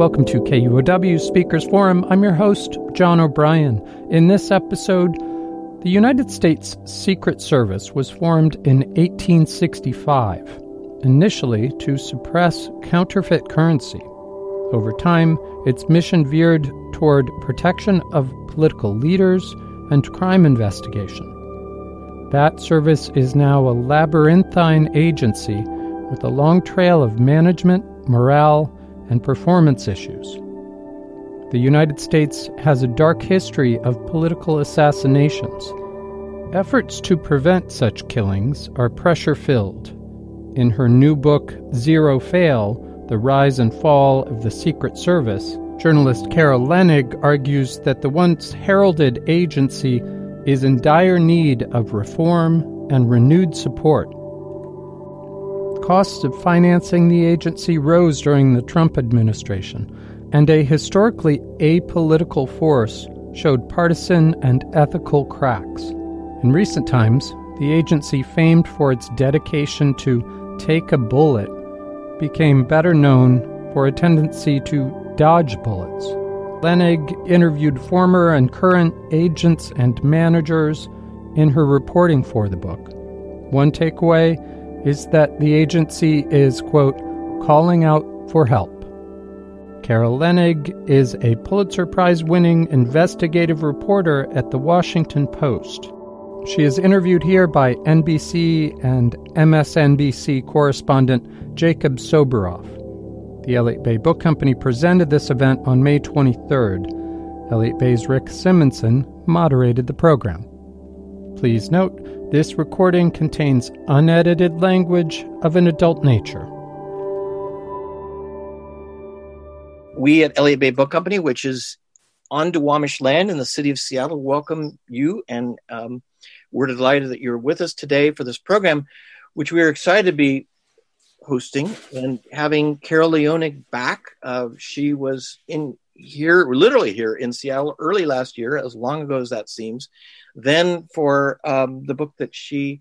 Welcome 0.00 0.24
to 0.24 0.40
KUOW 0.40 1.20
Speakers 1.20 1.68
Forum. 1.68 2.06
I'm 2.08 2.22
your 2.22 2.32
host, 2.32 2.78
John 2.94 3.20
O'Brien. 3.20 3.86
In 4.10 4.28
this 4.28 4.50
episode, 4.50 5.14
the 5.82 5.90
United 5.90 6.30
States 6.30 6.74
Secret 6.86 7.42
Service 7.42 7.92
was 7.92 8.08
formed 8.08 8.54
in 8.66 8.78
1865, 8.94 10.40
initially 11.02 11.70
to 11.80 11.98
suppress 11.98 12.70
counterfeit 12.84 13.50
currency. 13.50 14.00
Over 14.72 14.94
time, 14.94 15.36
its 15.66 15.86
mission 15.90 16.26
veered 16.26 16.64
toward 16.94 17.28
protection 17.42 18.00
of 18.14 18.32
political 18.48 18.96
leaders 18.96 19.52
and 19.90 20.10
crime 20.14 20.46
investigation. 20.46 21.26
That 22.32 22.58
service 22.58 23.10
is 23.10 23.34
now 23.34 23.68
a 23.68 23.76
labyrinthine 23.76 24.96
agency 24.96 25.62
with 26.10 26.24
a 26.24 26.30
long 26.30 26.62
trail 26.62 27.02
of 27.02 27.20
management, 27.20 27.84
morale, 28.08 28.74
and 29.10 29.22
performance 29.22 29.88
issues. 29.88 30.38
The 31.50 31.58
United 31.58 31.98
States 31.98 32.48
has 32.58 32.82
a 32.82 32.86
dark 32.86 33.20
history 33.22 33.78
of 33.80 34.06
political 34.06 34.60
assassinations. 34.60 35.72
Efforts 36.54 37.00
to 37.02 37.16
prevent 37.16 37.72
such 37.72 38.06
killings 38.08 38.70
are 38.76 38.88
pressure 38.88 39.34
filled. 39.34 39.88
In 40.56 40.70
her 40.70 40.88
new 40.88 41.16
book, 41.16 41.54
Zero 41.74 42.20
Fail 42.20 43.04
The 43.08 43.18
Rise 43.18 43.58
and 43.58 43.74
Fall 43.74 44.22
of 44.24 44.42
the 44.42 44.50
Secret 44.50 44.96
Service, 44.96 45.58
journalist 45.78 46.30
Carol 46.30 46.60
Leonnig 46.60 47.18
argues 47.22 47.80
that 47.80 48.02
the 48.02 48.08
once 48.08 48.52
heralded 48.52 49.22
agency 49.26 50.00
is 50.46 50.62
in 50.62 50.80
dire 50.80 51.18
need 51.18 51.64
of 51.72 51.92
reform 51.94 52.88
and 52.90 53.10
renewed 53.10 53.56
support 53.56 54.08
costs 55.90 56.22
of 56.22 56.42
financing 56.42 57.08
the 57.08 57.24
agency 57.24 57.76
rose 57.76 58.22
during 58.22 58.54
the 58.54 58.62
Trump 58.62 58.96
administration, 58.96 59.90
and 60.32 60.48
a 60.48 60.62
historically 60.62 61.40
apolitical 61.58 62.48
force 62.60 63.08
showed 63.34 63.68
partisan 63.68 64.36
and 64.40 64.64
ethical 64.72 65.24
cracks. 65.24 65.82
In 66.44 66.52
recent 66.52 66.86
times, 66.86 67.28
the 67.58 67.72
agency, 67.72 68.22
famed 68.22 68.68
for 68.68 68.92
its 68.92 69.08
dedication 69.16 69.92
to 69.94 70.56
take 70.60 70.92
a 70.92 70.96
bullet, 70.96 71.50
became 72.20 72.62
better 72.62 72.94
known 72.94 73.40
for 73.72 73.88
a 73.88 73.92
tendency 73.92 74.60
to 74.60 75.12
dodge 75.16 75.60
bullets. 75.64 76.06
Leonnig 76.62 77.28
interviewed 77.28 77.80
former 77.80 78.32
and 78.32 78.52
current 78.52 78.94
agents 79.10 79.72
and 79.74 80.00
managers 80.04 80.88
in 81.34 81.50
her 81.50 81.66
reporting 81.66 82.22
for 82.22 82.48
the 82.48 82.56
book. 82.56 82.78
One 83.50 83.72
takeaway 83.72 84.38
is 84.84 85.06
that 85.08 85.38
the 85.40 85.54
agency 85.54 86.26
is, 86.30 86.60
quote, 86.62 86.98
calling 87.46 87.84
out 87.84 88.04
for 88.30 88.46
help. 88.46 88.70
Carol 89.82 90.18
Leonnig 90.18 90.88
is 90.88 91.14
a 91.22 91.36
Pulitzer 91.36 91.86
Prize 91.86 92.22
winning 92.22 92.68
investigative 92.70 93.62
reporter 93.62 94.28
at 94.34 94.50
The 94.50 94.58
Washington 94.58 95.26
Post. 95.26 95.90
She 96.46 96.62
is 96.62 96.78
interviewed 96.78 97.22
here 97.22 97.46
by 97.46 97.74
NBC 97.74 98.72
and 98.84 99.16
MSNBC 99.34 100.46
correspondent 100.46 101.54
Jacob 101.54 101.96
Soboroff. 101.96 102.64
The 103.44 103.56
Elliott 103.56 103.82
Bay 103.82 103.96
Book 103.96 104.20
Company 104.20 104.54
presented 104.54 105.10
this 105.10 105.30
event 105.30 105.60
on 105.66 105.82
May 105.82 105.98
23rd. 105.98 107.50
Elliott 107.50 107.78
Bay's 107.78 108.08
Rick 108.08 108.28
Simonson 108.28 109.04
moderated 109.26 109.86
the 109.86 109.92
program. 109.92 110.46
Please 111.36 111.70
note, 111.70 111.98
this 112.30 112.54
recording 112.54 113.10
contains 113.10 113.72
unedited 113.88 114.60
language 114.60 115.26
of 115.42 115.56
an 115.56 115.66
adult 115.66 116.04
nature. 116.04 116.46
We 119.98 120.22
at 120.22 120.38
Elliott 120.38 120.60
Bay 120.60 120.70
Book 120.70 120.92
Company, 120.92 121.18
which 121.18 121.44
is 121.44 121.76
on 122.30 122.52
Duwamish 122.52 123.00
land 123.00 123.32
in 123.32 123.38
the 123.38 123.44
city 123.44 123.70
of 123.70 123.80
Seattle, 123.80 124.22
welcome 124.22 124.78
you. 124.88 125.24
And 125.28 125.58
um, 125.68 126.02
we're 126.52 126.66
delighted 126.66 127.10
that 127.10 127.20
you're 127.20 127.36
with 127.36 127.60
us 127.60 127.74
today 127.74 128.12
for 128.12 128.22
this 128.22 128.38
program, 128.38 128.86
which 129.34 129.50
we 129.50 129.60
are 129.62 129.68
excited 129.68 130.08
to 130.08 130.16
be 130.16 130.46
hosting 131.22 131.74
and 131.92 132.20
having 132.30 132.76
Carol 132.76 133.10
Leonnig 133.10 133.64
back. 133.72 134.02
Uh, 134.22 134.50
she 134.56 134.94
was 134.94 135.40
in 135.48 135.76
here, 136.00 136.46
literally 136.50 136.92
here 136.92 137.14
in 137.14 137.32
Seattle 137.32 137.74
early 137.78 138.06
last 138.06 138.38
year, 138.38 138.56
as 138.56 138.74
long 138.74 139.02
ago 139.02 139.18
as 139.18 139.30
that 139.30 139.48
seems. 139.48 139.88
Then 140.34 140.88
for 140.94 141.40
um, 141.44 141.84
the 141.84 141.94
book 141.94 142.14
that 142.18 142.34
she 142.34 142.80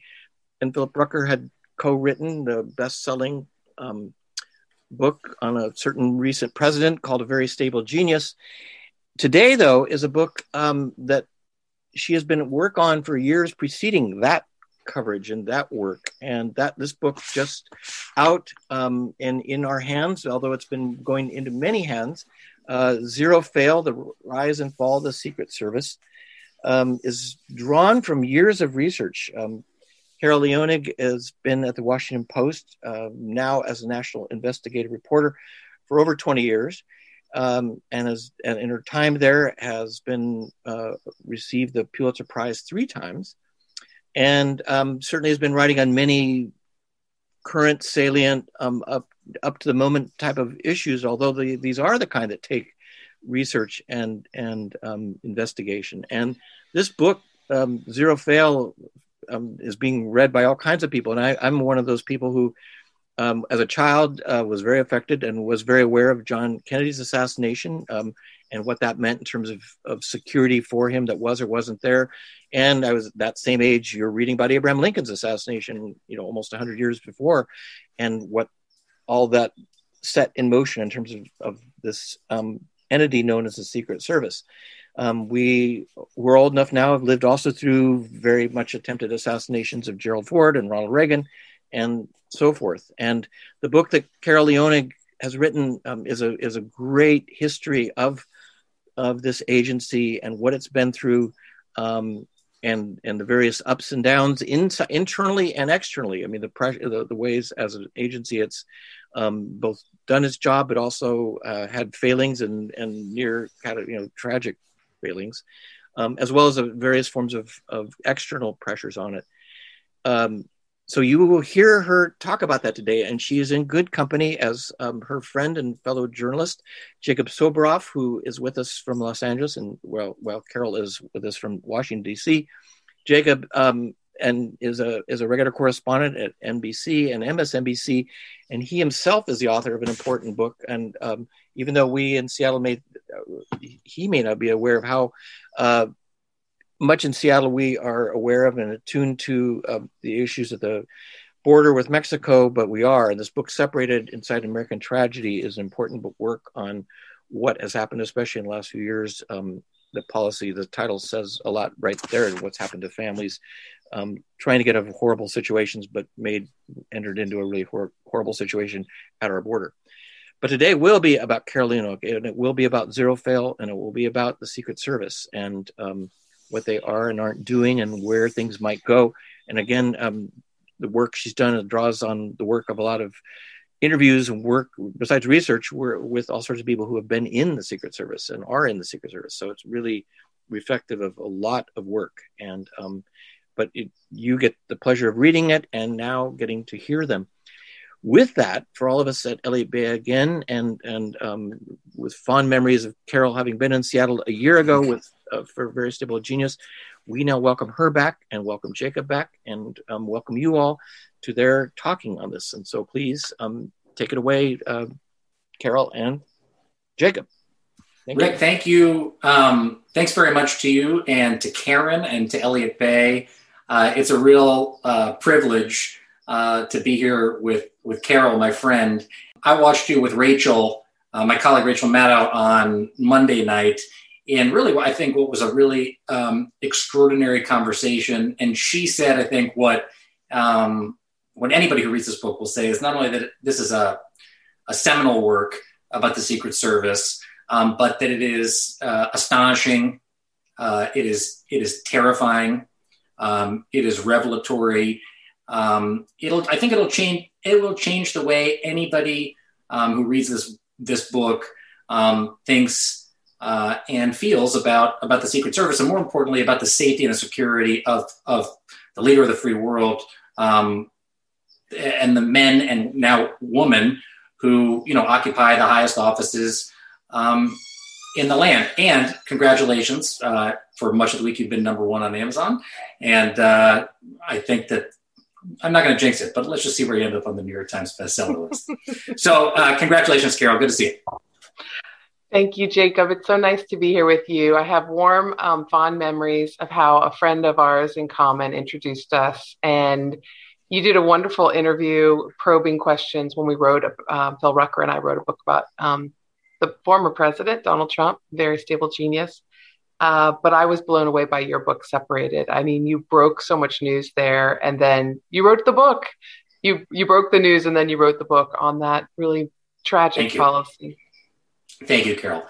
and 0.61 0.73
Philip 0.73 0.95
Rucker 0.95 1.25
had 1.25 1.49
co-written, 1.77 2.43
the 2.43 2.63
best-selling 2.63 3.47
um, 3.77 4.13
book 4.91 5.37
on 5.41 5.57
a 5.57 5.75
certain 5.75 6.17
recent 6.17 6.53
president 6.53 7.01
called 7.01 7.21
A 7.21 7.25
Very 7.25 7.47
Stable 7.47 7.83
Genius. 7.83 8.35
Today, 9.17 9.55
though, 9.55 9.85
is 9.85 10.03
a 10.03 10.09
book 10.09 10.43
um, 10.53 10.93
that 10.99 11.25
she 11.95 12.13
has 12.13 12.23
been 12.23 12.41
at 12.41 12.49
work 12.49 12.77
on 12.77 13.03
for 13.03 13.17
years 13.17 13.53
preceding 13.53 14.21
that 14.21 14.45
coverage 14.85 15.29
and 15.29 15.47
that 15.47 15.71
work 15.71 16.11
and 16.21 16.55
that 16.55 16.77
this 16.77 16.93
book 16.93 17.21
just 17.33 17.69
out 18.17 18.51
um, 18.69 19.13
and 19.19 19.41
in 19.43 19.63
our 19.63 19.79
hands 19.79 20.25
although 20.25 20.53
it's 20.53 20.65
been 20.65 20.95
going 21.03 21.29
into 21.29 21.51
many 21.51 21.83
hands 21.83 22.25
uh, 22.69 22.97
zero 23.03 23.41
fail 23.41 23.81
the 23.81 24.13
rise 24.23 24.59
and 24.59 24.73
fall 24.75 24.97
of 24.97 25.03
the 25.03 25.11
secret 25.11 25.51
service 25.51 25.97
um, 26.63 26.99
is 27.03 27.37
drawn 27.53 28.01
from 28.01 28.23
years 28.23 28.61
of 28.61 28.75
research. 28.75 29.31
Um, 29.35 29.63
Carol 30.21 30.41
Leonnig 30.41 30.93
has 30.99 31.33
been 31.43 31.63
at 31.63 31.75
the 31.75 31.83
Washington 31.83 32.25
Post 32.25 32.77
uh, 32.85 33.09
now 33.13 33.61
as 33.61 33.81
a 33.81 33.87
national 33.87 34.27
investigative 34.27 34.91
reporter 34.91 35.35
for 35.87 35.99
over 35.99 36.15
20 36.15 36.41
years, 36.43 36.83
um, 37.33 37.81
and 37.91 38.07
has 38.07 38.31
and 38.43 38.59
in 38.59 38.69
her 38.69 38.81
time 38.81 39.15
there 39.15 39.55
has 39.57 40.01
been 40.01 40.51
uh, 40.65 40.91
received 41.25 41.73
the 41.73 41.85
Pulitzer 41.85 42.25
Prize 42.25 42.61
three 42.61 42.85
times, 42.85 43.35
and 44.13 44.61
um, 44.67 45.01
certainly 45.01 45.29
has 45.29 45.39
been 45.39 45.53
writing 45.53 45.79
on 45.79 45.95
many 45.95 46.51
current, 47.43 47.81
salient, 47.83 48.49
um, 48.59 48.83
up 48.85 49.07
up 49.43 49.59
to 49.59 49.67
the 49.67 49.73
moment 49.73 50.17
type 50.17 50.37
of 50.37 50.59
issues. 50.63 51.05
Although 51.05 51.31
the, 51.31 51.55
these 51.55 51.79
are 51.79 51.97
the 51.99 52.07
kind 52.07 52.31
that 52.31 52.43
take 52.43 52.73
research 53.27 53.81
and 53.89 54.27
and 54.33 54.75
um, 54.83 55.19
investigation. 55.23 56.05
And 56.09 56.37
this 56.73 56.89
book, 56.89 57.21
um, 57.49 57.83
Zero 57.91 58.15
Fail, 58.15 58.75
um, 59.29 59.57
is 59.59 59.75
being 59.75 60.09
read 60.09 60.31
by 60.31 60.45
all 60.45 60.55
kinds 60.55 60.83
of 60.83 60.91
people. 60.91 61.11
And 61.11 61.21
I, 61.21 61.37
am 61.41 61.59
one 61.59 61.77
of 61.77 61.85
those 61.85 62.01
people 62.01 62.31
who, 62.31 62.53
um, 63.17 63.45
as 63.49 63.59
a 63.59 63.65
child, 63.65 64.21
uh, 64.25 64.43
was 64.45 64.61
very 64.61 64.79
affected 64.79 65.23
and 65.23 65.43
was 65.43 65.61
very 65.63 65.81
aware 65.81 66.09
of 66.09 66.25
John 66.25 66.59
Kennedy's 66.59 66.99
assassination 66.99 67.85
um, 67.89 68.13
and 68.51 68.65
what 68.65 68.79
that 68.79 68.97
meant 68.97 69.19
in 69.19 69.25
terms 69.25 69.49
of, 69.49 69.61
of 69.85 70.03
security 70.03 70.61
for 70.61 70.89
him 70.89 71.05
that 71.07 71.19
was 71.19 71.41
or 71.41 71.47
wasn't 71.47 71.81
there. 71.81 72.09
And 72.51 72.85
I 72.85 72.93
was 72.93 73.11
that 73.15 73.37
same 73.37 73.61
age. 73.61 73.93
You're 73.93 74.09
reading 74.09 74.33
about 74.33 74.51
Abraham 74.51 74.79
Lincoln's 74.79 75.09
assassination, 75.09 75.95
you 76.07 76.17
know, 76.17 76.23
almost 76.23 76.51
100 76.51 76.79
years 76.79 76.99
before, 76.99 77.47
and 77.99 78.29
what 78.29 78.49
all 79.09 79.27
that 79.29 79.51
set 80.01 80.31
in 80.35 80.49
motion 80.49 80.83
in 80.83 80.89
terms 80.89 81.13
of, 81.13 81.27
of 81.41 81.59
this 81.81 82.17
um, 82.29 82.61
entity 82.91 83.23
known 83.23 83.45
as 83.45 83.55
the 83.55 83.63
Secret 83.63 84.01
Service. 84.01 84.43
Um, 84.95 85.27
we 85.29 85.87
were 86.15 86.37
old 86.37 86.53
enough 86.53 86.71
now, 86.71 86.91
have 86.91 87.03
lived 87.03 87.23
also 87.23 87.51
through 87.51 88.03
very 88.05 88.47
much 88.47 88.75
attempted 88.75 89.11
assassinations 89.11 89.87
of 89.87 89.97
Gerald 89.97 90.27
Ford 90.27 90.57
and 90.57 90.69
Ronald 90.69 90.91
Reagan 90.91 91.27
and 91.71 92.07
so 92.29 92.53
forth. 92.53 92.91
And 92.97 93.27
the 93.61 93.69
book 93.69 93.91
that 93.91 94.05
Carol 94.21 94.45
Leonnig 94.45 94.91
has 95.21 95.37
written 95.37 95.81
um, 95.85 96.05
is 96.05 96.21
a 96.21 96.35
is 96.37 96.55
a 96.55 96.61
great 96.61 97.25
history 97.29 97.91
of 97.91 98.25
of 98.95 99.21
this 99.21 99.41
agency 99.47 100.21
and 100.21 100.39
what 100.39 100.53
it's 100.53 100.67
been 100.67 100.91
through, 100.91 101.33
um, 101.77 102.27
and 102.63 102.99
and 103.03 103.19
the 103.19 103.25
various 103.25 103.61
ups 103.65 103.91
and 103.91 104.03
downs 104.03 104.41
in, 104.41 104.69
internally 104.89 105.55
and 105.55 105.69
externally. 105.69 106.23
I 106.23 106.27
mean, 106.27 106.41
the 106.41 106.49
pressure, 106.49 106.89
the, 106.89 107.05
the 107.05 107.15
ways 107.15 107.51
as 107.51 107.75
an 107.75 107.87
agency 107.95 108.39
it's 108.39 108.65
um, 109.15 109.47
both 109.59 109.81
done 110.07 110.25
its 110.25 110.37
job, 110.37 110.67
but 110.67 110.77
also 110.77 111.37
uh, 111.45 111.67
had 111.67 111.95
failings 111.95 112.41
and 112.41 112.73
and 112.75 113.13
near 113.13 113.49
kind 113.63 113.79
of 113.79 113.87
you 113.89 113.99
know 113.99 114.09
tragic 114.15 114.57
failings, 115.03 115.43
um, 115.95 116.17
as 116.19 116.31
well 116.31 116.47
as 116.47 116.57
various 116.57 117.07
forms 117.07 117.33
of 117.33 117.51
of 117.67 117.93
external 118.05 118.53
pressures 118.53 118.97
on 118.97 119.15
it. 119.15 119.25
Um, 120.05 120.45
so 120.89 121.01
you 121.01 121.23
will 121.23 121.41
hear 121.41 121.81
her 121.81 122.15
talk 122.19 122.41
about 122.41 122.63
that 122.63 122.73
today, 122.73 123.03
and 123.03 123.21
she 123.21 123.37
is 123.37 123.51
in 123.51 123.65
good 123.65 123.91
company 123.91 124.39
as 124.39 124.71
um, 124.79 125.01
her 125.01 125.21
friend 125.21 125.59
and 125.59 125.79
fellow 125.83 126.07
journalist 126.07 126.63
Jacob 126.99 127.27
Soboroff, 127.27 127.87
who 127.93 128.23
is 128.25 128.39
with 128.39 128.57
us 128.57 128.79
from 128.79 128.99
Los 128.99 129.21
Angeles, 129.21 129.57
and 129.57 129.77
well, 129.83 130.17
well, 130.19 130.41
Carol 130.51 130.75
is 130.75 130.99
with 131.13 131.25
us 131.25 131.35
from 131.35 131.61
Washington 131.63 132.01
D.C. 132.01 132.47
Jacob 133.05 133.45
um, 133.53 133.93
and 134.21 134.57
is 134.61 134.79
a 134.79 135.01
is 135.07 135.21
a 135.21 135.27
regular 135.27 135.51
correspondent 135.51 136.17
at 136.17 136.33
NBC 136.45 137.13
and 137.13 137.23
MSNBC, 137.23 138.07
and 138.49 138.63
he 138.63 138.77
himself 138.77 139.29
is 139.29 139.39
the 139.39 139.47
author 139.47 139.75
of 139.75 139.81
an 139.81 139.89
important 139.89 140.37
book. 140.37 140.57
And 140.67 140.95
um, 141.01 141.27
even 141.55 141.73
though 141.73 141.87
we 141.87 142.17
in 142.17 142.27
Seattle 142.27 142.59
may 142.59 142.81
he 143.83 144.07
may 144.07 144.23
not 144.23 144.39
be 144.39 144.49
aware 144.49 144.77
of 144.77 144.83
how 144.83 145.13
uh, 145.57 145.87
much 146.79 147.05
in 147.05 147.13
Seattle 147.13 147.51
we 147.51 147.77
are 147.77 148.09
aware 148.09 148.45
of 148.45 148.57
and 148.57 148.71
attuned 148.71 149.19
to 149.19 149.63
uh, 149.67 149.79
the 150.01 150.21
issues 150.21 150.51
of 150.51 150.59
the 150.59 150.85
border 151.43 151.73
with 151.73 151.89
Mexico, 151.89 152.49
but 152.49 152.69
we 152.69 152.83
are. 152.83 153.09
And 153.09 153.19
this 153.19 153.29
book, 153.29 153.49
Separated 153.49 154.09
Inside 154.09 154.45
American 154.45 154.79
Tragedy, 154.79 155.41
is 155.41 155.57
an 155.57 155.63
important 155.63 156.01
book 156.01 156.15
work 156.17 156.43
on 156.55 156.85
what 157.29 157.61
has 157.61 157.73
happened, 157.73 158.01
especially 158.01 158.39
in 158.39 158.45
the 158.45 158.51
last 158.51 158.69
few 158.69 158.81
years. 158.81 159.23
Um, 159.29 159.63
the 159.93 160.03
policy, 160.03 160.51
the 160.51 160.65
title 160.67 160.99
says 160.99 161.39
a 161.45 161.51
lot 161.51 161.71
right 161.79 161.99
there, 162.09 162.29
what's 162.37 162.57
happened 162.57 162.83
to 162.83 162.89
families 162.89 163.39
um, 163.91 164.23
trying 164.39 164.59
to 164.59 164.63
get 164.63 164.75
out 164.75 164.87
of 164.87 164.95
horrible 164.95 165.27
situations, 165.27 165.87
but 165.87 166.07
made 166.17 166.47
entered 166.91 167.19
into 167.19 167.39
a 167.39 167.45
really 167.45 167.63
hor- 167.63 167.91
horrible 168.05 168.33
situation 168.33 168.85
at 169.21 169.31
our 169.31 169.41
border. 169.41 169.73
But 170.41 170.49
today 170.49 170.73
will 170.73 170.99
be 170.99 171.17
about 171.17 171.45
Carol 171.45 171.69
Leonnig, 171.69 171.99
and 172.03 172.25
it 172.25 172.35
will 172.35 172.53
be 172.53 172.65
about 172.65 172.93
Zero 172.93 173.15
Fail, 173.15 173.55
and 173.59 173.69
it 173.69 173.75
will 173.75 173.91
be 173.91 174.05
about 174.05 174.39
the 174.39 174.47
Secret 174.47 174.79
Service 174.79 175.27
and 175.33 175.69
um, 175.77 176.09
what 176.49 176.65
they 176.65 176.79
are 176.79 177.09
and 177.09 177.19
aren't 177.19 177.43
doing 177.43 177.81
and 177.81 178.01
where 178.03 178.29
things 178.29 178.61
might 178.61 178.83
go. 178.83 179.13
And 179.47 179.59
again, 179.59 179.95
um, 179.99 180.31
the 180.79 180.87
work 180.87 181.15
she's 181.15 181.33
done 181.33 181.67
draws 181.67 182.03
on 182.03 182.35
the 182.37 182.45
work 182.45 182.69
of 182.69 182.79
a 182.79 182.83
lot 182.83 183.01
of 183.01 183.13
interviews 183.81 184.29
and 184.29 184.43
work 184.43 184.69
besides 184.97 185.25
research 185.25 185.71
with 185.71 186.29
all 186.29 186.41
sorts 186.41 186.59
of 186.59 186.65
people 186.65 186.85
who 186.85 186.95
have 186.97 187.07
been 187.07 187.25
in 187.25 187.55
the 187.55 187.63
Secret 187.63 187.95
Service 187.95 188.29
and 188.29 188.43
are 188.47 188.67
in 188.67 188.77
the 188.77 188.85
Secret 188.85 189.11
Service. 189.11 189.35
So 189.35 189.49
it's 189.49 189.65
really 189.65 190.05
reflective 190.49 191.01
of 191.01 191.17
a 191.17 191.27
lot 191.27 191.67
of 191.75 191.85
work. 191.85 192.17
And 192.39 192.69
um, 192.77 193.03
but 193.59 193.69
it, 193.73 193.91
you 194.09 194.37
get 194.37 194.55
the 194.69 194.77
pleasure 194.77 195.09
of 195.09 195.17
reading 195.17 195.49
it 195.49 195.67
and 195.73 195.97
now 195.97 196.29
getting 196.29 196.63
to 196.63 196.77
hear 196.77 197.05
them. 197.05 197.27
With 198.01 198.33
that, 198.35 198.65
for 198.71 198.87
all 198.87 199.01
of 199.01 199.09
us 199.09 199.25
at 199.25 199.41
Elliott 199.43 199.69
Bay 199.69 199.87
again, 199.87 200.45
and 200.47 200.79
and 200.85 201.17
um, 201.21 201.59
with 201.97 202.13
fond 202.13 202.49
memories 202.49 202.85
of 202.85 202.95
Carol 203.05 203.35
having 203.35 203.57
been 203.57 203.73
in 203.73 203.83
Seattle 203.83 204.23
a 204.25 204.31
year 204.31 204.59
ago 204.59 204.79
with 204.79 205.05
uh, 205.33 205.43
for 205.43 205.67
Very 205.67 205.91
Stable 205.91 206.21
Genius. 206.21 206.57
We 207.05 207.25
now 207.25 207.37
welcome 207.39 207.67
her 207.75 207.89
back 207.89 208.19
and 208.31 208.45
welcome 208.45 208.73
Jacob 208.73 209.09
back 209.09 209.31
and 209.45 209.77
um, 209.89 210.07
welcome 210.07 210.37
you 210.37 210.55
all 210.55 210.79
to 211.23 211.33
their 211.33 211.73
talking 211.75 212.17
on 212.17 212.31
this. 212.31 212.53
And 212.53 212.65
so 212.65 212.85
please 212.85 213.33
um, 213.41 213.73
take 213.97 214.13
it 214.13 214.17
away, 214.17 214.57
uh, 214.65 214.85
Carol 215.59 215.91
and 215.93 216.21
Jacob. 216.95 217.27
Thank 218.05 218.21
Rick, 218.21 218.31
you. 218.31 218.37
thank 218.37 218.65
you. 218.65 219.13
Um, 219.21 219.81
thanks 219.93 220.13
very 220.13 220.33
much 220.33 220.61
to 220.61 220.71
you 220.71 221.03
and 221.03 221.41
to 221.41 221.51
Karen 221.51 222.05
and 222.05 222.31
to 222.31 222.39
Elliott 222.39 222.79
Bay. 222.79 223.27
Uh, 223.69 223.93
it's 223.95 224.09
a 224.09 224.17
real 224.17 224.79
uh, 224.83 225.13
privilege 225.13 226.01
uh, 226.27 226.65
to 226.65 226.79
be 226.79 226.97
here 226.97 227.39
with, 227.39 227.67
with 227.83 228.01
Carol, 228.01 228.39
my 228.39 228.51
friend. 228.51 229.07
I 229.43 229.61
watched 229.61 229.89
you 229.89 230.01
with 230.01 230.13
Rachel, 230.13 230.83
uh, 231.13 231.23
my 231.23 231.37
colleague 231.37 231.65
Rachel 231.65 231.87
Maddow, 231.87 232.33
on 232.33 232.89
Monday 232.97 233.45
night, 233.45 233.79
and 234.27 234.51
really 234.51 234.75
I 234.77 234.91
think 234.91 235.15
what 235.15 235.29
was 235.29 235.41
a 235.41 235.53
really 235.53 235.99
um, 236.09 236.51
extraordinary 236.63 237.43
conversation. 237.43 238.35
And 238.39 238.57
she 238.57 238.87
said, 238.87 239.19
I 239.19 239.23
think 239.23 239.53
what 239.55 239.87
um, 240.31 240.97
what 241.33 241.51
anybody 241.51 241.83
who 241.83 241.91
reads 241.91 242.07
this 242.07 242.19
book 242.19 242.39
will 242.39 242.47
say 242.47 242.67
is 242.67 242.81
not 242.81 242.95
only 242.95 243.09
that 243.09 243.29
this 243.41 243.59
is 243.59 243.71
a, 243.71 243.99
a 244.67 244.73
seminal 244.73 245.21
work 245.21 245.55
about 245.91 246.15
the 246.15 246.21
Secret 246.21 246.53
Service, 246.53 247.23
um, 247.49 247.75
but 247.77 247.99
that 247.99 248.09
it 248.11 248.21
is 248.21 248.77
uh, 248.81 249.07
astonishing, 249.13 249.99
uh, 250.57 250.87
it 250.95 251.05
is 251.05 251.43
it 251.49 251.61
is 251.61 251.81
terrifying, 251.83 252.67
um, 253.19 253.65
it 253.71 253.85
is 253.85 254.05
revelatory. 254.05 255.01
Um, 255.47 256.05
it'll 256.19 256.47
I 256.49 256.55
think 256.55 256.71
it'll 256.71 256.87
change 256.87 257.29
it 257.43 257.61
will 257.61 257.75
change 257.75 258.13
the 258.13 258.23
way 258.23 258.59
anybody 258.63 259.35
um, 259.69 259.93
who 259.93 260.05
reads 260.05 260.29
this 260.29 260.57
this 260.79 261.11
book 261.11 261.45
um, 261.89 262.37
thinks 262.45 263.09
uh, 263.41 263.77
and 263.87 264.15
feels 264.15 264.55
about 264.55 264.95
about 265.01 265.21
the 265.21 265.27
Secret 265.27 265.55
Service, 265.55 265.79
and 265.79 265.89
more 265.89 265.97
importantly, 265.97 266.41
about 266.41 266.59
the 266.59 266.65
safety 266.65 267.05
and 267.05 267.13
the 267.13 267.17
security 267.17 267.85
of 267.85 268.09
of 268.25 268.47
the 268.95 269.01
leader 269.01 269.21
of 269.21 269.27
the 269.27 269.33
free 269.33 269.53
world 269.53 270.01
um, 270.37 270.89
and 271.77 272.15
the 272.15 272.21
men 272.21 272.61
and 272.61 272.95
now 272.95 273.31
women 273.41 274.01
who 274.41 274.83
you 274.85 274.93
know 274.93 275.05
occupy 275.05 275.55
the 275.55 275.65
highest 275.65 275.97
offices 275.97 276.71
um, 277.11 277.57
in 278.15 278.27
the 278.27 278.35
land. 278.35 278.69
And 278.77 279.15
congratulations 279.25 280.19
uh, 280.21 280.53
for 280.75 280.93
much 280.93 281.13
of 281.13 281.19
the 281.19 281.25
week 281.25 281.39
you've 281.39 281.49
been 281.49 281.63
number 281.63 281.83
one 281.83 282.03
on 282.03 282.15
Amazon, 282.15 282.61
and 283.01 283.37
uh, 283.39 283.87
I 284.27 284.39
think 284.39 284.67
that. 284.69 284.91
I'm 285.61 285.71
not 285.71 285.85
going 285.85 285.95
to 285.95 285.99
jinx 285.99 286.19
it, 286.19 286.33
but 286.35 286.47
let's 286.47 286.63
just 286.63 286.75
see 286.75 286.83
where 286.83 286.97
you 286.97 287.05
end 287.05 287.15
up 287.15 287.25
on 287.25 287.37
the 287.37 287.41
New 287.41 287.53
York 287.53 287.69
Times 287.69 287.95
bestseller 287.97 288.49
list. 288.49 288.69
so, 289.17 289.51
uh, 289.51 289.77
congratulations, 289.77 290.35
Carol. 290.35 290.59
Good 290.59 290.67
to 290.67 290.75
see 290.75 290.87
you. 290.87 291.17
Thank 292.31 292.57
you, 292.57 292.67
Jacob. 292.67 293.09
It's 293.09 293.25
so 293.25 293.37
nice 293.37 293.63
to 293.67 293.77
be 293.77 293.91
here 293.91 294.05
with 294.05 294.29
you. 294.29 294.55
I 294.55 294.63
have 294.63 294.87
warm, 294.87 295.33
um, 295.39 295.65
fond 295.67 295.97
memories 295.97 296.55
of 296.59 296.69
how 296.69 296.99
a 296.99 297.11
friend 297.11 297.43
of 297.45 297.57
ours 297.57 297.97
in 297.97 298.07
common 298.07 298.53
introduced 298.53 299.13
us. 299.13 299.55
And 299.63 300.17
you 300.69 300.83
did 300.83 300.95
a 300.95 301.01
wonderful 301.01 301.49
interview, 301.49 302.29
probing 302.37 302.77
questions 302.77 303.35
when 303.35 303.47
we 303.47 303.55
wrote, 303.55 303.83
uh, 304.07 304.35
Phil 304.39 304.53
Rucker 304.53 304.83
and 304.83 304.91
I 304.91 304.99
wrote 304.99 305.17
a 305.17 305.21
book 305.21 305.39
about 305.41 305.65
um, 305.79 306.13
the 306.59 306.75
former 306.83 307.09
president, 307.09 307.63
Donald 307.63 307.89
Trump, 307.89 308.19
very 308.31 308.57
stable 308.57 308.89
genius. 308.89 309.41
Uh, 309.99 310.33
but 310.41 310.53
I 310.53 310.65
was 310.65 310.81
blown 310.81 311.07
away 311.07 311.25
by 311.25 311.39
your 311.39 311.59
book, 311.59 311.83
Separated. 311.83 312.49
I 312.49 312.63
mean, 312.63 312.87
you 312.87 312.99
broke 312.99 313.41
so 313.41 313.57
much 313.57 313.81
news 313.81 314.11
there, 314.15 314.63
and 314.63 314.79
then 314.79 315.21
you 315.29 315.45
wrote 315.45 315.65
the 315.65 315.73
book. 315.73 316.05
You 316.61 316.85
you 316.91 317.05
broke 317.05 317.31
the 317.31 317.39
news, 317.39 317.65
and 317.65 317.75
then 317.75 317.89
you 317.89 317.97
wrote 317.97 318.17
the 318.17 318.25
book 318.25 318.55
on 318.59 318.79
that 318.79 319.07
really 319.17 319.51
tragic 319.85 320.35
policy. 320.35 320.97
Thank 321.83 322.05
you, 322.05 322.15
Carol. 322.15 322.45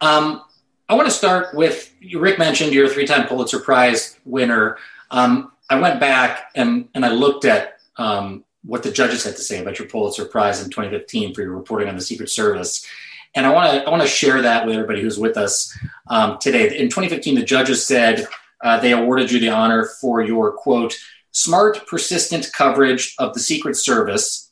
Um, 0.00 0.42
I 0.88 0.94
want 0.94 1.08
to 1.08 1.14
start 1.14 1.54
with 1.54 1.92
Rick 2.14 2.38
mentioned 2.38 2.72
your 2.72 2.88
three-time 2.88 3.28
Pulitzer 3.28 3.60
Prize 3.60 4.18
winner. 4.24 4.76
Um, 5.10 5.52
I 5.70 5.80
went 5.80 6.00
back 6.00 6.50
and 6.54 6.88
and 6.94 7.04
I 7.04 7.10
looked 7.12 7.44
at 7.44 7.78
um, 7.96 8.44
what 8.62 8.82
the 8.82 8.90
judges 8.90 9.24
had 9.24 9.36
to 9.36 9.42
say 9.42 9.60
about 9.60 9.78
your 9.78 9.88
Pulitzer 9.88 10.24
Prize 10.24 10.62
in 10.62 10.70
2015 10.70 11.34
for 11.34 11.42
your 11.42 11.56
reporting 11.56 11.88
on 11.88 11.96
the 11.96 12.02
Secret 12.02 12.28
Service. 12.28 12.86
And 13.34 13.46
I 13.46 13.52
want 13.52 13.72
to 13.72 13.86
I 13.86 13.90
want 13.90 14.02
to 14.02 14.08
share 14.08 14.42
that 14.42 14.66
with 14.66 14.74
everybody 14.74 15.02
who's 15.02 15.18
with 15.18 15.36
us 15.36 15.76
um, 16.08 16.38
today. 16.40 16.76
In 16.76 16.88
2015, 16.88 17.36
the 17.36 17.44
judges 17.44 17.86
said 17.86 18.26
uh, 18.62 18.80
they 18.80 18.92
awarded 18.92 19.30
you 19.30 19.38
the 19.38 19.50
honor 19.50 19.86
for 20.00 20.20
your 20.20 20.52
quote 20.52 20.96
smart, 21.32 21.86
persistent 21.86 22.50
coverage 22.52 23.14
of 23.18 23.34
the 23.34 23.40
Secret 23.40 23.76
Service 23.76 24.50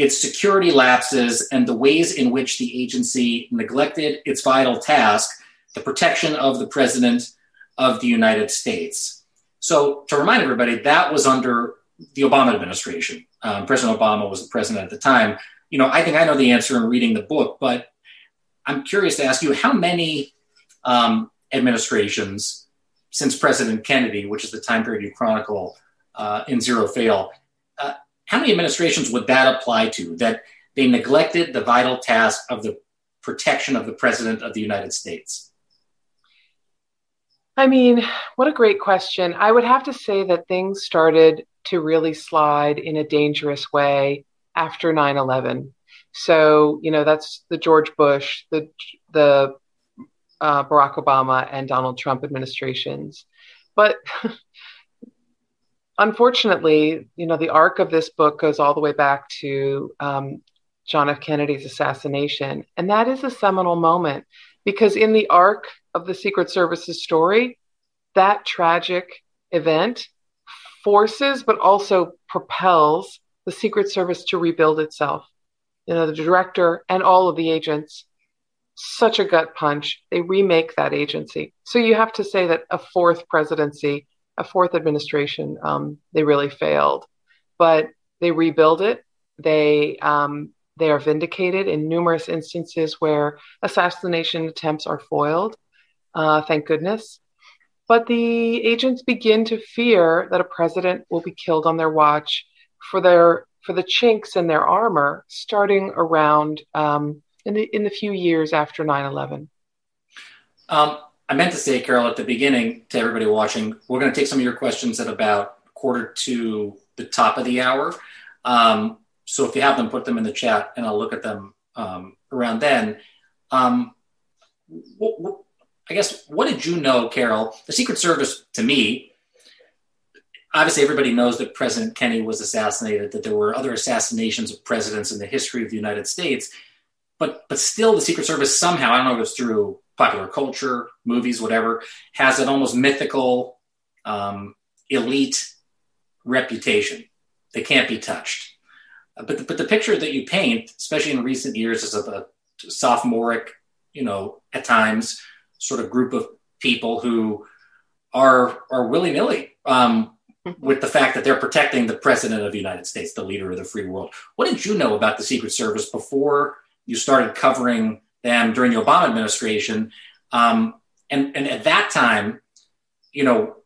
its 0.00 0.18
security 0.18 0.70
lapses, 0.70 1.46
and 1.52 1.66
the 1.66 1.76
ways 1.76 2.14
in 2.14 2.30
which 2.30 2.58
the 2.58 2.82
agency 2.82 3.48
neglected 3.50 4.20
its 4.24 4.40
vital 4.40 4.78
task, 4.78 5.30
the 5.74 5.80
protection 5.82 6.34
of 6.36 6.58
the 6.58 6.66
President 6.66 7.28
of 7.76 8.00
the 8.00 8.06
United 8.06 8.50
States. 8.50 9.24
So, 9.58 10.06
to 10.08 10.16
remind 10.16 10.42
everybody, 10.42 10.78
that 10.78 11.12
was 11.12 11.26
under 11.26 11.74
the 12.14 12.22
Obama 12.22 12.54
administration. 12.54 13.26
Um, 13.42 13.66
president 13.66 14.00
Obama 14.00 14.30
was 14.30 14.42
the 14.42 14.48
president 14.48 14.84
at 14.84 14.90
the 14.90 14.96
time. 14.96 15.38
You 15.68 15.78
know, 15.78 15.90
I 15.92 16.02
think 16.02 16.16
I 16.16 16.24
know 16.24 16.34
the 16.34 16.50
answer 16.50 16.78
in 16.78 16.84
reading 16.84 17.12
the 17.12 17.22
book, 17.22 17.58
but 17.60 17.88
I'm 18.70 18.84
curious 18.84 19.16
to 19.16 19.24
ask 19.24 19.42
you 19.42 19.52
how 19.52 19.72
many 19.72 20.32
um, 20.84 21.32
administrations 21.52 22.68
since 23.10 23.36
President 23.36 23.82
Kennedy, 23.82 24.26
which 24.26 24.44
is 24.44 24.52
the 24.52 24.60
time 24.60 24.84
period 24.84 25.02
you 25.02 25.12
chronicle 25.12 25.76
uh, 26.14 26.44
in 26.46 26.60
Zero 26.60 26.86
Fail, 26.86 27.32
uh, 27.78 27.94
how 28.26 28.38
many 28.38 28.52
administrations 28.52 29.10
would 29.10 29.26
that 29.26 29.56
apply 29.56 29.88
to? 29.88 30.16
That 30.18 30.44
they 30.76 30.86
neglected 30.86 31.52
the 31.52 31.62
vital 31.62 31.98
task 31.98 32.44
of 32.48 32.62
the 32.62 32.78
protection 33.22 33.74
of 33.74 33.86
the 33.86 33.92
President 33.92 34.40
of 34.40 34.54
the 34.54 34.60
United 34.60 34.92
States? 34.92 35.50
I 37.56 37.66
mean, 37.66 38.04
what 38.36 38.46
a 38.46 38.52
great 38.52 38.78
question. 38.78 39.34
I 39.34 39.50
would 39.50 39.64
have 39.64 39.82
to 39.84 39.92
say 39.92 40.22
that 40.28 40.46
things 40.46 40.84
started 40.84 41.44
to 41.64 41.80
really 41.80 42.14
slide 42.14 42.78
in 42.78 42.96
a 42.96 43.04
dangerous 43.04 43.72
way 43.72 44.24
after 44.54 44.92
9 44.92 45.16
11. 45.16 45.74
So, 46.12 46.80
you 46.82 46.90
know, 46.90 47.04
that's 47.04 47.44
the 47.50 47.58
George 47.58 47.94
Bush, 47.96 48.44
the, 48.50 48.68
the 49.12 49.54
uh, 50.40 50.64
Barack 50.64 50.94
Obama, 50.94 51.48
and 51.50 51.68
Donald 51.68 51.98
Trump 51.98 52.24
administrations. 52.24 53.26
But 53.76 53.96
unfortunately, 55.98 57.08
you 57.16 57.26
know, 57.26 57.36
the 57.36 57.50
arc 57.50 57.78
of 57.78 57.90
this 57.90 58.10
book 58.10 58.40
goes 58.40 58.58
all 58.58 58.74
the 58.74 58.80
way 58.80 58.92
back 58.92 59.28
to 59.40 59.92
um, 60.00 60.42
John 60.86 61.08
F. 61.08 61.20
Kennedy's 61.20 61.64
assassination. 61.64 62.64
And 62.76 62.90
that 62.90 63.06
is 63.06 63.22
a 63.22 63.30
seminal 63.30 63.76
moment 63.76 64.24
because 64.64 64.96
in 64.96 65.12
the 65.12 65.28
arc 65.28 65.66
of 65.94 66.06
the 66.06 66.14
Secret 66.14 66.50
Service's 66.50 67.02
story, 67.02 67.58
that 68.14 68.44
tragic 68.44 69.22
event 69.52 70.08
forces 70.82 71.42
but 71.42 71.58
also 71.58 72.12
propels 72.28 73.20
the 73.46 73.52
Secret 73.52 73.90
Service 73.90 74.24
to 74.24 74.38
rebuild 74.38 74.80
itself. 74.80 75.26
You 75.86 75.94
know, 75.94 76.06
the 76.06 76.14
director 76.14 76.84
and 76.88 77.02
all 77.02 77.28
of 77.28 77.36
the 77.36 77.50
agents, 77.50 78.04
such 78.74 79.18
a 79.18 79.24
gut 79.24 79.54
punch. 79.54 80.02
They 80.10 80.20
remake 80.20 80.76
that 80.76 80.94
agency. 80.94 81.52
So 81.64 81.78
you 81.78 81.94
have 81.94 82.12
to 82.14 82.24
say 82.24 82.46
that 82.48 82.64
a 82.70 82.78
fourth 82.78 83.28
presidency, 83.28 84.06
a 84.36 84.44
fourth 84.44 84.74
administration, 84.74 85.58
um, 85.62 85.98
they 86.12 86.22
really 86.22 86.50
failed. 86.50 87.06
But 87.58 87.88
they 88.20 88.30
rebuild 88.30 88.80
it. 88.80 89.04
They 89.38 89.96
um, 90.00 90.50
they 90.76 90.90
are 90.90 90.98
vindicated 90.98 91.68
in 91.68 91.88
numerous 91.88 92.28
instances 92.28 92.96
where 93.00 93.38
assassination 93.62 94.46
attempts 94.46 94.86
are 94.86 94.98
foiled. 94.98 95.56
Uh, 96.14 96.42
thank 96.42 96.66
goodness. 96.66 97.20
But 97.86 98.06
the 98.06 98.64
agents 98.64 99.02
begin 99.02 99.44
to 99.46 99.60
fear 99.60 100.28
that 100.30 100.40
a 100.40 100.44
president 100.44 101.04
will 101.10 101.20
be 101.20 101.34
killed 101.34 101.66
on 101.66 101.76
their 101.76 101.90
watch 101.90 102.46
for 102.90 103.00
their 103.00 103.46
for 103.62 103.72
the 103.72 103.82
chinks 103.82 104.36
in 104.36 104.46
their 104.46 104.66
armor, 104.66 105.24
starting 105.28 105.92
around 105.94 106.62
um, 106.74 107.22
in 107.44 107.54
the 107.54 107.62
in 107.62 107.84
the 107.84 107.90
few 107.90 108.12
years 108.12 108.52
after 108.52 108.84
9/11. 108.84 109.48
Um, 110.68 110.98
I 111.28 111.34
meant 111.34 111.52
to 111.52 111.58
say, 111.58 111.80
Carol, 111.80 112.06
at 112.06 112.16
the 112.16 112.24
beginning 112.24 112.86
to 112.90 112.98
everybody 112.98 113.26
watching, 113.26 113.76
we're 113.88 114.00
going 114.00 114.12
to 114.12 114.18
take 114.18 114.28
some 114.28 114.38
of 114.38 114.44
your 114.44 114.56
questions 114.56 114.98
at 115.00 115.06
about 115.06 115.58
quarter 115.74 116.12
to 116.12 116.76
the 116.96 117.04
top 117.04 117.38
of 117.38 117.44
the 117.44 117.60
hour. 117.60 117.94
Um, 118.44 118.98
so 119.24 119.48
if 119.48 119.54
you 119.54 119.62
have 119.62 119.76
them, 119.76 119.90
put 119.90 120.04
them 120.04 120.18
in 120.18 120.24
the 120.24 120.32
chat, 120.32 120.72
and 120.76 120.84
I'll 120.84 120.98
look 120.98 121.12
at 121.12 121.22
them 121.22 121.54
um, 121.76 122.16
around 122.32 122.60
then. 122.60 122.98
Um, 123.50 123.94
I 125.88 125.94
guess, 125.94 126.28
what 126.28 126.48
did 126.48 126.64
you 126.64 126.76
know, 126.76 127.08
Carol? 127.08 127.54
The 127.66 127.72
Secret 127.72 127.98
Service, 127.98 128.44
to 128.54 128.62
me, 128.62 129.09
obviously 130.52 130.82
everybody 130.82 131.12
knows 131.12 131.38
that 131.38 131.54
President 131.54 131.94
Kennedy 131.94 132.22
was 132.22 132.40
assassinated, 132.40 133.12
that 133.12 133.22
there 133.22 133.36
were 133.36 133.56
other 133.56 133.72
assassinations 133.72 134.52
of 134.52 134.64
presidents 134.64 135.12
in 135.12 135.18
the 135.18 135.26
history 135.26 135.62
of 135.62 135.70
the 135.70 135.76
United 135.76 136.06
States, 136.06 136.50
but 137.18 137.44
but 137.48 137.58
still 137.58 137.94
the 137.94 138.00
Secret 138.00 138.26
Service 138.26 138.58
somehow, 138.58 138.92
I 138.92 138.98
don't 138.98 139.06
know 139.06 139.14
if 139.14 139.20
it's 139.20 139.36
through 139.36 139.78
popular 139.96 140.26
culture, 140.26 140.88
movies, 141.04 141.40
whatever, 141.40 141.82
has 142.14 142.38
an 142.38 142.48
almost 142.48 142.74
mythical 142.74 143.58
um, 144.04 144.54
elite 144.88 145.54
reputation. 146.24 147.04
They 147.52 147.62
can't 147.62 147.88
be 147.88 147.98
touched. 147.98 148.54
But 149.16 149.38
the, 149.38 149.44
but 149.44 149.58
the 149.58 149.64
picture 149.64 149.96
that 149.96 150.14
you 150.14 150.24
paint, 150.24 150.70
especially 150.78 151.12
in 151.12 151.22
recent 151.22 151.56
years, 151.56 151.82
is 151.82 151.94
of 151.94 152.08
a 152.08 152.26
sophomoric, 152.58 153.52
you 153.92 154.02
know, 154.02 154.40
at 154.52 154.64
times 154.64 155.20
sort 155.58 155.80
of 155.80 155.90
group 155.90 156.14
of 156.14 156.26
people 156.60 157.00
who 157.00 157.46
are 158.12 158.58
are 158.70 158.88
willy 158.88 159.12
nilly 159.12 159.52
um, 159.66 160.16
with 160.58 160.80
the 160.80 160.86
fact 160.86 161.14
that 161.14 161.24
they're 161.24 161.36
protecting 161.36 161.86
the 161.86 161.94
president 161.96 162.42
of 162.42 162.52
the 162.52 162.58
United 162.58 162.86
States, 162.86 163.12
the 163.12 163.24
leader 163.24 163.50
of 163.50 163.58
the 163.58 163.64
free 163.64 163.86
world. 163.86 164.12
What 164.36 164.48
did 164.48 164.64
you 164.64 164.76
know 164.76 164.96
about 164.96 165.16
the 165.16 165.22
Secret 165.22 165.50
Service 165.50 165.88
before 165.88 166.56
you 166.86 166.96
started 166.96 167.34
covering 167.34 168.00
them 168.22 168.52
during 168.52 168.72
the 168.72 168.82
Obama 168.82 169.08
administration? 169.08 169.92
Um, 170.32 170.74
and 171.10 171.36
and 171.36 171.48
at 171.48 171.64
that 171.64 171.90
time, 171.90 172.40
you 173.12 173.24
know, 173.24 173.56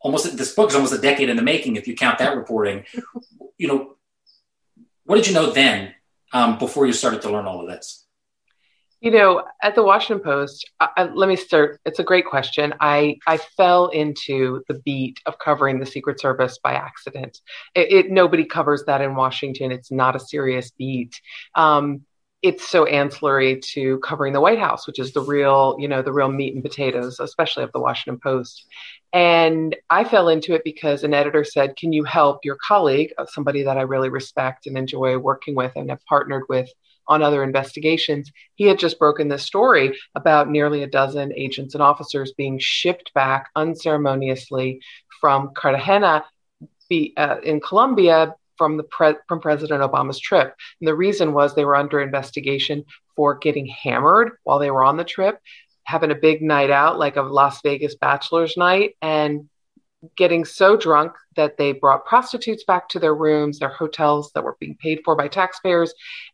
almost 0.00 0.36
this 0.36 0.54
book 0.54 0.70
is 0.70 0.76
almost 0.76 0.94
a 0.94 0.98
decade 0.98 1.28
in 1.28 1.36
the 1.36 1.42
making 1.42 1.76
if 1.76 1.88
you 1.88 1.94
count 1.94 2.18
that 2.18 2.36
reporting. 2.36 2.84
You 3.56 3.68
know, 3.68 3.96
what 5.04 5.16
did 5.16 5.26
you 5.26 5.34
know 5.34 5.50
then 5.50 5.94
um, 6.32 6.58
before 6.58 6.86
you 6.86 6.94
started 6.94 7.20
to 7.20 7.30
learn 7.30 7.44
all 7.44 7.60
of 7.60 7.68
this? 7.68 7.99
You 9.00 9.10
know, 9.10 9.44
at 9.62 9.74
the 9.74 9.82
Washington 9.82 10.22
Post, 10.22 10.70
I, 10.78 11.04
let 11.04 11.28
me 11.28 11.36
start. 11.36 11.80
It's 11.86 11.98
a 11.98 12.04
great 12.04 12.26
question. 12.26 12.74
I 12.80 13.16
I 13.26 13.38
fell 13.38 13.88
into 13.88 14.62
the 14.68 14.74
beat 14.74 15.20
of 15.24 15.38
covering 15.38 15.80
the 15.80 15.86
Secret 15.86 16.20
Service 16.20 16.58
by 16.62 16.74
accident. 16.74 17.40
It, 17.74 17.92
it 17.92 18.10
nobody 18.10 18.44
covers 18.44 18.84
that 18.84 19.00
in 19.00 19.14
Washington. 19.14 19.72
It's 19.72 19.90
not 19.90 20.16
a 20.16 20.20
serious 20.20 20.70
beat. 20.72 21.18
Um, 21.54 22.02
it's 22.42 22.66
so 22.68 22.84
ancillary 22.84 23.60
to 23.72 23.98
covering 24.00 24.32
the 24.34 24.40
White 24.40 24.58
House, 24.58 24.86
which 24.86 24.98
is 24.98 25.12
the 25.12 25.22
real, 25.22 25.76
you 25.78 25.88
know, 25.88 26.02
the 26.02 26.12
real 26.12 26.30
meat 26.30 26.54
and 26.54 26.62
potatoes, 26.62 27.20
especially 27.20 27.64
of 27.64 27.72
the 27.72 27.80
Washington 27.80 28.20
Post. 28.22 28.66
And 29.12 29.76
I 29.88 30.04
fell 30.04 30.28
into 30.28 30.54
it 30.54 30.62
because 30.64 31.04
an 31.04 31.14
editor 31.14 31.44
said, 31.44 31.76
Can 31.76 31.94
you 31.94 32.04
help 32.04 32.44
your 32.44 32.58
colleague, 32.66 33.12
somebody 33.28 33.62
that 33.62 33.78
I 33.78 33.82
really 33.82 34.10
respect 34.10 34.66
and 34.66 34.76
enjoy 34.76 35.16
working 35.16 35.54
with 35.54 35.72
and 35.74 35.88
have 35.88 36.04
partnered 36.06 36.44
with 36.50 36.70
on 37.10 37.22
other 37.22 37.42
investigations, 37.42 38.30
he 38.54 38.64
had 38.64 38.78
just 38.78 38.98
broken 38.98 39.28
this 39.28 39.42
story 39.42 39.98
about 40.14 40.48
nearly 40.48 40.82
a 40.82 40.86
dozen 40.86 41.34
agents 41.34 41.74
and 41.74 41.82
officers 41.82 42.32
being 42.32 42.58
shipped 42.58 43.12
back 43.12 43.50
unceremoniously 43.56 44.80
from 45.20 45.50
Cartagena 45.54 46.24
be, 46.88 47.12
uh, 47.16 47.38
in 47.42 47.60
Colombia 47.60 48.34
from 48.56 48.76
the 48.76 48.84
pre- 48.84 49.16
from 49.26 49.40
President 49.40 49.82
Obama's 49.82 50.20
trip. 50.20 50.54
And 50.80 50.88
the 50.88 50.94
reason 50.94 51.32
was 51.32 51.54
they 51.54 51.64
were 51.64 51.76
under 51.76 52.00
investigation 52.00 52.84
for 53.16 53.34
getting 53.34 53.66
hammered 53.66 54.32
while 54.44 54.58
they 54.58 54.70
were 54.70 54.84
on 54.84 54.96
the 54.96 55.04
trip, 55.04 55.38
having 55.82 56.12
a 56.12 56.14
big 56.14 56.42
night 56.42 56.70
out 56.70 56.98
like 56.98 57.16
a 57.16 57.22
Las 57.22 57.60
Vegas 57.62 57.96
bachelor's 57.96 58.56
night 58.56 58.96
and 59.02 59.48
getting 60.16 60.44
so 60.44 60.76
drunk 60.76 61.12
that 61.36 61.58
they 61.58 61.72
brought 61.72 62.06
prostitutes 62.06 62.64
back 62.64 62.88
to 62.88 62.98
their 62.98 63.14
rooms, 63.14 63.58
their 63.58 63.68
hotels 63.68 64.32
that 64.32 64.44
were 64.44 64.56
being 64.58 64.76
paid 64.76 65.00
for 65.04 65.14
by 65.14 65.28
taxpayers. 65.28 65.92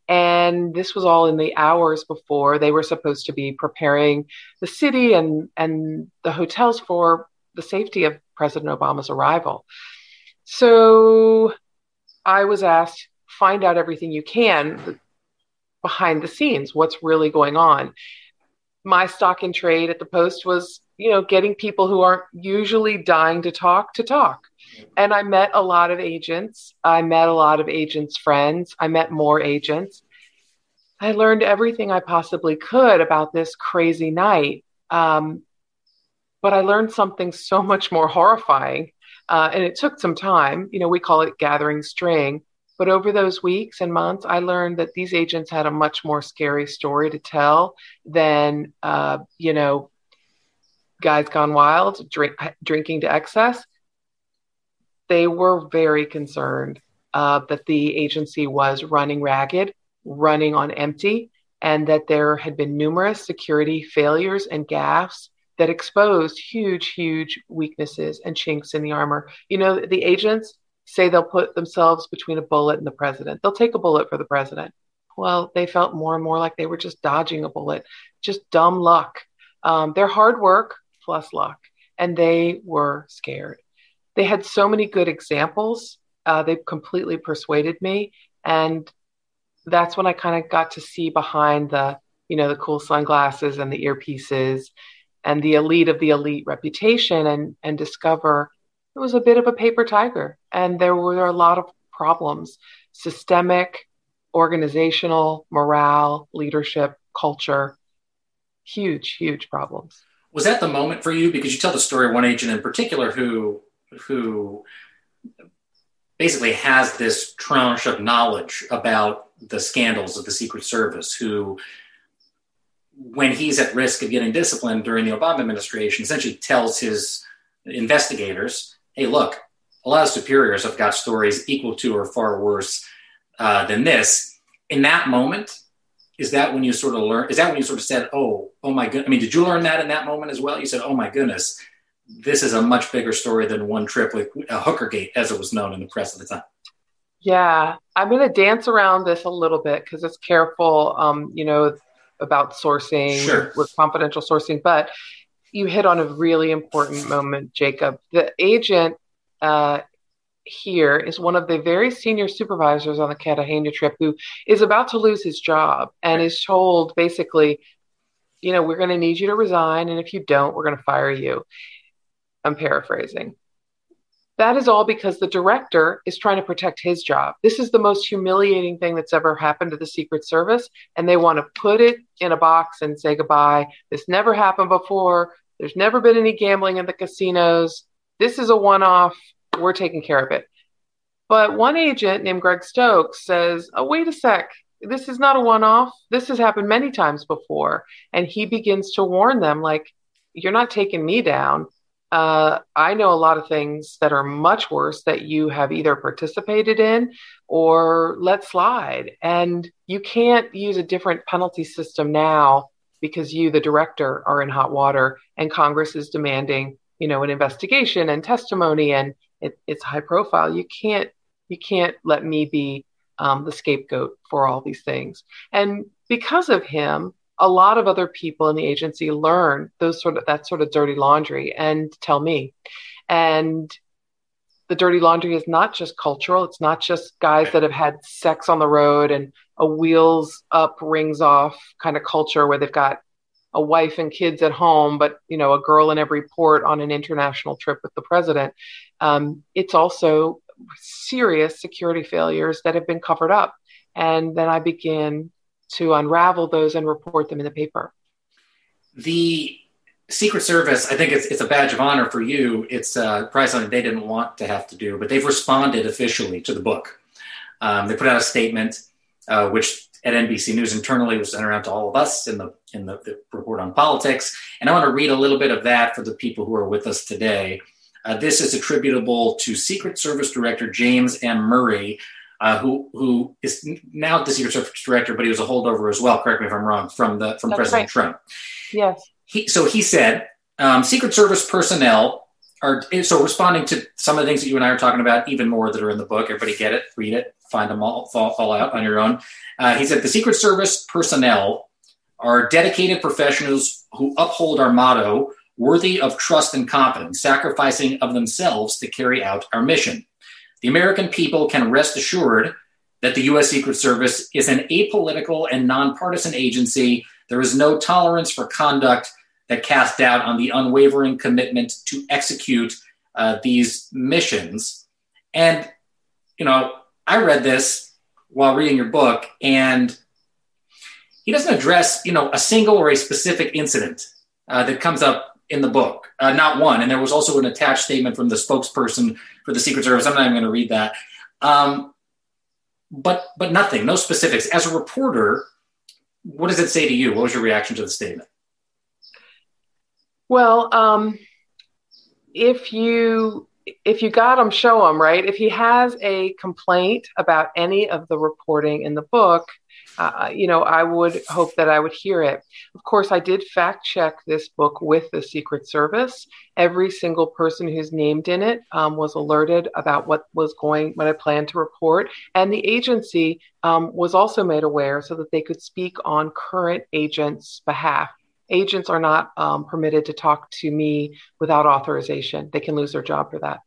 And 0.09 0.75
this 0.75 0.95
was 0.95 1.05
all 1.05 1.27
in 1.27 1.37
the 1.37 1.57
hours 1.57 2.05
before 2.05 2.59
they 2.59 2.71
were 2.71 2.83
supposed 2.83 3.27
to 3.27 3.33
be 3.33 3.53
preparing 3.53 4.27
the 4.61 4.67
city 4.67 5.15
and, 5.15 5.49
and 5.57 6.11
the 6.23 6.33
hotels 6.33 6.79
for 6.79 7.27
the 7.55 7.63
safety 7.63 8.05
of 8.05 8.19
President 8.37 8.79
Obama's 8.79 9.11
arrival. 9.11 9.65
So 10.45 11.55
I 12.25 12.45
was 12.45 12.63
asked, 12.63 13.09
find 13.27 13.65
out 13.65 13.77
everything 13.77 14.13
you 14.13 14.23
can 14.23 15.01
behind 15.83 16.23
the 16.23 16.29
scenes, 16.29 16.75
what's 16.75 17.03
really 17.03 17.31
going 17.31 17.57
on. 17.57 17.95
My 18.85 19.07
stock 19.07 19.43
in 19.43 19.53
trade 19.53 19.91
at 19.91 19.99
the 19.99 20.05
Post 20.05 20.47
was 20.47 20.81
you 20.97 21.11
know, 21.11 21.23
getting 21.23 21.55
people 21.55 21.89
who 21.89 22.01
aren't 22.01 22.23
usually 22.33 22.99
dying 22.99 23.43
to 23.43 23.53
talk 23.53 23.95
to 23.95 24.03
talk. 24.03 24.47
And 24.97 25.13
I 25.13 25.23
met 25.23 25.51
a 25.55 25.63
lot 25.63 25.91
of 25.91 26.01
agents. 26.01 26.75
I 26.83 27.03
met 27.03 27.29
a 27.29 27.35
lot 27.35 27.61
of 27.61 27.69
agents' 27.69 28.17
friends. 28.17 28.75
I 28.79 28.89
met 28.89 29.11
more 29.11 29.41
agents. 29.41 30.03
I 30.99 31.13
learned 31.13 31.43
everything 31.43 31.91
I 31.93 32.01
possibly 32.01 32.57
could 32.57 33.01
about 33.01 33.33
this 33.33 33.55
crazy 33.55 34.11
night. 34.11 34.65
Um, 34.91 35.43
but 36.43 36.55
I 36.55 36.61
learned 36.61 36.93
something 36.93 37.33
so 37.51 37.63
much 37.63 37.93
more 37.93 38.09
horrifying. 38.09 38.93
Uh, 39.29 39.51
and 39.53 39.63
it 39.63 39.75
took 39.75 39.99
some 39.99 40.15
time. 40.15 40.69
You 40.73 40.81
know, 40.81 40.89
we 40.89 41.01
call 41.01 41.23
it 41.23 41.39
gathering 41.39 41.83
string. 41.83 42.43
But 42.79 42.89
over 42.89 43.11
those 43.11 43.43
weeks 43.43 43.81
and 43.81 43.93
months, 43.93 44.27
I 44.27 44.41
learned 44.41 44.79
that 44.79 44.93
these 44.95 45.15
agents 45.15 45.51
had 45.51 45.65
a 45.65 45.71
much 45.71 46.05
more 46.05 46.21
scary 46.21 46.67
story 46.67 47.11
to 47.11 47.19
tell 47.19 47.75
than, 48.05 48.75
uh, 48.83 49.19
you 49.39 49.55
know, 49.55 49.91
Guys 51.03 51.29
Gone 51.29 51.53
Wild, 51.53 52.09
drink, 52.11 52.35
drinking 52.63 53.03
to 53.03 53.13
excess, 53.13 53.65
they 55.09 55.27
were 55.27 55.69
very 55.69 56.07
concerned 56.07 56.81
uh, 57.15 57.41
that 57.49 57.67
the 57.67 57.97
agency 57.97 58.47
was 58.47 58.85
running 58.85 59.23
ragged, 59.23 59.73
running 60.05 60.55
on 60.55 60.71
empty, 60.71 61.31
and 61.63 61.87
that 61.89 62.07
there 62.07 62.37
had 62.37 62.57
been 62.57 62.77
numerous 62.77 63.25
security 63.25 63.83
failures 63.83 64.47
and 64.47 64.69
gaffes 64.69 65.29
that 65.59 65.71
exposed 65.71 66.39
huge, 66.39 66.93
huge 66.93 67.41
weaknesses 67.49 68.21
and 68.25 68.37
chinks 68.37 68.75
in 68.75 68.83
the 68.83 68.93
armor. 68.93 69.29
You 69.49 69.59
know, 69.59 69.81
the 69.81 70.03
agents 70.03 70.55
say 70.85 71.09
they'll 71.09 71.25
put 71.25 71.55
themselves 71.55 72.07
between 72.09 72.39
a 72.39 72.43
bullet 72.43 72.79
and 72.79 72.87
the 72.87 72.91
president. 72.91 73.41
They'll 73.43 73.53
take 73.53 73.75
a 73.75 73.79
bullet 73.79 74.09
for 74.09 74.19
the 74.19 74.25
president. 74.25 74.73
Well, 75.17 75.51
they 75.55 75.67
felt 75.67 75.95
more 75.95 76.15
and 76.15 76.23
more 76.23 76.39
like 76.39 76.57
they 76.57 76.67
were 76.67 76.77
just 76.77 77.01
dodging 77.01 77.45
a 77.45 77.49
bullet, 77.49 77.85
just 78.23 78.49
dumb 78.51 78.79
luck. 78.79 79.23
Um, 79.63 79.95
their 79.95 80.07
hard 80.07 80.41
work 80.41 80.77
plus 81.07 81.33
luck. 81.33 81.59
And 81.97 82.15
they 82.15 82.61
were 82.65 83.07
scared. 83.09 83.59
They 84.17 84.25
had 84.25 84.45
so 84.45 84.69
many 84.69 84.87
good 84.87 85.09
examples. 85.09 85.99
Uh, 86.27 86.43
they 86.43 86.57
completely 86.57 87.17
persuaded 87.17 87.77
me. 87.81 88.13
And 88.45 88.91
that's 89.65 89.97
when 89.97 90.07
I 90.07 90.13
kind 90.13 90.45
of 90.45 90.51
got 90.51 90.73
to 90.73 90.81
see 90.81 91.09
behind 91.11 91.71
the, 91.71 91.99
you 92.29 92.37
know, 92.37 92.49
the 92.49 92.57
cool 92.57 92.81
sunglasses 92.81 93.59
and 93.59 93.73
the 93.73 93.85
earpieces 93.85 94.67
and 95.25 95.43
the 95.43 95.55
elite 95.55 95.89
of 95.89 95.99
the 96.01 96.11
elite 96.11 96.45
reputation 96.47 97.27
and, 97.27 97.57
and 97.63 97.79
discover 97.79 98.51
it 98.95 98.99
was 98.99 99.15
a 99.15 99.21
bit 99.21 99.39
of 99.39 99.47
a 99.47 99.53
paper 99.53 99.85
tiger. 99.85 100.39
And 100.53 100.79
there 100.79 100.95
were 100.95 101.27
a 101.27 101.33
lot 101.33 101.59
of 101.59 101.71
problems 101.93 102.59
systemic, 102.93 103.87
organizational, 104.35 105.47
morale, 105.51 106.29
leadership, 106.33 106.95
culture, 107.19 107.77
huge, 108.65 109.17
huge 109.17 109.51
problems 109.51 110.03
was 110.37 110.45
that 110.45 110.61
the 110.61 110.69
moment 110.69 111.03
for 111.03 111.13
you? 111.13 111.33
Because 111.33 111.55
you 111.55 111.59
tell 111.59 111.73
the 111.73 111.81
story 111.81 112.07
of 112.07 112.13
one 112.13 112.27
agent 112.27 112.53
in 112.53 112.61
particular 112.61 113.11
who 113.11 113.63
who 114.03 114.65
basically 116.19 116.53
has 116.53 116.99
this 116.99 117.35
tranche 117.35 117.87
of 117.87 118.03
knowledge 118.03 118.65
about 118.71 119.31
the 119.41 119.59
scandals 119.59 120.19
of 120.19 120.27
the 120.27 120.31
Secret 120.31 120.63
Service, 120.63 121.15
who 121.15 121.59
when 122.99 123.33
he's 123.33 123.59
at 123.59 123.75
risk 123.75 124.03
of 124.03 124.11
getting 124.11 124.31
disciplined 124.31 124.85
during 124.85 125.07
the 125.07 125.17
Obama 125.17 125.41
administration, 125.41 126.03
essentially 126.03 126.35
tells 126.35 126.79
his 126.79 127.25
investigators, 127.65 128.77
hey, 128.93 129.07
look, 129.07 129.39
a 129.87 129.89
lot 129.89 130.03
of 130.03 130.11
superiors 130.11 130.65
have 130.65 130.77
got 130.77 130.95
stories 130.95 131.49
equal 131.49 131.75
to 131.77 131.97
or 131.97 132.05
far 132.05 132.43
worse 132.43 132.85
uh, 133.39 133.65
than 133.67 133.85
this. 133.85 134.39
In 134.69 134.83
that 134.83 135.09
moment, 135.09 135.61
is 136.19 136.31
that 136.31 136.55
when 136.55 136.65
you 136.65 136.73
sort 136.73 136.95
of 136.95 137.03
learn? 137.03 137.29
Is 137.31 137.37
that 137.37 137.49
when 137.49 137.57
you 137.57 137.63
sort 137.63 137.79
of 137.79 137.85
said, 137.85 138.09
"Oh, 138.13 138.51
oh 138.63 138.73
my 138.73 138.87
goodness"? 138.87 139.07
I 139.07 139.11
mean, 139.11 139.21
did 139.21 139.35
you 139.35 139.45
learn 139.45 139.63
that 139.65 139.81
in 139.81 139.89
that 139.89 140.07
moment 140.07 140.31
as 140.31 140.41
well? 140.41 140.59
You 140.59 140.67
said, 140.67 140.81
"Oh 140.83 140.95
my 140.95 141.11
goodness, 141.11 141.61
this 142.09 142.43
is 142.43 142.53
a 142.53 142.63
much 142.63 142.91
bigger 142.93 143.13
story 143.13 143.47
than 143.47 143.67
one 143.67 143.87
trip 143.87 144.15
with 144.15 144.29
a 144.49 144.61
Hookergate, 144.61 145.11
as 145.15 145.31
it 145.31 145.39
was 145.39 145.53
known 145.53 145.73
in 145.73 145.81
the 145.81 145.87
press 145.87 146.15
at 146.15 146.21
the 146.21 146.27
time." 146.27 146.45
Yeah, 147.21 147.77
I'm 147.95 148.09
going 148.09 148.27
to 148.27 148.33
dance 148.33 148.69
around 148.69 149.05
this 149.05 149.25
a 149.25 149.31
little 149.31 149.59
bit 149.59 149.85
because 149.85 150.05
it's 150.05 150.17
careful, 150.17 150.95
um, 150.97 151.33
you 151.35 151.45
know, 151.45 151.77
about 152.21 152.53
sourcing 152.53 153.19
sure. 153.19 153.53
with 153.57 153.75
confidential 153.77 154.23
sourcing. 154.23 154.63
But 154.63 154.91
you 155.53 155.67
hit 155.67 155.87
on 155.87 155.99
a 155.99 156.05
really 156.05 156.51
important 156.51 157.09
moment, 157.09 157.53
Jacob. 157.53 157.99
The 158.13 158.33
agent 158.39 158.97
uh, 159.43 159.81
here 160.47 160.97
is 160.97 161.19
one 161.19 161.37
of 161.37 161.49
the 161.49 161.59
very 161.59 161.91
senior 161.91 162.29
supervisors 162.29 163.01
on 163.01 163.09
the 163.09 163.15
Cartagena 163.15 163.73
trip 163.73 163.97
who 163.99 164.17
is 164.47 164.63
about 164.63 164.89
to 164.89 164.99
lose 164.99 165.23
his 165.23 165.41
job 165.41 165.91
and 166.03 166.23
is 166.23 166.43
told 166.43 166.95
basically, 166.95 167.61
you 168.41 168.53
know, 168.53 168.63
we're 168.63 168.77
going 168.77 168.91
to 168.91 168.99
need 168.99 169.19
you 169.19 169.27
to 169.27 169.35
resign. 169.35 169.89
And 169.89 169.99
if 169.99 170.13
you 170.13 170.25
don't, 170.25 170.55
we're 170.55 170.65
going 170.65 170.77
to 170.77 170.83
fire 170.85 171.11
you. 171.11 171.45
I'm 172.45 172.55
paraphrasing. 172.55 173.35
That 174.39 174.57
is 174.57 174.69
all 174.69 174.85
because 174.85 175.19
the 175.19 175.27
director 175.27 176.03
is 176.07 176.19
trying 176.19 176.37
to 176.37 176.43
protect 176.43 176.81
his 176.81 177.03
job. 177.03 177.35
This 177.43 177.59
is 177.59 177.71
the 177.71 177.79
most 177.79 178.07
humiliating 178.07 178.79
thing 178.79 178.95
that's 178.95 179.15
ever 179.15 179.35
happened 179.35 179.71
to 179.73 179.79
the 179.79 179.87
Secret 179.87 180.27
Service. 180.27 180.69
And 180.95 181.09
they 181.09 181.17
want 181.17 181.39
to 181.39 181.61
put 181.61 181.81
it 181.81 181.97
in 182.21 182.33
a 182.33 182.37
box 182.37 182.83
and 182.83 183.01
say 183.01 183.17
goodbye. 183.17 183.67
This 183.91 184.05
never 184.09 184.35
happened 184.35 184.69
before. 184.69 185.33
There's 185.59 185.75
never 185.75 186.01
been 186.01 186.19
any 186.19 186.37
gambling 186.37 186.77
in 186.77 186.87
the 186.87 186.93
casinos. 186.93 187.85
This 188.21 188.39
is 188.39 188.51
a 188.51 188.57
one 188.57 188.83
off 188.83 189.17
we're 189.61 189.73
taking 189.73 190.03
care 190.03 190.25
of 190.25 190.33
it. 190.33 190.47
But 191.29 191.57
one 191.57 191.77
agent 191.77 192.23
named 192.23 192.41
Greg 192.41 192.63
Stokes 192.63 193.25
says, 193.25 193.71
oh, 193.75 193.87
wait 193.87 194.09
a 194.09 194.13
sec. 194.13 194.51
This 194.81 195.09
is 195.09 195.19
not 195.19 195.37
a 195.37 195.41
one 195.41 195.65
off. 195.65 195.93
This 196.11 196.29
has 196.29 196.39
happened 196.39 196.69
many 196.69 196.91
times 196.91 197.25
before. 197.25 197.85
And 198.13 198.27
he 198.27 198.47
begins 198.47 198.93
to 198.93 199.05
warn 199.05 199.41
them, 199.41 199.61
like, 199.61 199.91
you're 200.35 200.53
not 200.53 200.71
taking 200.71 201.05
me 201.05 201.23
down. 201.23 201.67
Uh, 202.13 202.61
I 202.77 202.95
know 202.95 203.11
a 203.11 203.15
lot 203.15 203.39
of 203.39 203.49
things 203.49 203.97
that 204.01 204.13
are 204.13 204.23
much 204.23 204.71
worse 204.71 205.03
that 205.05 205.23
you 205.23 205.49
have 205.49 205.73
either 205.73 205.97
participated 205.97 206.79
in 206.79 207.13
or 207.49 208.17
let 208.21 208.45
slide. 208.45 209.13
And 209.23 209.69
you 209.87 209.99
can't 209.99 210.55
use 210.55 210.77
a 210.77 210.83
different 210.83 211.27
penalty 211.27 211.65
system 211.65 212.13
now 212.13 212.69
because 213.01 213.35
you, 213.35 213.51
the 213.51 213.61
director, 213.61 214.23
are 214.27 214.41
in 214.43 214.49
hot 214.49 214.71
water 214.71 215.19
and 215.37 215.51
Congress 215.51 215.97
is 215.97 216.11
demanding, 216.11 216.79
you 216.99 217.09
know, 217.09 217.25
an 217.25 217.31
investigation 217.31 218.09
and 218.09 218.23
testimony 218.23 218.93
and 218.93 219.15
it, 219.41 219.59
it's 219.67 219.83
high 219.85 220.01
profile. 220.01 220.55
You 220.55 220.65
can't 220.65 221.11
you 221.49 221.59
can't 221.59 221.95
let 222.05 222.25
me 222.25 222.47
be 222.47 222.85
um, 223.19 223.45
the 223.45 223.53
scapegoat 223.53 224.19
for 224.29 224.47
all 224.47 224.61
these 224.61 224.83
things. 224.83 225.25
And 225.53 225.87
because 226.09 226.49
of 226.49 226.65
him, 226.65 227.15
a 227.39 227.49
lot 227.49 227.79
of 227.79 227.87
other 227.87 228.07
people 228.07 228.49
in 228.49 228.57
the 228.57 228.67
agency 228.67 229.11
learn 229.11 229.71
those 229.79 230.01
sort 230.01 230.17
of 230.17 230.25
that 230.27 230.47
sort 230.47 230.63
of 230.63 230.71
dirty 230.71 230.95
laundry 230.95 231.55
and 231.55 231.93
tell 232.01 232.21
me. 232.21 232.55
And 233.09 233.71
the 234.69 234.75
dirty 234.75 234.99
laundry 234.99 235.35
is 235.35 235.47
not 235.47 235.75
just 235.75 235.97
cultural. 235.97 236.45
It's 236.45 236.61
not 236.61 236.81
just 236.81 237.19
guys 237.21 237.53
that 237.53 237.63
have 237.63 237.73
had 237.73 238.05
sex 238.05 238.49
on 238.49 238.59
the 238.59 238.67
road 238.67 239.11
and 239.11 239.33
a 239.59 239.67
wheels 239.67 240.43
up, 240.51 240.79
rings 240.81 241.21
off 241.21 241.57
kind 241.81 241.97
of 241.97 242.03
culture 242.05 242.47
where 242.47 242.59
they've 242.59 242.73
got 242.73 242.99
a 243.57 243.61
wife 243.61 243.99
and 243.99 244.13
kids 244.13 244.43
at 244.43 244.53
home, 244.53 244.99
but 244.99 245.19
you 245.29 245.39
know, 245.39 245.55
a 245.55 245.61
girl 245.61 245.91
in 245.91 245.99
every 245.99 246.23
port 246.23 246.63
on 246.63 246.81
an 246.81 246.91
international 246.91 247.57
trip 247.57 247.81
with 247.83 247.95
the 247.95 248.03
president. 248.03 248.53
Um, 249.01 249.43
it's 249.55 249.75
also 249.75 250.41
serious 250.77 251.61
security 251.61 252.03
failures 252.03 252.61
that 252.65 252.75
have 252.75 252.87
been 252.87 253.01
covered 253.01 253.31
up. 253.31 253.55
And 253.95 254.37
then 254.37 254.49
I 254.49 254.61
begin 254.61 255.31
to 255.73 255.95
unravel 255.95 256.49
those 256.49 256.75
and 256.75 256.87
report 256.87 257.29
them 257.29 257.41
in 257.41 257.45
the 257.45 257.51
paper. 257.51 257.93
The 258.95 259.59
Secret 260.09 260.43
Service, 260.43 260.91
I 260.93 260.97
think 260.97 261.13
it's, 261.13 261.27
it's 261.27 261.41
a 261.41 261.47
badge 261.47 261.73
of 261.73 261.81
honor 261.81 262.11
for 262.11 262.21
you. 262.21 262.67
It's 262.71 262.97
uh, 262.97 263.27
probably 263.27 263.49
something 263.49 263.71
they 263.71 263.83
didn't 263.83 264.07
want 264.07 264.39
to 264.39 264.47
have 264.47 264.67
to 264.69 264.77
do, 264.77 264.99
but 264.99 265.09
they've 265.09 265.25
responded 265.25 265.87
officially 265.87 266.41
to 266.43 266.55
the 266.55 266.61
book. 266.61 267.01
Um, 267.61 267.89
they 267.89 267.97
put 267.97 268.07
out 268.07 268.17
a 268.17 268.25
statement, 268.25 268.81
uh, 269.29 269.49
which 269.49 269.86
at 270.07 270.15
NBC 270.15 270.55
News 270.55 270.75
internally 270.75 271.19
was 271.19 271.33
sent 271.33 271.45
around 271.45 271.65
to 271.65 271.73
all 271.73 271.89
of 271.89 271.97
us 271.97 272.29
in 272.29 272.39
the 272.39 272.55
in 272.73 272.87
the, 272.87 273.01
the, 273.05 273.19
report 273.33 273.59
on 273.59 273.75
politics. 273.75 274.41
And 274.61 274.71
I 274.71 274.73
want 274.73 274.85
to 274.85 274.93
read 274.93 275.11
a 275.11 275.17
little 275.17 275.39
bit 275.39 275.51
of 275.51 275.65
that 275.65 275.97
for 275.97 276.03
the 276.03 276.15
people 276.15 276.47
who 276.47 276.55
are 276.55 276.69
with 276.69 276.87
us 276.87 277.05
today. 277.05 277.61
Uh, 278.05 278.17
this 278.17 278.41
is 278.41 278.55
attributable 278.55 279.35
to 279.41 279.57
Secret 279.57 279.99
Service 279.99 280.31
Director 280.31 280.71
James 280.71 281.21
M. 281.25 281.39
Murray, 281.39 281.99
uh, 282.41 282.57
who 282.61 282.89
who 282.93 283.37
is 283.43 283.69
now 283.93 284.23
the 284.23 284.31
Secret 284.31 284.53
Service 284.53 284.71
Director, 284.85 285.15
but 285.15 285.25
he 285.25 285.29
was 285.29 285.41
a 285.41 285.45
holdover 285.45 285.91
as 285.91 286.01
well. 286.01 286.23
Correct 286.23 286.41
me 286.41 286.47
if 286.47 286.53
I'm 286.53 286.65
wrong. 286.65 286.89
From 286.89 287.19
the 287.19 287.37
from 287.41 287.51
That's 287.51 287.59
President 287.59 287.83
right. 287.83 287.89
Trump. 287.89 288.19
Yes. 288.73 289.03
He, 289.25 289.49
so 289.49 289.65
he 289.65 289.83
said, 289.83 290.29
um, 290.61 290.85
Secret 290.85 291.15
Service 291.15 291.51
personnel 291.51 292.26
are 292.63 292.83
so 293.03 293.23
responding 293.23 293.65
to 293.67 293.87
some 293.97 294.19
of 294.19 294.25
the 294.25 294.31
things 294.31 294.43
that 294.43 294.49
you 294.49 294.57
and 294.57 294.65
I 294.65 294.71
are 294.71 294.79
talking 294.79 295.01
about, 295.01 295.29
even 295.29 295.49
more 295.49 295.71
that 295.71 295.83
are 295.83 295.91
in 295.91 295.99
the 295.99 296.07
book. 296.07 296.31
Everybody 296.31 296.57
get 296.57 296.73
it, 296.73 296.85
read 296.97 297.13
it, 297.13 297.35
find 297.51 297.71
them 297.71 297.83
all, 297.83 298.07
fall, 298.07 298.33
fall 298.35 298.53
out 298.53 298.73
on 298.73 298.83
your 298.83 298.99
own. 298.99 299.21
Uh, 299.59 299.75
he 299.77 299.85
said 299.85 300.03
the 300.03 300.09
Secret 300.09 300.35
Service 300.35 300.85
personnel 300.85 301.69
are 302.19 302.49
dedicated 302.49 303.03
professionals 303.03 303.87
who 303.93 304.15
uphold 304.17 304.59
our 304.59 304.73
motto 304.73 305.33
worthy 305.59 306.01
of 306.01 306.19
trust 306.19 306.55
and 306.55 306.69
confidence, 306.69 307.21
sacrificing 307.21 307.99
of 308.01 308.15
themselves 308.15 308.79
to 308.79 308.89
carry 308.89 309.23
out 309.23 309.47
our 309.53 309.63
mission. 309.63 310.07
The 310.63 310.69
American 310.69 311.09
people 311.09 311.49
can 311.49 311.71
rest 311.71 311.97
assured 311.97 312.55
that 313.03 313.15
the 313.15 313.23
U.S. 313.23 313.51
Secret 313.51 313.75
Service 313.75 314.29
is 314.35 314.49
an 314.49 314.67
apolitical 314.71 315.47
and 315.51 315.67
nonpartisan 315.67 316.35
agency. 316.35 317.05
There 317.29 317.41
is 317.41 317.57
no 317.57 317.79
tolerance 317.79 318.31
for 318.31 318.47
conduct 318.47 319.11
that 319.49 319.63
cast 319.63 319.99
doubt 319.99 320.23
on 320.23 320.37
the 320.37 320.51
unwavering 320.51 321.19
commitment 321.19 321.73
to 321.87 322.05
execute 322.11 322.75
uh, 323.15 323.39
these 323.43 323.89
missions. 323.93 324.87
And, 325.33 325.71
you 326.39 326.45
know, 326.45 326.73
I 327.07 327.23
read 327.23 327.43
this 327.43 327.93
while 328.29 328.55
reading 328.55 328.77
your 328.77 328.87
book, 328.87 329.27
and 329.41 329.97
he 331.25 331.33
doesn't 331.33 331.55
address, 331.55 332.03
you 332.05 332.13
know, 332.13 332.31
a 332.33 332.39
single 332.39 332.77
or 332.77 332.91
a 332.91 332.97
specific 332.97 333.53
incident 333.55 334.07
uh, 334.49 334.65
that 334.65 334.81
comes 334.81 335.03
up 335.03 335.39
in 335.49 335.61
the 335.61 335.69
book, 335.69 336.09
uh, 336.19 336.33
not 336.33 336.61
one. 336.61 336.83
And 336.83 336.91
there 336.91 337.01
was 337.01 337.13
also 337.13 337.39
an 337.39 337.45
attached 337.45 337.85
statement 337.85 338.17
from 338.17 338.29
the 338.29 338.37
spokesperson 338.37 339.17
for 339.45 339.55
the 339.55 339.61
Secret 339.61 339.85
Service. 339.85 340.07
I'm 340.07 340.15
not 340.15 340.23
even 340.23 340.33
going 340.33 340.45
to 340.45 340.51
read 340.51 340.71
that. 340.71 340.95
Um, 341.41 341.95
but 342.91 343.27
but 343.37 343.53
nothing, 343.53 343.85
no 343.85 343.97
specifics. 343.97 344.47
As 344.47 344.67
a 344.67 344.77
reporter, 344.77 345.45
what 346.23 346.49
does 346.49 346.59
it 346.59 346.69
say 346.69 346.89
to 346.89 346.95
you? 346.95 347.15
What 347.15 347.23
was 347.23 347.35
your 347.35 347.43
reaction 347.43 347.77
to 347.77 347.83
the 347.83 347.91
statement? 347.91 348.29
Well, 350.29 350.75
um, 350.75 351.19
if 352.35 352.73
you 352.73 353.49
if 353.85 354.01
you 354.01 354.11
got 354.11 354.39
him, 354.39 354.51
show 354.51 354.89
him, 354.89 355.01
right? 355.01 355.25
If 355.25 355.37
he 355.37 355.49
has 355.49 355.97
a 356.01 356.35
complaint 356.35 357.09
about 357.19 357.49
any 357.57 357.91
of 357.91 358.07
the 358.09 358.17
reporting 358.17 358.83
in 358.83 358.95
the 358.95 359.03
book, 359.03 359.49
uh, 359.99 360.31
you 360.33 360.47
know, 360.47 360.63
I 360.63 360.83
would 360.83 361.21
hope 361.29 361.55
that 361.57 361.69
I 361.69 361.81
would 361.81 361.93
hear 361.93 362.23
it. 362.23 362.43
Of 362.75 362.85
course, 362.85 363.11
I 363.11 363.19
did 363.19 363.43
fact 363.45 363.85
check 363.85 364.17
this 364.27 364.49
book 364.51 364.81
with 364.81 365.11
the 365.11 365.23
Secret 365.23 365.69
Service. 365.69 366.29
Every 366.57 366.91
single 366.91 367.27
person 367.27 367.67
who's 367.67 367.93
named 367.93 368.29
in 368.29 368.43
it 368.43 368.61
um, 368.73 368.97
was 368.97 369.15
alerted 369.15 369.69
about 369.75 370.07
what 370.07 370.25
was 370.35 370.55
going, 370.61 370.93
what 370.95 371.09
I 371.09 371.13
planned 371.13 371.49
to 371.49 371.59
report. 371.59 372.11
And 372.35 372.53
the 372.53 372.65
agency 372.65 373.41
um, 373.63 373.95
was 373.95 374.15
also 374.15 374.45
made 374.45 374.65
aware 374.65 375.03
so 375.03 375.15
that 375.17 375.31
they 375.33 375.43
could 375.43 375.63
speak 375.63 375.97
on 376.05 376.31
current 376.31 376.85
agents' 376.93 377.63
behalf 377.67 378.11
agents 378.51 378.91
are 378.91 379.01
not 379.01 379.31
um, 379.37 379.65
permitted 379.65 380.07
to 380.07 380.13
talk 380.13 380.51
to 380.51 380.71
me 380.71 381.19
without 381.41 381.67
authorization. 381.67 382.51
They 382.53 382.61
can 382.61 382.75
lose 382.75 382.93
their 382.93 383.03
job 383.03 383.31
for 383.31 383.39
that. 383.41 383.61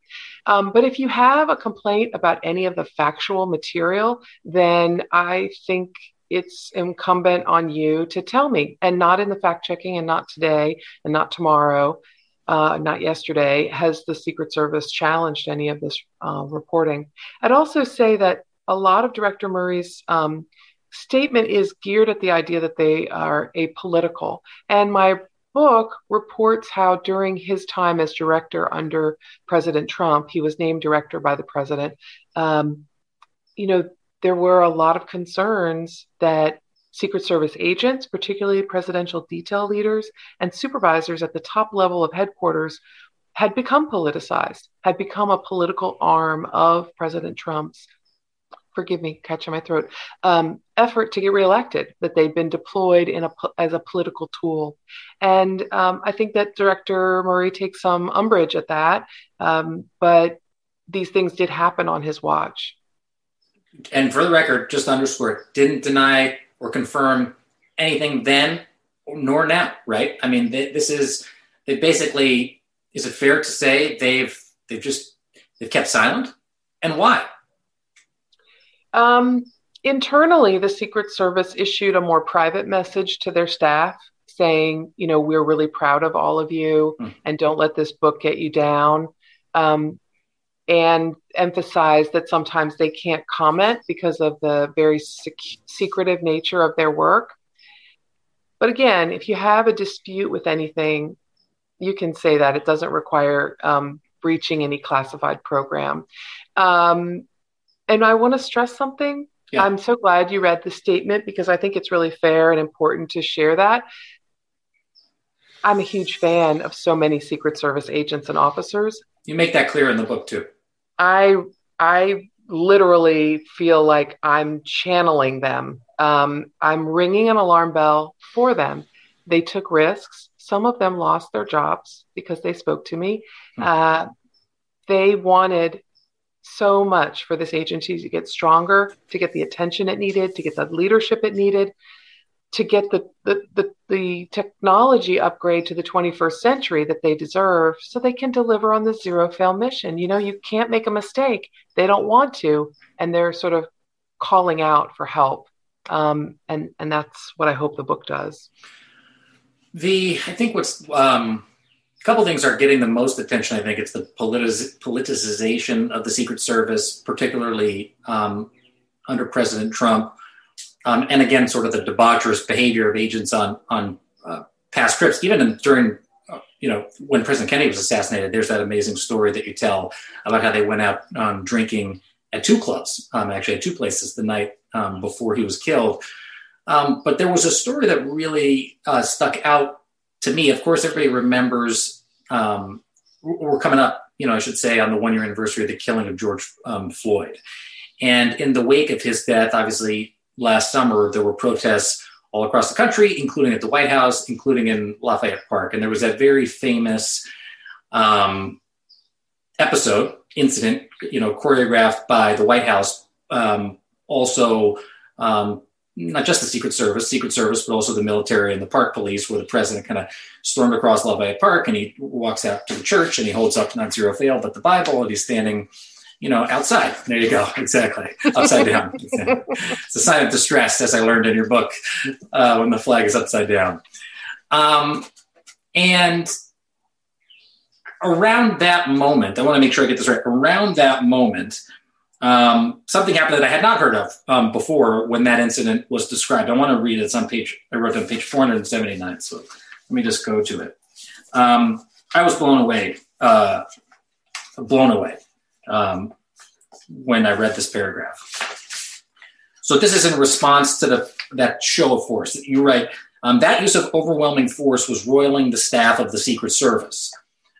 Um, 0.46 0.72
but 0.74 0.84
if 0.84 1.00
you 1.00 1.08
have 1.08 1.50
a 1.50 1.56
complaint 1.56 2.12
about 2.14 2.40
any 2.44 2.66
of 2.66 2.76
the 2.76 2.86
factual 2.86 3.46
material, 3.46 4.22
then 4.46 5.04
I 5.12 5.52
think 5.68 5.96
it's 6.30 6.72
incumbent 6.74 7.46
on 7.46 7.70
you 7.70 8.06
to 8.08 8.22
tell 8.22 8.50
me, 8.50 8.78
and 8.82 9.00
not 9.00 9.20
in 9.20 9.30
the 9.30 9.36
fact 9.36 9.66
checking, 9.66 9.98
and 9.98 10.08
not 10.08 10.30
today, 10.30 10.82
and 11.04 11.12
not 11.12 11.32
tomorrow. 11.32 12.00
Uh, 12.48 12.80
not 12.82 13.00
yesterday, 13.00 13.68
has 13.68 14.06
the 14.06 14.16
Secret 14.16 14.52
Service 14.52 14.92
challenged 14.92 15.48
any 15.48 15.70
of 15.70 15.80
this 15.80 16.00
uh, 16.20 16.44
reporting? 16.48 17.12
I'd 17.42 17.52
also 17.52 17.84
say 17.84 18.18
that 18.18 18.44
a 18.68 18.76
lot 18.76 19.06
of 19.06 19.14
Director 19.14 19.50
Murray's 19.50 20.04
um, 20.08 20.46
statement 20.92 21.48
is 21.48 21.76
geared 21.82 22.10
at 22.10 22.20
the 22.20 22.32
idea 22.32 22.62
that 22.62 22.78
they 22.78 23.08
are 23.08 23.52
apolitical. 23.56 24.40
And 24.68 24.92
my 24.92 25.16
book 25.54 25.96
reports 26.10 26.70
how 26.70 26.98
during 26.98 27.36
his 27.36 27.66
time 27.66 28.00
as 28.00 28.14
director 28.14 28.72
under 28.74 29.18
President 29.48 29.90
Trump, 29.90 30.30
he 30.30 30.42
was 30.42 30.60
named 30.60 30.82
director 30.82 31.20
by 31.20 31.36
the 31.36 31.44
president. 31.44 31.96
Um, 32.36 32.86
you 33.56 33.68
know, 33.68 33.90
there 34.22 34.36
were 34.36 34.62
a 34.62 34.70
lot 34.70 34.96
of 34.96 35.08
concerns 35.08 36.08
that 36.20 36.60
Secret 36.92 37.24
Service 37.24 37.56
agents, 37.60 38.08
particularly 38.08 38.62
presidential 38.64 39.26
detail 39.30 39.68
leaders 39.68 40.10
and 40.40 40.54
supervisors 40.54 41.22
at 41.24 41.34
the 41.34 41.40
top 41.40 41.72
level 41.74 42.04
of 42.04 42.14
headquarters, 42.14 42.80
had 43.34 43.56
become 43.56 43.90
politicized, 43.90 44.68
had 44.82 44.98
become 44.98 45.30
a 45.30 45.38
political 45.38 45.98
arm 46.02 46.46
of 46.52 46.94
President 46.96 47.38
Trump's, 47.38 47.88
forgive 48.74 49.02
me, 49.02 49.20
catching 49.24 49.52
my 49.52 49.60
throat, 49.60 49.90
um, 50.24 50.62
effort 50.78 51.12
to 51.14 51.22
get 51.22 51.34
reelected, 51.34 51.94
that 52.02 52.16
they've 52.16 52.34
been 52.34 52.50
deployed 52.50 53.10
in 53.10 53.24
a, 53.24 53.32
as 53.58 53.74
a 53.74 53.80
political 53.80 54.30
tool. 54.40 54.78
And 55.22 55.62
um, 55.72 56.02
I 56.04 56.12
think 56.12 56.34
that 56.34 56.56
Director 56.56 57.24
Murray 57.24 57.52
takes 57.52 57.82
some 57.82 58.10
umbrage 58.10 58.56
at 58.56 58.68
that. 58.68 59.08
Um, 59.40 59.86
but 60.00 60.40
these 60.88 61.10
things 61.10 61.34
did 61.34 61.50
happen 61.50 61.88
on 61.88 62.02
his 62.02 62.22
watch. 62.24 62.76
And 63.92 64.12
for 64.12 64.24
the 64.24 64.32
record, 64.32 64.70
just 64.70 64.88
underscore, 64.88 65.46
didn't 65.54 65.84
deny 65.84 66.40
or 66.60 66.72
confirm 66.72 67.36
anything 67.78 68.24
then 68.24 68.62
nor 69.08 69.46
now, 69.46 69.74
right? 69.88 70.18
I 70.22 70.28
mean, 70.28 70.52
this 70.52 70.90
is, 70.90 71.28
they 71.66 71.78
basically 71.78 72.60
is 72.94 73.06
it 73.06 73.12
fair 73.12 73.38
to 73.38 73.50
say 73.50 73.98
they've 73.98 74.38
they've 74.68 74.82
just 74.82 75.16
they've 75.60 75.70
kept 75.70 75.88
silent, 75.88 76.34
and 76.82 76.98
why? 76.98 77.26
Um, 78.94 79.46
internally, 79.84 80.58
the 80.58 80.70
Secret 80.70 81.12
Service 81.12 81.54
issued 81.56 81.96
a 81.96 82.02
more 82.02 82.22
private 82.22 82.68
message 82.68 83.20
to 83.20 83.32
their 83.32 83.48
staff 83.48 83.98
saying, 84.28 84.94
you 84.96 85.08
know, 85.08 85.20
we're 85.20 85.44
really 85.44 85.68
proud 85.68 86.04
of 86.04 86.16
all 86.16 86.40
of 86.40 86.52
you, 86.52 86.96
mm. 87.00 87.14
and 87.26 87.38
don't 87.38 87.58
let 87.58 87.76
this 87.76 87.92
book 87.92 88.22
get 88.22 88.38
you 88.38 88.50
down. 88.50 89.08
Um, 89.54 90.00
and 90.70 91.16
emphasize 91.34 92.12
that 92.12 92.30
sometimes 92.30 92.78
they 92.78 92.92
can't 92.92 93.26
comment 93.26 93.80
because 93.88 94.22
of 94.22 94.38
the 94.40 94.72
very 94.76 95.00
sec- 95.00 95.34
secretive 95.66 96.22
nature 96.22 96.62
of 96.62 96.76
their 96.76 96.92
work. 96.92 97.32
But 98.60 98.70
again, 98.70 99.12
if 99.12 99.28
you 99.28 99.36
have 99.36 99.66
a 99.66 99.74
dispute 99.74 100.30
with 100.30 100.46
anything, 100.46 101.18
you 101.80 101.96
can 101.96 102.14
say 102.14 102.38
that 102.38 102.56
it 102.56 102.66
doesn't 102.66 102.92
require 102.92 103.58
um, 103.64 104.00
breaching 104.22 104.64
any 104.64 104.78
classified 104.78 105.44
program. 105.44 106.06
Um, 106.56 107.28
and 107.90 108.06
I 108.06 108.14
want 108.14 108.34
to 108.36 108.40
stress 108.40 108.78
something. 108.78 109.28
Yeah. 109.52 109.64
I'm 109.64 109.80
so 109.80 109.96
glad 109.96 110.32
you 110.32 110.40
read 110.40 110.62
the 110.64 110.72
statement 110.72 111.26
because 111.26 111.50
I 111.50 111.58
think 111.58 111.76
it's 111.76 111.92
really 111.92 112.12
fair 112.12 112.52
and 112.52 112.60
important 112.60 113.12
to 113.12 113.22
share 113.22 113.56
that. 113.56 113.84
I'm 115.64 115.80
a 115.80 115.84
huge 115.84 116.18
fan 116.18 116.62
of 116.62 116.74
so 116.74 116.96
many 116.96 117.20
Secret 117.20 117.58
Service 117.58 117.90
agents 117.90 118.30
and 118.30 118.38
officers. 118.38 119.02
You 119.26 119.36
make 119.36 119.54
that 119.54 119.70
clear 119.70 119.90
in 119.90 119.98
the 119.98 120.04
book 120.04 120.28
too. 120.28 120.46
I 120.98 121.36
I 121.80 122.30
literally 122.48 123.40
feel 123.58 123.84
like 123.84 124.18
I'm 124.24 124.62
channeling 124.64 125.42
them. 125.42 125.82
Um, 125.98 126.46
I'm 126.62 126.88
ringing 126.88 127.30
an 127.30 127.38
alarm 127.38 127.74
bell 127.74 128.16
for 128.34 128.54
them. 128.54 128.86
They 129.28 129.42
took 129.42 129.70
risks. 129.72 130.30
Some 130.38 130.66
of 130.66 130.80
them 130.80 130.98
lost 130.98 131.32
their 131.32 131.46
jobs 131.46 132.06
because 132.16 132.42
they 132.42 132.54
spoke 132.54 132.86
to 132.86 132.98
me. 132.98 133.24
Hmm. 133.56 133.64
Uh, 133.64 134.08
they 134.88 135.16
wanted 135.16 135.82
so 136.42 136.84
much 136.86 137.26
for 137.26 137.36
this 137.36 137.54
agency 137.54 138.00
to 138.00 138.10
get 138.10 138.28
stronger, 138.28 138.94
to 139.10 139.18
get 139.18 139.34
the 139.34 139.42
attention 139.42 139.90
it 139.90 140.00
needed, 140.00 140.36
to 140.36 140.44
get 140.44 140.56
the 140.56 140.66
leadership 140.66 141.20
it 141.24 141.36
needed, 141.36 141.74
to 142.52 142.64
get 142.64 142.90
the, 142.90 143.08
the, 143.26 143.44
the, 143.54 143.72
the, 143.90 144.28
technology 144.32 145.20
upgrade 145.20 145.68
to 145.68 145.76
the 145.76 145.84
21st 145.84 146.34
century 146.34 146.86
that 146.86 147.02
they 147.04 147.16
deserve 147.16 147.76
so 147.80 148.00
they 148.00 148.14
can 148.14 148.32
deliver 148.32 148.74
on 148.74 148.84
the 148.84 148.94
zero 148.94 149.30
fail 149.30 149.54
mission. 149.54 149.98
You 149.98 150.08
know, 150.08 150.18
you 150.18 150.40
can't 150.44 150.72
make 150.72 150.88
a 150.88 150.92
mistake. 150.92 151.50
They 151.76 151.86
don't 151.86 152.08
want 152.08 152.34
to, 152.36 152.74
and 152.98 153.14
they're 153.14 153.34
sort 153.34 153.54
of 153.54 153.66
calling 154.18 154.62
out 154.62 154.96
for 154.96 155.06
help. 155.06 155.48
Um, 155.90 156.40
and, 156.48 156.70
and 156.80 156.92
that's 156.92 157.34
what 157.38 157.50
I 157.50 157.54
hope 157.54 157.78
the 157.78 157.84
book 157.84 158.06
does. 158.06 158.50
The 159.74 160.20
I 160.26 160.34
think 160.34 160.56
what's 160.56 160.90
um, 160.90 161.46
couple 162.10 162.26
things 162.26 162.44
are 162.44 162.58
getting 162.58 162.80
the 162.80 162.88
most 162.88 163.20
attention. 163.20 163.56
I 163.56 163.62
think 163.62 163.78
it's 163.78 163.92
the 163.92 164.10
politiz- 164.20 164.80
politicization 164.80 165.92
of 165.92 166.04
the 166.04 166.10
Secret 166.10 166.40
Service, 166.40 167.04
particularly 167.06 167.96
um, 168.06 168.50
under 169.08 169.26
President 169.26 169.72
Trump, 169.72 170.16
um, 170.86 171.06
and 171.12 171.22
again, 171.22 171.48
sort 171.48 171.68
of 171.68 171.72
the 171.72 171.84
debaucherous 171.84 172.48
behavior 172.48 172.90
of 172.90 172.96
agents 172.98 173.32
on 173.32 173.60
on 173.70 174.00
uh, 174.26 174.42
past 174.72 174.98
trips. 174.98 175.24
Even 175.24 175.40
in, 175.40 175.58
during, 175.58 176.00
uh, 176.30 176.40
you 176.60 176.68
know, 176.68 176.88
when 176.98 177.24
President 177.24 177.48
Kennedy 177.52 177.68
was 177.68 177.78
assassinated, 177.78 178.32
there's 178.32 178.48
that 178.48 178.62
amazing 178.62 178.96
story 178.96 179.32
that 179.32 179.46
you 179.46 179.54
tell 179.54 179.94
about 180.26 180.42
how 180.42 180.52
they 180.52 180.66
went 180.66 180.82
out 180.82 181.02
um, 181.16 181.44
drinking 181.44 182.02
at 182.34 182.44
two 182.44 182.60
clubs, 182.60 183.08
um, 183.14 183.30
actually 183.30 183.58
at 183.58 183.62
two 183.62 183.76
places 183.76 184.16
the 184.16 184.24
night 184.24 184.54
um, 184.74 185.00
before 185.00 185.36
he 185.36 185.44
was 185.44 185.60
killed. 185.60 186.04
Um, 186.66 187.04
but 187.06 187.20
there 187.20 187.32
was 187.32 187.46
a 187.46 187.52
story 187.52 187.86
that 187.86 188.04
really 188.08 188.80
uh, 188.88 189.04
stuck 189.04 189.46
out 189.46 189.82
to 190.22 190.34
me. 190.34 190.50
Of 190.50 190.64
course, 190.64 190.84
everybody 190.84 191.10
remembers. 191.14 191.99
Um, 192.30 192.84
we're 193.22 193.60
coming 193.60 193.80
up, 193.80 194.08
you 194.18 194.28
know, 194.28 194.36
I 194.36 194.40
should 194.40 194.58
say, 194.58 194.80
on 194.80 194.92
the 194.92 194.98
one 194.98 195.14
year 195.14 195.24
anniversary 195.24 195.64
of 195.64 195.70
the 195.70 195.76
killing 195.76 196.08
of 196.08 196.16
George 196.16 196.52
um, 196.66 196.90
Floyd. 196.90 197.38
And 198.02 198.40
in 198.40 198.54
the 198.54 198.66
wake 198.66 198.90
of 198.90 199.02
his 199.02 199.26
death, 199.26 199.54
obviously, 199.54 200.16
last 200.38 200.72
summer, 200.72 201.12
there 201.12 201.24
were 201.24 201.34
protests 201.34 202.06
all 202.32 202.46
across 202.46 202.70
the 202.70 202.76
country, 202.76 203.20
including 203.20 203.54
at 203.54 203.62
the 203.62 203.68
White 203.68 203.90
House, 203.90 204.30
including 204.30 204.68
in 204.68 204.96
Lafayette 205.02 205.48
Park. 205.50 205.74
And 205.74 205.82
there 205.82 205.90
was 205.90 206.02
that 206.02 206.20
very 206.20 206.46
famous 206.46 207.28
um, 207.92 208.62
episode, 209.58 210.16
incident, 210.36 210.84
you 211.02 211.20
know, 211.20 211.34
choreographed 211.34 212.08
by 212.08 212.36
the 212.36 212.46
White 212.46 212.66
House, 212.66 213.08
um, 213.32 213.80
also 214.08 214.78
um, 215.18 215.64
not 216.00 216.26
just 216.26 216.40
the 216.40 216.48
Secret 216.48 216.74
Service, 216.74 217.10
Secret 217.10 217.34
Service, 217.34 217.66
but 217.66 217.74
also 217.74 217.94
the 217.94 218.02
military 218.02 218.54
and 218.54 218.62
the 218.62 218.68
park 218.68 218.94
police, 218.94 219.30
where 219.30 219.40
the 219.40 219.46
president 219.46 219.86
kind 219.86 219.98
of 219.98 220.08
stormed 220.44 220.74
across 220.74 221.04
Lafayette 221.04 221.42
Park 221.42 221.68
and 221.68 221.76
he 221.76 221.94
walks 222.00 222.46
out 222.46 222.66
to 222.68 222.74
the 222.74 222.84
church 222.84 223.18
and 223.18 223.28
he 223.28 223.34
holds 223.34 223.58
up 223.58 223.76
not 223.76 223.94
zero 223.94 224.14
fail, 224.14 224.40
but 224.42 224.54
the 224.54 224.62
Bible, 224.62 225.02
and 225.02 225.10
he's 225.10 225.24
standing, 225.24 225.68
you 226.22 226.30
know, 226.30 226.48
outside. 226.50 226.96
There 227.06 227.18
you 227.18 227.30
go, 227.30 227.48
exactly, 227.58 228.08
upside 228.34 228.68
down. 228.68 228.92
it's 228.96 229.96
a 229.96 230.00
sign 230.00 230.26
of 230.26 230.32
distress, 230.32 230.80
as 230.80 230.94
I 230.94 231.02
learned 231.02 231.26
in 231.26 231.36
your 231.36 231.48
book, 231.48 231.72
uh, 232.32 232.58
when 232.58 232.70
the 232.70 232.80
flag 232.80 233.06
is 233.06 233.16
upside 233.16 233.50
down. 233.50 233.82
Um, 234.52 235.06
and 235.76 236.30
around 238.02 238.62
that 238.62 238.90
moment, 238.90 239.38
I 239.38 239.42
want 239.42 239.56
to 239.56 239.62
make 239.62 239.74
sure 239.74 239.84
I 239.84 239.88
get 239.88 239.98
this 239.98 240.08
right. 240.08 240.22
Around 240.26 240.78
that 240.78 241.04
moment, 241.04 241.60
um, 242.22 242.82
something 242.86 243.16
happened 243.16 243.38
that 243.38 243.44
I 243.44 243.50
had 243.50 243.62
not 243.62 243.80
heard 243.80 243.96
of 243.96 244.12
um, 244.28 244.52
before 244.52 245.08
when 245.08 245.24
that 245.24 245.40
incident 245.40 245.86
was 245.90 246.10
described. 246.10 246.50
I 246.50 246.54
want 246.54 246.78
to 246.78 246.82
read 246.82 247.00
it. 247.00 247.04
It's 247.04 247.16
on 247.16 247.30
page, 247.30 247.58
I 247.72 247.78
wrote 247.78 247.96
on 247.96 248.08
page 248.08 248.24
479. 248.24 249.22
So 249.22 249.38
let 249.38 249.46
me 249.90 250.04
just 250.04 250.26
go 250.26 250.44
to 250.44 250.62
it. 250.62 250.78
Um, 251.34 251.86
I 252.14 252.24
was 252.24 252.36
blown 252.36 252.60
away, 252.60 252.98
uh, 253.22 253.64
blown 254.58 254.92
away 254.92 255.18
um, 255.68 256.14
when 256.90 257.26
I 257.26 257.34
read 257.34 257.56
this 257.56 257.70
paragraph. 257.70 259.04
So 259.62 259.78
this 259.78 259.96
is 259.96 260.12
in 260.12 260.20
response 260.20 260.80
to 260.80 260.88
the, 260.88 261.12
that 261.34 261.64
show 261.64 261.98
of 261.98 262.08
force. 262.08 262.34
that 262.34 262.48
You 262.48 262.64
write, 262.64 262.90
um, 263.24 263.40
that 263.40 263.62
use 263.62 263.76
of 263.76 263.94
overwhelming 263.94 264.50
force 264.50 264.90
was 264.90 265.06
roiling 265.06 265.52
the 265.52 265.58
staff 265.58 266.00
of 266.00 266.12
the 266.12 266.18
Secret 266.18 266.52
Service, 266.52 267.14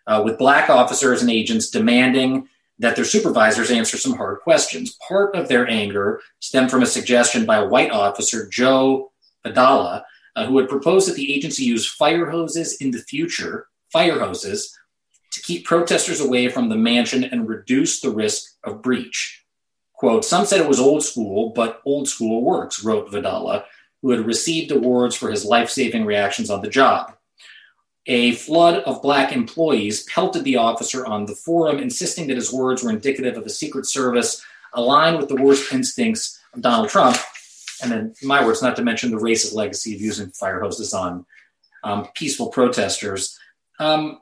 uh, 0.08 0.22
with 0.26 0.40
black 0.40 0.70
officers 0.70 1.22
and 1.22 1.30
agents 1.30 1.70
demanding 1.70 2.48
that 2.80 2.96
their 2.96 3.06
supervisors 3.06 3.72
answer 3.72 3.98
some 3.98 4.16
hard 4.16 4.40
questions. 4.40 4.98
Part 5.08 5.36
of 5.36 5.48
their 5.48 5.68
anger 5.68 6.22
stemmed 6.40 6.72
from 6.72 6.82
a 6.82 6.88
suggestion 6.88 7.46
by 7.46 7.58
a 7.58 7.68
white 7.68 7.92
officer, 7.92 8.48
Joe 8.48 9.12
Vidala, 9.46 10.04
uh, 10.36 10.46
who 10.46 10.58
had 10.58 10.70
proposed 10.70 11.10
that 11.10 11.16
the 11.16 11.34
agency 11.34 11.64
use 11.64 11.88
fire 11.88 12.30
hoses 12.30 12.78
in 12.78 12.92
the 12.92 13.00
future, 13.00 13.68
fire 13.92 14.20
hoses, 14.20 14.76
to 15.32 15.42
keep 15.42 15.66
protesters 15.66 16.22
away 16.22 16.48
from 16.48 16.70
the 16.70 16.76
mansion 16.76 17.24
and 17.26 17.48
reduce 17.48 18.00
the 18.00 18.10
risk 18.10 18.56
of 18.64 18.82
breach. 18.82 19.44
Quote, 19.94 20.24
some 20.24 20.46
said 20.46 20.62
it 20.62 20.68
was 20.68 20.80
old 20.80 21.04
school, 21.04 21.50
but 21.50 21.82
old 21.86 22.08
school 22.08 22.42
works, 22.42 22.84
wrote 22.84 23.12
Vidala, 23.12 23.66
who 24.02 24.12
had 24.12 24.26
received 24.26 24.72
awards 24.72 25.16
for 25.16 25.30
his 25.30 25.44
life 25.44 25.70
saving 25.70 26.06
reactions 26.06 26.50
on 26.50 26.62
the 26.62 26.70
job 26.70 27.14
a 28.06 28.34
flood 28.34 28.84
of 28.84 29.02
black 29.02 29.32
employees 29.32 30.04
pelted 30.04 30.44
the 30.44 30.58
officer 30.58 31.06
on 31.06 31.26
the 31.26 31.36
forum, 31.36 31.80
insisting 31.80 32.28
that 32.28 32.38
his 32.38 32.52
words 32.52 32.84
were 32.84 32.90
indicative 32.90 33.38
of 33.38 33.46
a 33.46 33.50
Secret 33.50 33.86
Service 33.86 34.44
aligned 34.74 35.18
with 35.18 35.30
the 35.30 35.36
worst 35.36 35.74
instincts 35.74 36.40
of 36.54 36.62
Donald 36.62 36.90
Trump. 36.90 37.18
And 37.82 37.92
then, 37.92 38.14
my 38.24 38.46
words, 38.46 38.62
not 38.62 38.76
to 38.76 38.84
mention 38.84 39.12
the 39.12 39.18
racist 39.18 39.54
legacy 39.54 39.96
of 39.96 40.02
using 40.02 40.30
fire 40.32 40.60
hoses 40.60 40.94
on 40.94 41.26
um, 41.84 42.08
peaceful 42.14 42.48
protesters. 42.50 43.38
Um, 43.80 44.20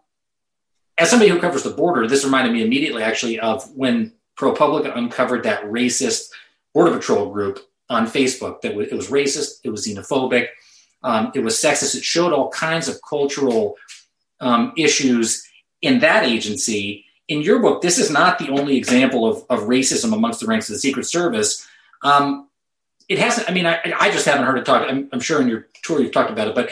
as 0.97 1.09
somebody 1.09 1.31
who 1.31 1.39
covers 1.39 1.63
the 1.63 1.71
border, 1.71 2.07
this 2.07 2.23
reminded 2.23 2.53
me 2.53 2.63
immediately, 2.63 3.03
actually, 3.03 3.39
of 3.39 3.69
when 3.75 4.13
ProPublica 4.37 4.95
uncovered 4.95 5.43
that 5.43 5.63
racist 5.65 6.29
Border 6.73 6.95
Patrol 6.95 7.31
group 7.31 7.59
on 7.89 8.05
Facebook. 8.05 8.61
That 8.61 8.77
it 8.77 8.93
was 8.93 9.09
racist, 9.09 9.59
it 9.63 9.69
was 9.69 9.87
xenophobic, 9.87 10.47
um, 11.03 11.31
it 11.35 11.39
was 11.39 11.55
sexist. 11.55 11.95
It 11.95 12.03
showed 12.03 12.33
all 12.33 12.49
kinds 12.49 12.87
of 12.87 12.99
cultural 13.07 13.75
um, 14.39 14.73
issues 14.77 15.47
in 15.81 15.99
that 15.99 16.23
agency. 16.23 17.05
In 17.27 17.41
your 17.41 17.59
book, 17.59 17.81
this 17.81 17.97
is 17.97 18.09
not 18.09 18.39
the 18.39 18.49
only 18.49 18.77
example 18.77 19.25
of, 19.25 19.43
of 19.49 19.67
racism 19.67 20.13
amongst 20.13 20.39
the 20.39 20.47
ranks 20.47 20.69
of 20.69 20.73
the 20.73 20.79
Secret 20.79 21.05
Service. 21.05 21.67
Um, 22.03 22.47
it 23.09 23.19
hasn't, 23.19 23.49
I 23.49 23.53
mean, 23.53 23.65
I, 23.65 23.79
I, 23.99 24.11
just 24.11 24.25
haven't 24.25 24.45
heard 24.45 24.57
it 24.57 24.65
talk. 24.65 24.85
I'm, 24.87 25.09
I'm, 25.11 25.19
sure 25.19 25.41
in 25.41 25.47
your 25.47 25.67
tour 25.83 26.01
you've 26.01 26.11
talked 26.11 26.29
about 26.29 26.49
it, 26.49 26.55
but 26.55 26.71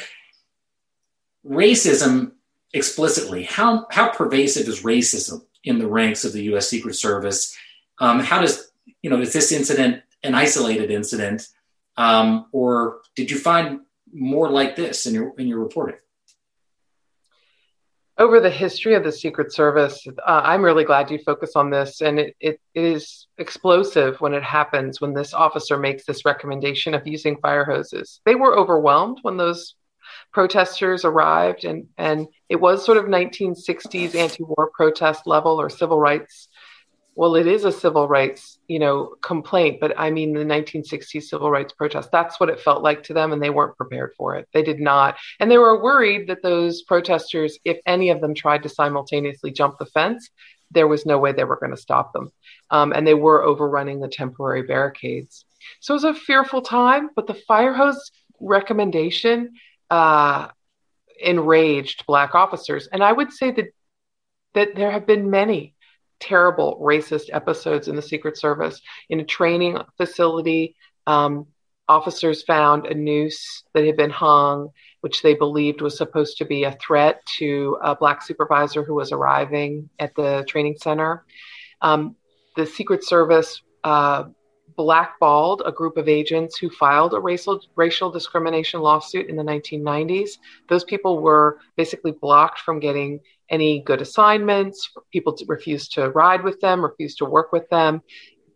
racism 1.46 2.34
explicitly, 2.74 3.44
how 3.44 3.88
how 3.90 4.10
pervasive 4.10 4.68
is 4.68 4.84
racism 4.84 5.44
in 5.64 5.80
the 5.80 5.88
ranks 5.88 6.26
of 6.26 6.34
the 6.34 6.44
U.S. 6.44 6.68
Secret 6.68 6.96
Service? 6.96 7.56
Um, 8.00 8.20
how 8.20 8.42
does 8.42 8.72
you 9.02 9.10
know 9.10 9.20
is 9.22 9.34
this 9.34 9.52
incident 9.52 10.04
an 10.24 10.36
isolated 10.36 10.92
incident, 10.92 11.48
um, 11.98 12.48
or 12.52 13.00
did 13.16 13.32
you 13.32 13.40
find 13.40 13.82
more 14.16 14.50
like 14.50 14.76
this 14.76 15.06
in 15.06 15.14
your 15.14 15.34
in 15.38 15.48
your 15.48 15.60
reporting? 15.60 15.98
over 18.18 18.40
the 18.40 18.50
history 18.50 18.96
of 18.96 19.04
the 19.04 19.12
Secret 19.12 19.52
Service, 19.52 20.08
uh, 20.08 20.42
I'm 20.44 20.64
really 20.64 20.86
glad 20.86 21.12
you 21.12 21.20
focus 21.20 21.52
on 21.56 21.70
this. 21.70 22.02
And 22.02 22.20
it, 22.20 22.36
it 22.40 22.60
is 22.74 23.28
explosive 23.38 24.22
when 24.22 24.34
it 24.34 24.44
happens, 24.44 25.02
when 25.02 25.14
this 25.14 25.34
officer 25.34 25.78
makes 25.78 26.06
this 26.06 26.24
recommendation 26.24 26.94
of 26.94 27.06
using 27.06 27.38
fire 27.38 27.66
hoses. 27.66 28.22
They 28.26 28.36
were 28.36 28.58
overwhelmed 28.58 29.20
when 29.24 29.36
those 29.36 29.76
protesters 30.32 31.04
arrived, 31.04 31.66
and, 31.66 31.88
and 31.98 32.28
it 32.48 32.56
was 32.56 32.86
sort 32.86 32.98
of 32.98 33.06
1960s 33.06 34.16
anti 34.16 34.44
war 34.44 34.72
protest 34.74 35.28
level 35.28 35.60
or 35.60 35.70
civil 35.70 36.00
rights 36.00 36.48
well, 37.16 37.36
it 37.36 37.48
is 37.48 37.64
a 37.64 37.72
civil 37.72 38.08
rights, 38.10 38.55
you 38.68 38.80
know, 38.80 39.16
complaint, 39.22 39.80
but 39.80 39.94
I 39.98 40.10
mean 40.10 40.34
the 40.34 40.44
1960s 40.44 41.24
civil 41.24 41.52
rights 41.52 41.74
protests 41.74 42.10
that's 42.12 42.40
what 42.40 42.50
it 42.50 42.60
felt 42.60 42.84
like 42.84 43.04
to 43.04 43.14
them, 43.14 43.32
and 43.32 43.42
they 43.42 43.50
weren't 43.50 43.78
prepared 43.78 44.14
for 44.18 44.36
it. 44.36 44.48
They 44.54 44.64
did 44.64 44.80
not, 44.80 45.18
and 45.40 45.50
they 45.50 45.58
were 45.58 45.82
worried 45.82 46.28
that 46.28 46.42
those 46.42 46.82
protesters, 46.84 47.60
if 47.64 47.78
any 47.86 48.10
of 48.10 48.22
them 48.22 48.34
tried 48.34 48.64
to 48.64 48.70
simultaneously 48.70 49.52
jump 49.52 49.78
the 49.78 49.86
fence, 49.86 50.30
there 50.72 50.88
was 50.88 51.06
no 51.06 51.18
way 51.18 51.32
they 51.32 51.44
were 51.44 51.60
going 51.60 51.76
to 51.76 51.78
stop 51.78 52.14
them, 52.14 52.32
um, 52.72 52.94
and 52.94 53.06
they 53.06 53.14
were 53.14 53.44
overrunning 53.44 54.00
the 54.00 54.08
temporary 54.08 54.64
barricades. 54.64 55.46
So 55.80 55.94
it 55.94 55.96
was 55.96 56.04
a 56.04 56.14
fearful 56.14 56.62
time, 56.62 57.10
but 57.16 57.28
the 57.28 57.34
fire 57.34 57.74
hose 57.74 58.12
recommendation 58.40 59.54
uh, 59.90 60.48
enraged 61.20 62.06
black 62.06 62.36
officers, 62.36 62.88
and 62.88 63.04
I 63.04 63.12
would 63.12 63.32
say 63.32 63.52
that 63.52 63.68
that 64.56 64.76
there 64.76 64.90
have 64.90 65.06
been 65.06 65.30
many 65.30 65.75
terrible 66.20 66.80
racist 66.82 67.30
episodes 67.34 67.88
in 67.88 67.96
the 67.96 68.02
Secret 68.02 68.38
Service. 68.38 68.82
In 69.10 69.20
a 69.20 69.26
training 69.26 69.78
facility, 69.98 70.76
um, 71.08 71.48
officers 71.88 72.44
found 72.44 72.88
a 72.88 72.94
noose 72.94 73.64
that 73.74 73.86
had 73.86 73.98
been 73.98 74.10
hung, 74.10 74.70
which 75.02 75.22
they 75.22 75.34
believed 75.34 75.82
was 75.82 75.98
supposed 75.98 76.38
to 76.38 76.46
be 76.46 76.64
a 76.64 76.78
threat 76.82 77.22
to 77.38 77.78
a 77.82 77.96
black 77.96 78.22
supervisor 78.22 78.84
who 78.84 78.96
was 78.96 79.12
arriving 79.12 79.90
at 80.00 80.16
the 80.16 80.44
training 80.48 80.76
center. 80.82 81.26
Um, 81.82 82.16
the 82.56 82.66
Secret 82.66 83.04
Service 83.04 83.62
uh, 83.84 84.26
blackballed 84.76 85.62
a 85.66 85.72
group 85.72 85.98
of 85.98 86.10
agents 86.10 86.58
who 86.58 86.70
filed 86.70 87.14
a 87.14 87.20
racial 87.20 87.62
racial 87.76 88.12
discrimination 88.12 88.82
lawsuit 88.82 89.30
in 89.30 89.36
the 89.36 89.44
1990s. 89.44 90.32
Those 90.70 90.84
people 90.84 91.22
were 91.22 91.60
basically 91.78 92.12
blocked 92.12 92.60
from 92.60 92.80
getting 92.80 93.20
any 93.50 93.82
good 93.82 94.02
assignments. 94.02 94.92
People 95.12 95.38
refused 95.48 95.94
to 95.94 96.10
ride 96.10 96.44
with 96.44 96.60
them, 96.62 96.84
refused 96.84 97.20
to 97.20 97.26
work 97.26 97.52
with 97.52 97.70
them, 97.70 98.02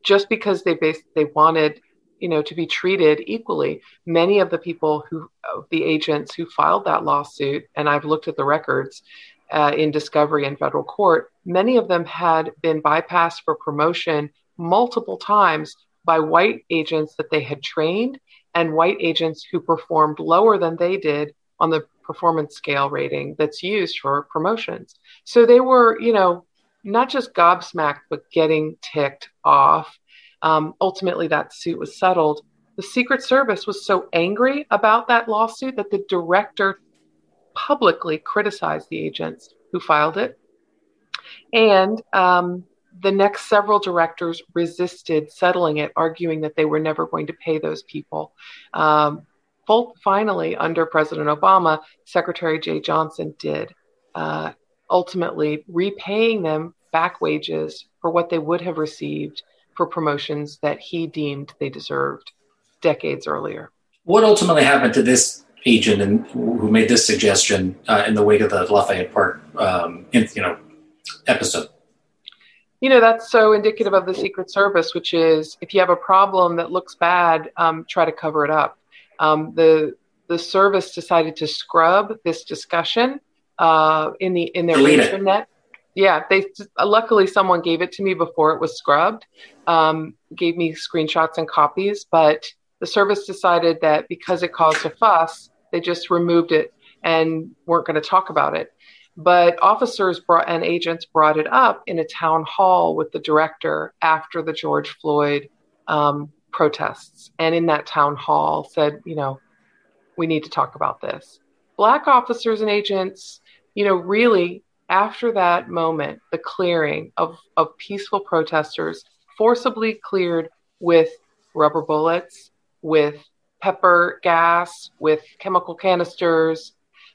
just 0.04 0.30
because 0.30 0.64
they 0.64 0.76
bas- 0.76 1.04
they 1.16 1.26
wanted 1.26 1.82
you 2.20 2.30
know 2.30 2.42
to 2.42 2.56
be 2.56 2.66
treated 2.66 3.22
equally. 3.26 3.82
Many 4.06 4.40
of 4.40 4.50
the 4.50 4.58
people 4.58 5.04
who 5.10 5.30
the 5.70 5.84
agents 5.84 6.34
who 6.36 6.46
filed 6.46 6.86
that 6.86 7.04
lawsuit, 7.04 7.66
and 7.76 7.90
I've 7.90 8.06
looked 8.06 8.28
at 8.28 8.36
the 8.36 8.46
records. 8.46 9.04
Uh, 9.52 9.74
in 9.76 9.90
discovery 9.90 10.46
in 10.46 10.56
federal 10.56 10.84
court, 10.84 11.32
many 11.44 11.78
of 11.78 11.88
them 11.88 12.06
had 12.06 12.52
been 12.62 12.84
bypassed 12.84 13.42
for 13.44 13.56
promotion 13.56 14.30
multiple 14.60 15.18
times 15.18 15.76
by 16.06 16.20
white 16.20 16.66
agents 16.70 17.16
that 17.16 17.32
they 17.32 17.42
had 17.42 17.64
trained 17.64 18.20
and 18.54 18.74
white 18.74 18.98
agents 19.00 19.46
who 19.52 19.60
performed 19.60 20.20
lower 20.20 20.58
than 20.58 20.76
they 20.76 20.98
did 20.98 21.34
on 21.60 21.70
the 21.70 21.86
performance 22.10 22.56
scale 22.56 22.90
rating 22.90 23.36
that's 23.38 23.62
used 23.62 24.00
for 24.00 24.24
promotions. 24.32 24.96
So 25.26 25.46
they 25.46 25.60
were, 25.60 26.02
you 26.02 26.12
know, 26.12 26.46
not 26.84 27.08
just 27.08 27.36
gobsmacked, 27.36 28.10
but 28.10 28.32
getting 28.32 28.78
ticked 28.82 29.30
off. 29.44 29.96
Um, 30.42 30.74
ultimately, 30.82 31.28
that 31.28 31.54
suit 31.54 31.78
was 31.78 32.00
settled. 32.00 32.42
The 32.78 32.82
Secret 32.82 33.22
Service 33.22 33.68
was 33.68 33.86
so 33.86 34.10
angry 34.12 34.66
about 34.72 35.08
that 35.10 35.30
lawsuit 35.30 35.76
that 35.76 35.92
the 35.92 36.04
director 36.10 36.80
publicly 37.54 38.18
criticized 38.18 38.88
the 38.90 39.06
agents 39.06 39.54
who 39.72 39.80
filed 39.80 40.18
it. 40.18 40.40
And 41.54 42.02
um, 42.12 42.64
the 43.04 43.12
next 43.12 43.50
several 43.50 43.78
directors 43.78 44.42
resisted 44.56 45.32
settling 45.32 45.78
it, 45.78 45.92
arguing 45.96 46.42
that 46.42 46.56
they 46.56 46.66
were 46.66 46.80
never 46.80 47.06
going 47.06 47.28
to 47.28 47.34
pay 47.34 47.60
those 47.60 47.84
people. 47.84 48.34
Um, 48.74 49.28
finally, 50.04 50.56
under 50.56 50.86
President 50.86 51.28
Obama, 51.28 51.80
Secretary 52.06 52.60
Jeh 52.60 52.84
Johnson 52.84 53.36
did, 53.38 53.74
uh, 54.16 54.52
ultimately 54.90 55.64
repaying 55.68 56.42
them 56.42 56.74
back 56.92 57.22
wages 57.22 57.86
for 58.02 58.10
what 58.10 58.30
they 58.30 58.40
would 58.40 58.62
have 58.62 58.78
received 58.78 59.44
for 59.76 59.86
promotions 59.86 60.58
that 60.62 60.80
he 60.80 61.08
deemed 61.08 61.54
they 61.60 61.70
deserved 61.70 62.32
decades 62.82 63.28
earlier. 63.28 63.72
What 64.04 64.24
ultimately 64.24 64.64
happened 64.64 64.94
to 64.96 65.04
this 65.04 65.46
agent 65.66 66.02
and 66.02 66.26
who 66.28 66.72
made 66.72 66.90
this 66.90 67.06
suggestion 67.06 67.76
uh, 67.88 68.06
in 68.08 68.16
the 68.16 68.24
wake 68.24 68.42
of 68.42 68.50
the 68.50 68.64
Lafayette 68.64 69.14
Park, 69.14 69.42
um, 69.58 70.06
in, 70.14 70.28
you 70.34 70.42
know, 70.42 70.58
episode? 71.28 71.70
you 72.82 72.90
know 72.90 73.02
that's 73.02 73.30
so 73.30 73.54
indicative 73.54 73.94
of 73.94 74.06
the 74.06 74.14
secret 74.14 74.50
service 74.50 74.94
which 74.94 75.14
is 75.14 75.58
if 75.62 75.74
you 75.74 75.80
have 75.80 75.90
a 75.90 75.96
problem 75.96 76.56
that 76.56 76.72
looks 76.72 76.96
bad 76.96 77.52
um, 77.58 77.86
try 77.90 78.06
to 78.06 78.12
cover 78.12 78.46
it 78.46 78.52
up 78.52 78.79
um, 79.20 79.54
the 79.56 79.96
the 80.28 80.38
service 80.38 80.94
decided 80.94 81.36
to 81.38 81.48
scrub 81.48 82.14
this 82.24 82.44
discussion 82.44 83.20
uh, 83.58 84.12
in 84.20 84.34
the 84.34 84.44
in 84.44 84.66
their 84.66 84.78
Delete 84.78 85.00
internet. 85.00 85.48
Yeah 85.96 86.24
they 86.30 86.46
luckily 86.80 87.28
someone 87.28 87.62
gave 87.62 87.82
it 87.82 87.92
to 87.94 88.04
me 88.04 88.14
before 88.14 88.54
it 88.54 88.62
was 88.62 88.78
scrubbed 88.78 89.26
um, 89.68 90.14
gave 90.36 90.56
me 90.56 90.74
screenshots 90.74 91.38
and 91.38 91.48
copies 91.48 92.06
but 92.10 92.46
the 92.80 92.88
service 92.88 93.26
decided 93.26 93.80
that 93.82 94.08
because 94.08 94.44
it 94.44 94.54
caused 94.54 94.86
a 94.86 94.92
fuss 94.92 95.50
they 95.72 95.80
just 95.80 96.10
removed 96.10 96.52
it 96.52 96.74
and 97.04 97.52
weren't 97.66 97.86
going 97.86 98.02
to 98.02 98.08
talk 98.08 98.30
about 98.30 98.56
it. 98.56 98.74
But 99.18 99.62
officers 99.62 100.20
brought, 100.20 100.48
and 100.48 100.64
agents 100.64 101.06
brought 101.06 101.38
it 101.38 101.48
up 101.52 101.84
in 101.88 102.00
a 102.00 102.06
town 102.06 102.46
hall 102.48 102.96
with 102.96 103.12
the 103.12 103.20
director 103.20 103.94
after 104.02 104.42
the 104.42 104.54
George 104.54 104.90
Floyd 105.02 105.50
um, 105.88 106.32
protests. 106.52 107.32
And 107.40 107.54
in 107.56 107.68
that 107.68 107.86
town 107.86 108.16
hall 108.16 108.70
said, 108.72 109.02
you 109.06 109.16
know, 109.16 109.40
we 110.18 110.28
need 110.28 110.44
to 110.44 110.50
talk 110.50 110.76
about 110.76 111.02
this. 111.02 111.40
Black 111.78 112.08
officers 112.08 112.62
and 112.62 112.70
agents, 112.70 113.40
you 113.74 113.86
know, 113.86 113.96
really 113.96 114.64
after 114.90 115.32
that 115.34 115.70
moment, 115.70 116.20
the 116.32 116.38
clearing 116.38 117.12
of, 117.16 117.38
of 117.56 117.78
peaceful 117.78 118.20
protesters 118.20 119.04
forcibly 119.38 119.94
cleared 119.94 120.50
with 120.80 121.10
rubber 121.54 121.82
bullets, 121.82 122.52
with 122.82 123.24
pepper 123.62 124.20
gas, 124.24 124.90
with 125.00 125.22
chemical 125.38 125.76
canisters, 125.76 126.74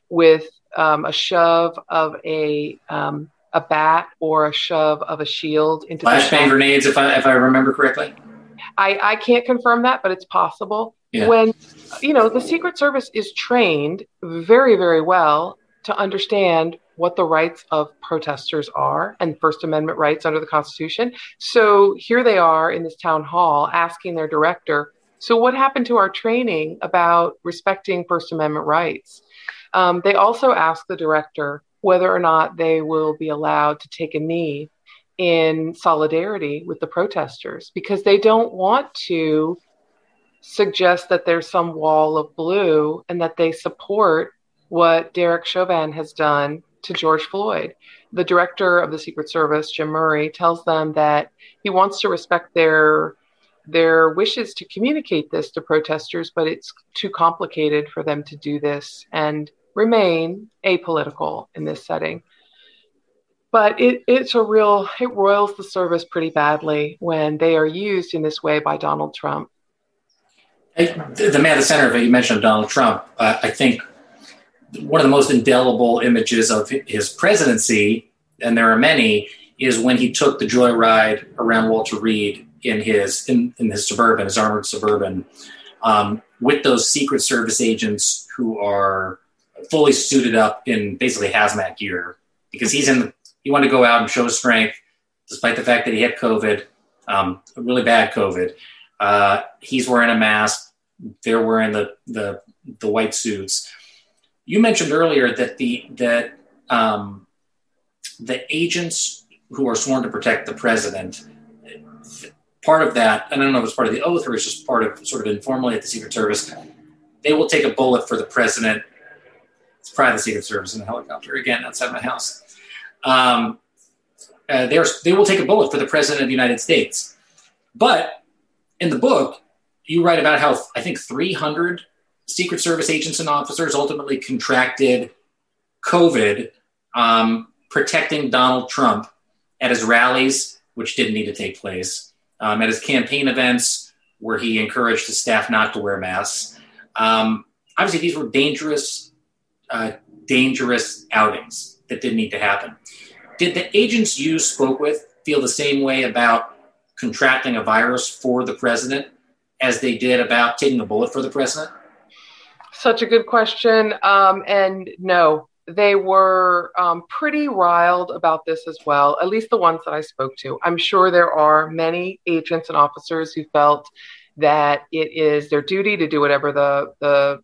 with 0.09 0.47
um, 0.77 1.05
a 1.05 1.13
shove 1.13 1.79
of 1.89 2.17
a 2.25 2.79
um, 2.89 3.31
a 3.53 3.61
bat 3.61 4.09
or 4.19 4.47
a 4.47 4.53
shove 4.53 5.01
of 5.03 5.21
a 5.21 5.25
shield 5.25 5.85
into 5.85 6.05
flashbang 6.07 6.49
grenades, 6.49 6.87
if 6.87 6.99
I 6.99 7.15
if 7.17 7.27
I 7.27 7.33
remember 7.33 7.73
correctly. 7.73 8.13
I, 8.77 8.99
I 9.03 9.17
can't 9.17 9.45
confirm 9.45 9.83
that, 9.83 10.03
but 10.03 10.13
it's 10.13 10.25
possible. 10.25 10.95
Yeah. 11.13 11.29
When 11.29 11.53
you 12.03 12.13
know 12.13 12.29
the 12.29 12.41
Secret 12.41 12.77
Service 12.77 13.11
is 13.15 13.33
trained 13.33 14.05
very 14.23 14.77
very 14.77 15.01
well 15.01 15.59
to 15.85 15.97
understand 15.97 16.77
what 16.97 17.17
the 17.17 17.25
rights 17.25 17.65
of 17.71 17.89
protesters 18.01 18.69
are 18.75 19.17
and 19.21 19.39
First 19.41 19.65
Amendment 19.65 19.99
rights 19.99 20.25
under 20.25 20.41
the 20.41 20.47
Constitution. 20.47 21.13
So 21.39 21.95
here 21.99 22.23
they 22.25 22.39
are 22.39 22.71
in 22.71 22.83
this 22.83 22.97
town 22.97 23.25
hall 23.25 23.69
asking 23.73 24.15
their 24.15 24.29
director, 24.29 24.93
so 25.19 25.37
what 25.37 25.55
happened 25.55 25.87
to 25.87 25.97
our 25.97 26.11
training 26.11 26.79
about 26.83 27.39
respecting 27.45 28.05
First 28.07 28.31
Amendment 28.33 28.67
rights? 28.67 29.23
Um, 29.73 30.03
they 30.05 30.15
also 30.15 30.53
ask 30.53 30.87
the 30.87 30.97
director 30.97 31.63
whether 31.81 32.13
or 32.13 32.19
not 32.19 32.57
they 32.57 32.81
will 32.81 33.17
be 33.17 33.29
allowed 33.29 33.81
to 33.81 33.89
take 33.89 34.15
a 34.15 34.21
knee 34.21 34.71
in 35.19 35.75
solidarity 35.75 36.65
with 36.67 36.81
the 36.81 36.87
protesters 36.87 37.71
because 37.75 38.03
they 38.03 38.19
don't 38.19 38.53
want 38.53 38.93
to 38.95 39.57
suggest 40.41 41.09
that 41.09 41.25
there's 41.25 41.49
some 41.49 41.75
wall 41.75 42.19
of 42.19 42.35
blue 42.37 43.03
and 43.09 43.21
that 43.21 43.37
they 43.37 43.53
support 43.53 44.33
what 44.69 45.15
Derek 45.15 45.47
Chauvin 45.47 45.93
has 45.93 46.13
done 46.13 46.63
to 46.83 46.93
George 46.93 47.25
Floyd. 47.25 47.75
The 48.13 48.25
director 48.25 48.79
of 48.79 48.91
the 48.91 48.99
Secret 48.99 49.31
Service, 49.31 49.71
Jim 49.71 49.89
Murray, 49.89 50.31
tells 50.31 50.65
them 50.65 50.93
that 50.95 51.31
he 51.63 51.71
wants 51.71 52.01
to 52.01 52.09
respect 52.09 52.55
their 52.55 53.15
their 53.67 54.11
wishes 54.11 54.53
to 54.53 54.69
communicate 54.69 55.31
this 55.31 55.51
to 55.53 55.63
protesters, 55.63 56.31
but 56.35 56.47
it's 56.47 56.71
too 56.93 57.09
complicated 57.09 57.89
for 57.89 58.03
them 58.03 58.23
to 58.25 58.37
do 58.37 58.61
this. 58.61 59.07
And 59.11 59.51
remain 59.75 60.51
apolitical 60.65 61.49
in 61.55 61.65
this 61.65 61.85
setting. 61.85 62.23
But 63.55 63.81
it, 63.81 64.03
it's 64.09 64.35
a 64.35 64.43
real, 64.43 64.89
it 64.99 65.13
roils 65.13 65.57
the 65.57 65.63
service 65.63 66.05
pretty 66.05 66.31
badly 66.31 66.97
when 66.99 67.39
they 67.39 67.55
are 67.55 67.65
used 67.65 68.13
in 68.13 68.21
this 68.21 68.43
way 68.43 68.59
by 68.59 68.77
Donald 68.77 69.15
Trump. 69.15 69.49
the 70.77 71.39
man 71.41 71.53
at 71.53 71.59
the 71.59 71.63
center 71.63 71.89
of 71.89 71.95
it, 71.95 72.03
you 72.03 72.11
mentioned 72.11 72.43
Donald 72.43 72.69
Trump. 72.69 73.05
Uh, 73.17 73.39
I 73.45 73.51
think 73.51 73.81
one 74.81 75.01
of 75.01 75.05
the 75.05 75.11
most 75.11 75.31
indelible 75.31 76.01
images 76.01 76.51
of 76.51 76.69
his 76.69 77.11
presidency, 77.11 78.11
and 78.43 78.59
there 78.59 78.73
are 78.73 78.77
many, 78.77 79.29
is 79.57 79.79
when 79.79 79.99
he 79.99 80.11
took 80.11 80.41
the 80.41 80.47
joyride 80.47 81.25
around 81.39 81.69
Walter 81.69 82.01
Reed 82.01 82.49
in 82.63 82.81
his 82.81 83.29
in, 83.29 83.55
in 83.59 83.71
his 83.71 83.87
suburban, 83.87 84.25
his 84.25 84.37
armored 84.37 84.67
suburban, 84.67 85.27
um, 85.85 86.23
with 86.41 86.65
those 86.65 86.91
Secret 86.91 87.21
Service 87.21 87.61
agents 87.61 88.27
who 88.37 88.59
are 88.59 89.21
fully 89.71 89.93
suited 89.93 90.35
up 90.35 90.63
in 90.67 90.97
basically 90.97 91.29
hazmat 91.29 91.77
gear 91.77 92.17
because 92.51 92.73
he's 92.73 92.89
in. 92.89 93.13
He 93.45 93.51
wanted 93.51 93.67
to 93.67 93.71
go 93.71 93.85
out 93.85 94.01
and 94.01 94.11
show 94.11 94.25
his 94.25 94.37
strength, 94.37 94.77
despite 95.29 95.55
the 95.55 95.63
fact 95.63 95.85
that 95.85 95.95
he 95.95 96.03
had 96.03 96.17
COVID, 96.17 96.65
um, 97.07 97.43
really 97.57 97.83
bad 97.83 98.13
COVID. 98.13 98.55
Uh, 98.99 99.43
he's 99.61 99.89
wearing 99.89 100.11
a 100.11 100.17
mask. 100.17 100.73
They're 101.23 101.45
wearing 101.45 101.71
the 101.71 101.95
the 102.09 102.43
the 102.81 102.89
white 102.89 103.15
suits. 103.15 103.71
You 104.47 104.61
mentioned 104.61 104.93
earlier 104.93 105.35
that 105.37 105.59
the 105.59 105.87
that 105.91 106.39
um, 106.69 107.29
the 108.19 108.45
agents 108.55 109.25
who 109.51 109.69
are 109.69 109.77
sworn 109.77 110.03
to 110.03 110.09
protect 110.09 110.47
the 110.47 110.55
president 110.55 111.25
part 112.65 112.87
of 112.87 112.95
that, 112.95 113.29
and 113.31 113.41
I 113.41 113.45
don't 113.45 113.53
know 113.53 113.59
if 113.59 113.67
it's 113.67 113.75
part 113.75 113.89
of 113.89 113.95
the 113.95 114.03
oath 114.03 114.27
or 114.27 114.35
it's 114.35 114.45
just 114.45 114.67
part 114.67 114.83
of 114.85 115.07
sort 115.07 115.27
of 115.27 115.35
informally 115.35 115.75
at 115.75 115.83
the 115.83 115.89
Secret 115.89 116.13
Service, 116.13 116.53
they 117.23 117.33
will 117.33 117.49
take 117.49 117.65
a 117.65 117.71
bullet 117.71 118.09
for 118.09 118.17
the 118.17 118.25
president. 118.25 118.83
It's 119.81 119.91
the 119.91 120.19
Secret 120.19 120.45
Service 120.45 120.75
in 120.75 120.81
a 120.81 120.85
helicopter 120.85 121.35
again 121.35 121.65
outside 121.65 121.93
my 121.93 122.01
house. 122.01 122.43
Um, 123.05 123.59
uh, 124.49 124.67
they 124.67 125.13
will 125.13 125.25
take 125.25 125.41
a 125.41 125.45
bullet 125.45 125.71
for 125.71 125.79
the 125.79 125.87
president 125.87 126.23
of 126.23 126.29
the 126.29 126.33
United 126.33 126.61
States. 126.61 127.17
But 127.75 128.23
in 128.81 128.91
the 128.91 128.99
book, 128.99 129.41
you 129.85 130.05
write 130.05 130.19
about 130.19 130.41
how 130.41 130.59
I 130.75 130.81
think 130.81 130.99
300 130.99 131.83
Secret 132.27 132.61
Service 132.61 132.91
agents 132.91 133.21
and 133.21 133.29
officers 133.29 133.75
ultimately 133.75 134.19
contracted 134.19 135.11
COVID, 135.85 136.51
um, 136.95 137.49
protecting 137.71 138.31
Donald 138.31 138.69
Trump 138.69 139.07
at 139.61 139.71
his 139.71 139.83
rallies, 139.83 140.61
which 140.75 140.97
didn't 140.97 141.15
need 141.15 141.27
to 141.27 141.35
take 141.35 141.61
place 141.61 142.13
um, 142.41 142.63
at 142.63 142.69
his 142.69 142.81
campaign 142.81 143.29
events 143.29 143.93
where 144.19 144.39
he 144.39 144.59
encouraged 144.59 145.07
his 145.07 145.21
staff 145.21 145.51
not 145.51 145.75
to 145.75 145.81
wear 145.81 145.99
masks. 145.99 146.59
Um, 146.97 147.45
obviously, 147.77 148.01
these 148.01 148.17
were 148.17 148.29
dangerous, 148.29 149.13
uh, 149.69 149.93
dangerous 150.27 151.07
outings 151.13 151.74
that 151.89 152.01
didn't 152.01 152.17
need 152.17 152.31
to 152.31 152.39
happen. 152.39 152.77
Did 153.39 153.55
the 153.55 153.77
agents 153.77 154.19
you 154.19 154.39
spoke 154.39 154.81
with 154.81 155.07
feel 155.25 155.41
the 155.41 155.49
same 155.49 155.83
way 155.83 156.05
about 156.05 156.57
contracting 156.99 157.57
a 157.57 157.63
virus 157.63 158.09
for 158.09 158.45
the 158.45 158.55
president 158.55 159.09
as 159.61 159.81
they 159.81 159.97
did 159.97 160.21
about 160.21 160.59
taking 160.59 160.81
a 160.81 160.87
bullet 160.87 161.13
for 161.13 161.23
the 161.23 161.31
president? 161.31 161.71
Such 162.73 163.03
a 163.03 163.07
good 163.07 163.27
question. 163.27 163.95
Um, 164.03 164.45
and 164.47 164.91
no, 164.99 165.49
they 165.67 165.95
were 165.95 166.73
um, 166.79 167.05
pretty 167.09 167.49
riled 167.49 168.11
about 168.11 168.45
this 168.45 168.67
as 168.69 168.79
well, 168.85 169.17
at 169.21 169.29
least 169.29 169.51
the 169.51 169.57
ones 169.57 169.81
that 169.85 169.95
I 169.95 170.03
spoke 170.03 170.37
to. 170.39 170.59
I'm 170.63 170.77
sure 170.77 171.11
there 171.11 171.33
are 171.33 171.71
many 171.71 172.21
agents 172.27 172.69
and 172.69 172.77
officers 172.77 173.33
who 173.33 173.45
felt 173.53 173.89
that 174.37 174.83
it 174.93 175.13
is 175.13 175.49
their 175.49 175.63
duty 175.63 175.97
to 175.97 176.09
do 176.09 176.21
whatever 176.21 176.53
the, 176.53 176.93
the 177.01 177.41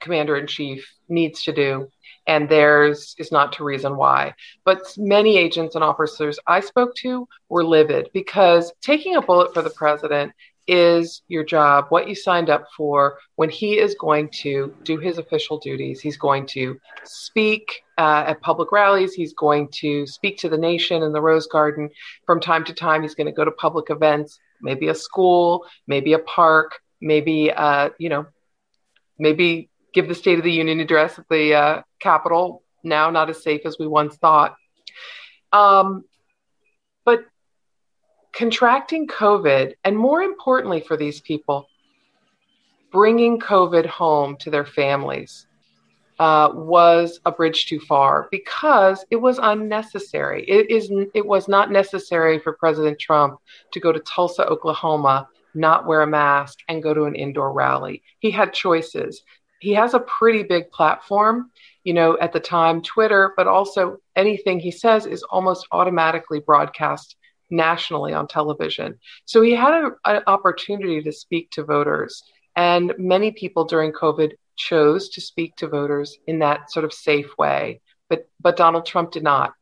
commander 0.00 0.36
in 0.36 0.46
chief 0.46 0.94
needs 1.08 1.42
to 1.44 1.52
do, 1.52 1.88
and 2.28 2.48
theirs 2.48 3.16
is 3.18 3.32
not 3.32 3.52
to 3.54 3.64
reason 3.64 3.96
why. 3.96 4.34
But 4.64 4.82
many 4.98 5.38
agents 5.38 5.74
and 5.74 5.82
officers 5.82 6.38
I 6.46 6.60
spoke 6.60 6.94
to 6.96 7.26
were 7.48 7.64
livid 7.64 8.10
because 8.12 8.72
taking 8.82 9.16
a 9.16 9.22
bullet 9.22 9.52
for 9.54 9.62
the 9.62 9.70
president 9.70 10.32
is 10.68 11.22
your 11.28 11.42
job, 11.42 11.86
what 11.88 12.06
you 12.06 12.14
signed 12.14 12.50
up 12.50 12.66
for 12.76 13.16
when 13.36 13.48
he 13.48 13.78
is 13.78 13.96
going 13.98 14.28
to 14.28 14.74
do 14.82 14.98
his 14.98 15.16
official 15.16 15.58
duties. 15.58 15.98
He's 15.98 16.18
going 16.18 16.44
to 16.48 16.78
speak 17.04 17.82
uh, 17.96 18.24
at 18.26 18.42
public 18.42 18.70
rallies. 18.70 19.14
He's 19.14 19.32
going 19.32 19.68
to 19.80 20.06
speak 20.06 20.36
to 20.38 20.50
the 20.50 20.58
nation 20.58 21.02
in 21.02 21.12
the 21.12 21.22
Rose 21.22 21.46
Garden. 21.46 21.88
From 22.26 22.38
time 22.38 22.64
to 22.66 22.74
time, 22.74 23.00
he's 23.00 23.14
going 23.14 23.28
to 23.28 23.32
go 23.32 23.46
to 23.46 23.50
public 23.50 23.88
events, 23.88 24.38
maybe 24.60 24.88
a 24.88 24.94
school, 24.94 25.64
maybe 25.86 26.12
a 26.12 26.18
park, 26.18 26.78
maybe, 27.00 27.50
uh, 27.50 27.88
you 27.98 28.10
know, 28.10 28.26
maybe 29.18 29.70
give 29.98 30.08
the 30.08 30.14
State 30.14 30.38
of 30.38 30.44
the 30.44 30.52
Union 30.52 30.78
address 30.78 31.18
at 31.18 31.28
the 31.28 31.54
uh, 31.54 31.82
Capitol, 31.98 32.62
now 32.84 33.10
not 33.10 33.28
as 33.28 33.42
safe 33.42 33.62
as 33.64 33.78
we 33.80 33.86
once 33.88 34.16
thought. 34.16 34.54
Um, 35.52 36.04
but 37.04 37.24
contracting 38.32 39.08
COVID, 39.08 39.74
and 39.82 39.96
more 39.96 40.22
importantly 40.22 40.80
for 40.80 40.96
these 40.96 41.20
people, 41.20 41.66
bringing 42.92 43.40
COVID 43.40 43.86
home 43.86 44.36
to 44.36 44.50
their 44.50 44.64
families 44.64 45.48
uh, 46.20 46.50
was 46.54 47.18
a 47.26 47.32
bridge 47.32 47.66
too 47.66 47.80
far 47.80 48.28
because 48.30 49.04
it 49.10 49.16
was 49.16 49.40
unnecessary. 49.42 50.44
It 50.48 50.70
is. 50.70 50.92
It 51.12 51.26
was 51.26 51.48
not 51.48 51.72
necessary 51.72 52.38
for 52.38 52.52
President 52.52 53.00
Trump 53.00 53.40
to 53.72 53.80
go 53.80 53.90
to 53.90 54.00
Tulsa, 54.00 54.46
Oklahoma, 54.46 55.28
not 55.54 55.86
wear 55.86 56.02
a 56.02 56.06
mask, 56.06 56.58
and 56.68 56.82
go 56.82 56.94
to 56.94 57.04
an 57.04 57.16
indoor 57.16 57.52
rally. 57.52 58.02
He 58.20 58.30
had 58.30 58.52
choices. 58.52 59.22
He 59.60 59.74
has 59.74 59.94
a 59.94 60.00
pretty 60.00 60.42
big 60.42 60.70
platform, 60.70 61.50
you 61.84 61.94
know, 61.94 62.18
at 62.18 62.32
the 62.32 62.40
time, 62.40 62.82
Twitter, 62.82 63.32
but 63.36 63.46
also 63.46 63.98
anything 64.14 64.60
he 64.60 64.70
says 64.70 65.06
is 65.06 65.22
almost 65.24 65.66
automatically 65.72 66.40
broadcast 66.40 67.16
nationally 67.50 68.12
on 68.12 68.28
television. 68.28 68.98
So 69.24 69.42
he 69.42 69.52
had 69.52 69.92
an 70.04 70.22
opportunity 70.26 71.02
to 71.02 71.12
speak 71.12 71.50
to 71.52 71.64
voters. 71.64 72.22
And 72.56 72.92
many 72.98 73.30
people 73.32 73.64
during 73.64 73.92
COVID 73.92 74.32
chose 74.56 75.08
to 75.10 75.20
speak 75.20 75.56
to 75.56 75.68
voters 75.68 76.18
in 76.26 76.40
that 76.40 76.70
sort 76.70 76.84
of 76.84 76.92
safe 76.92 77.36
way. 77.38 77.80
But, 78.08 78.28
but 78.40 78.56
Donald 78.56 78.86
Trump 78.86 79.12
did 79.12 79.22
not. 79.22 79.54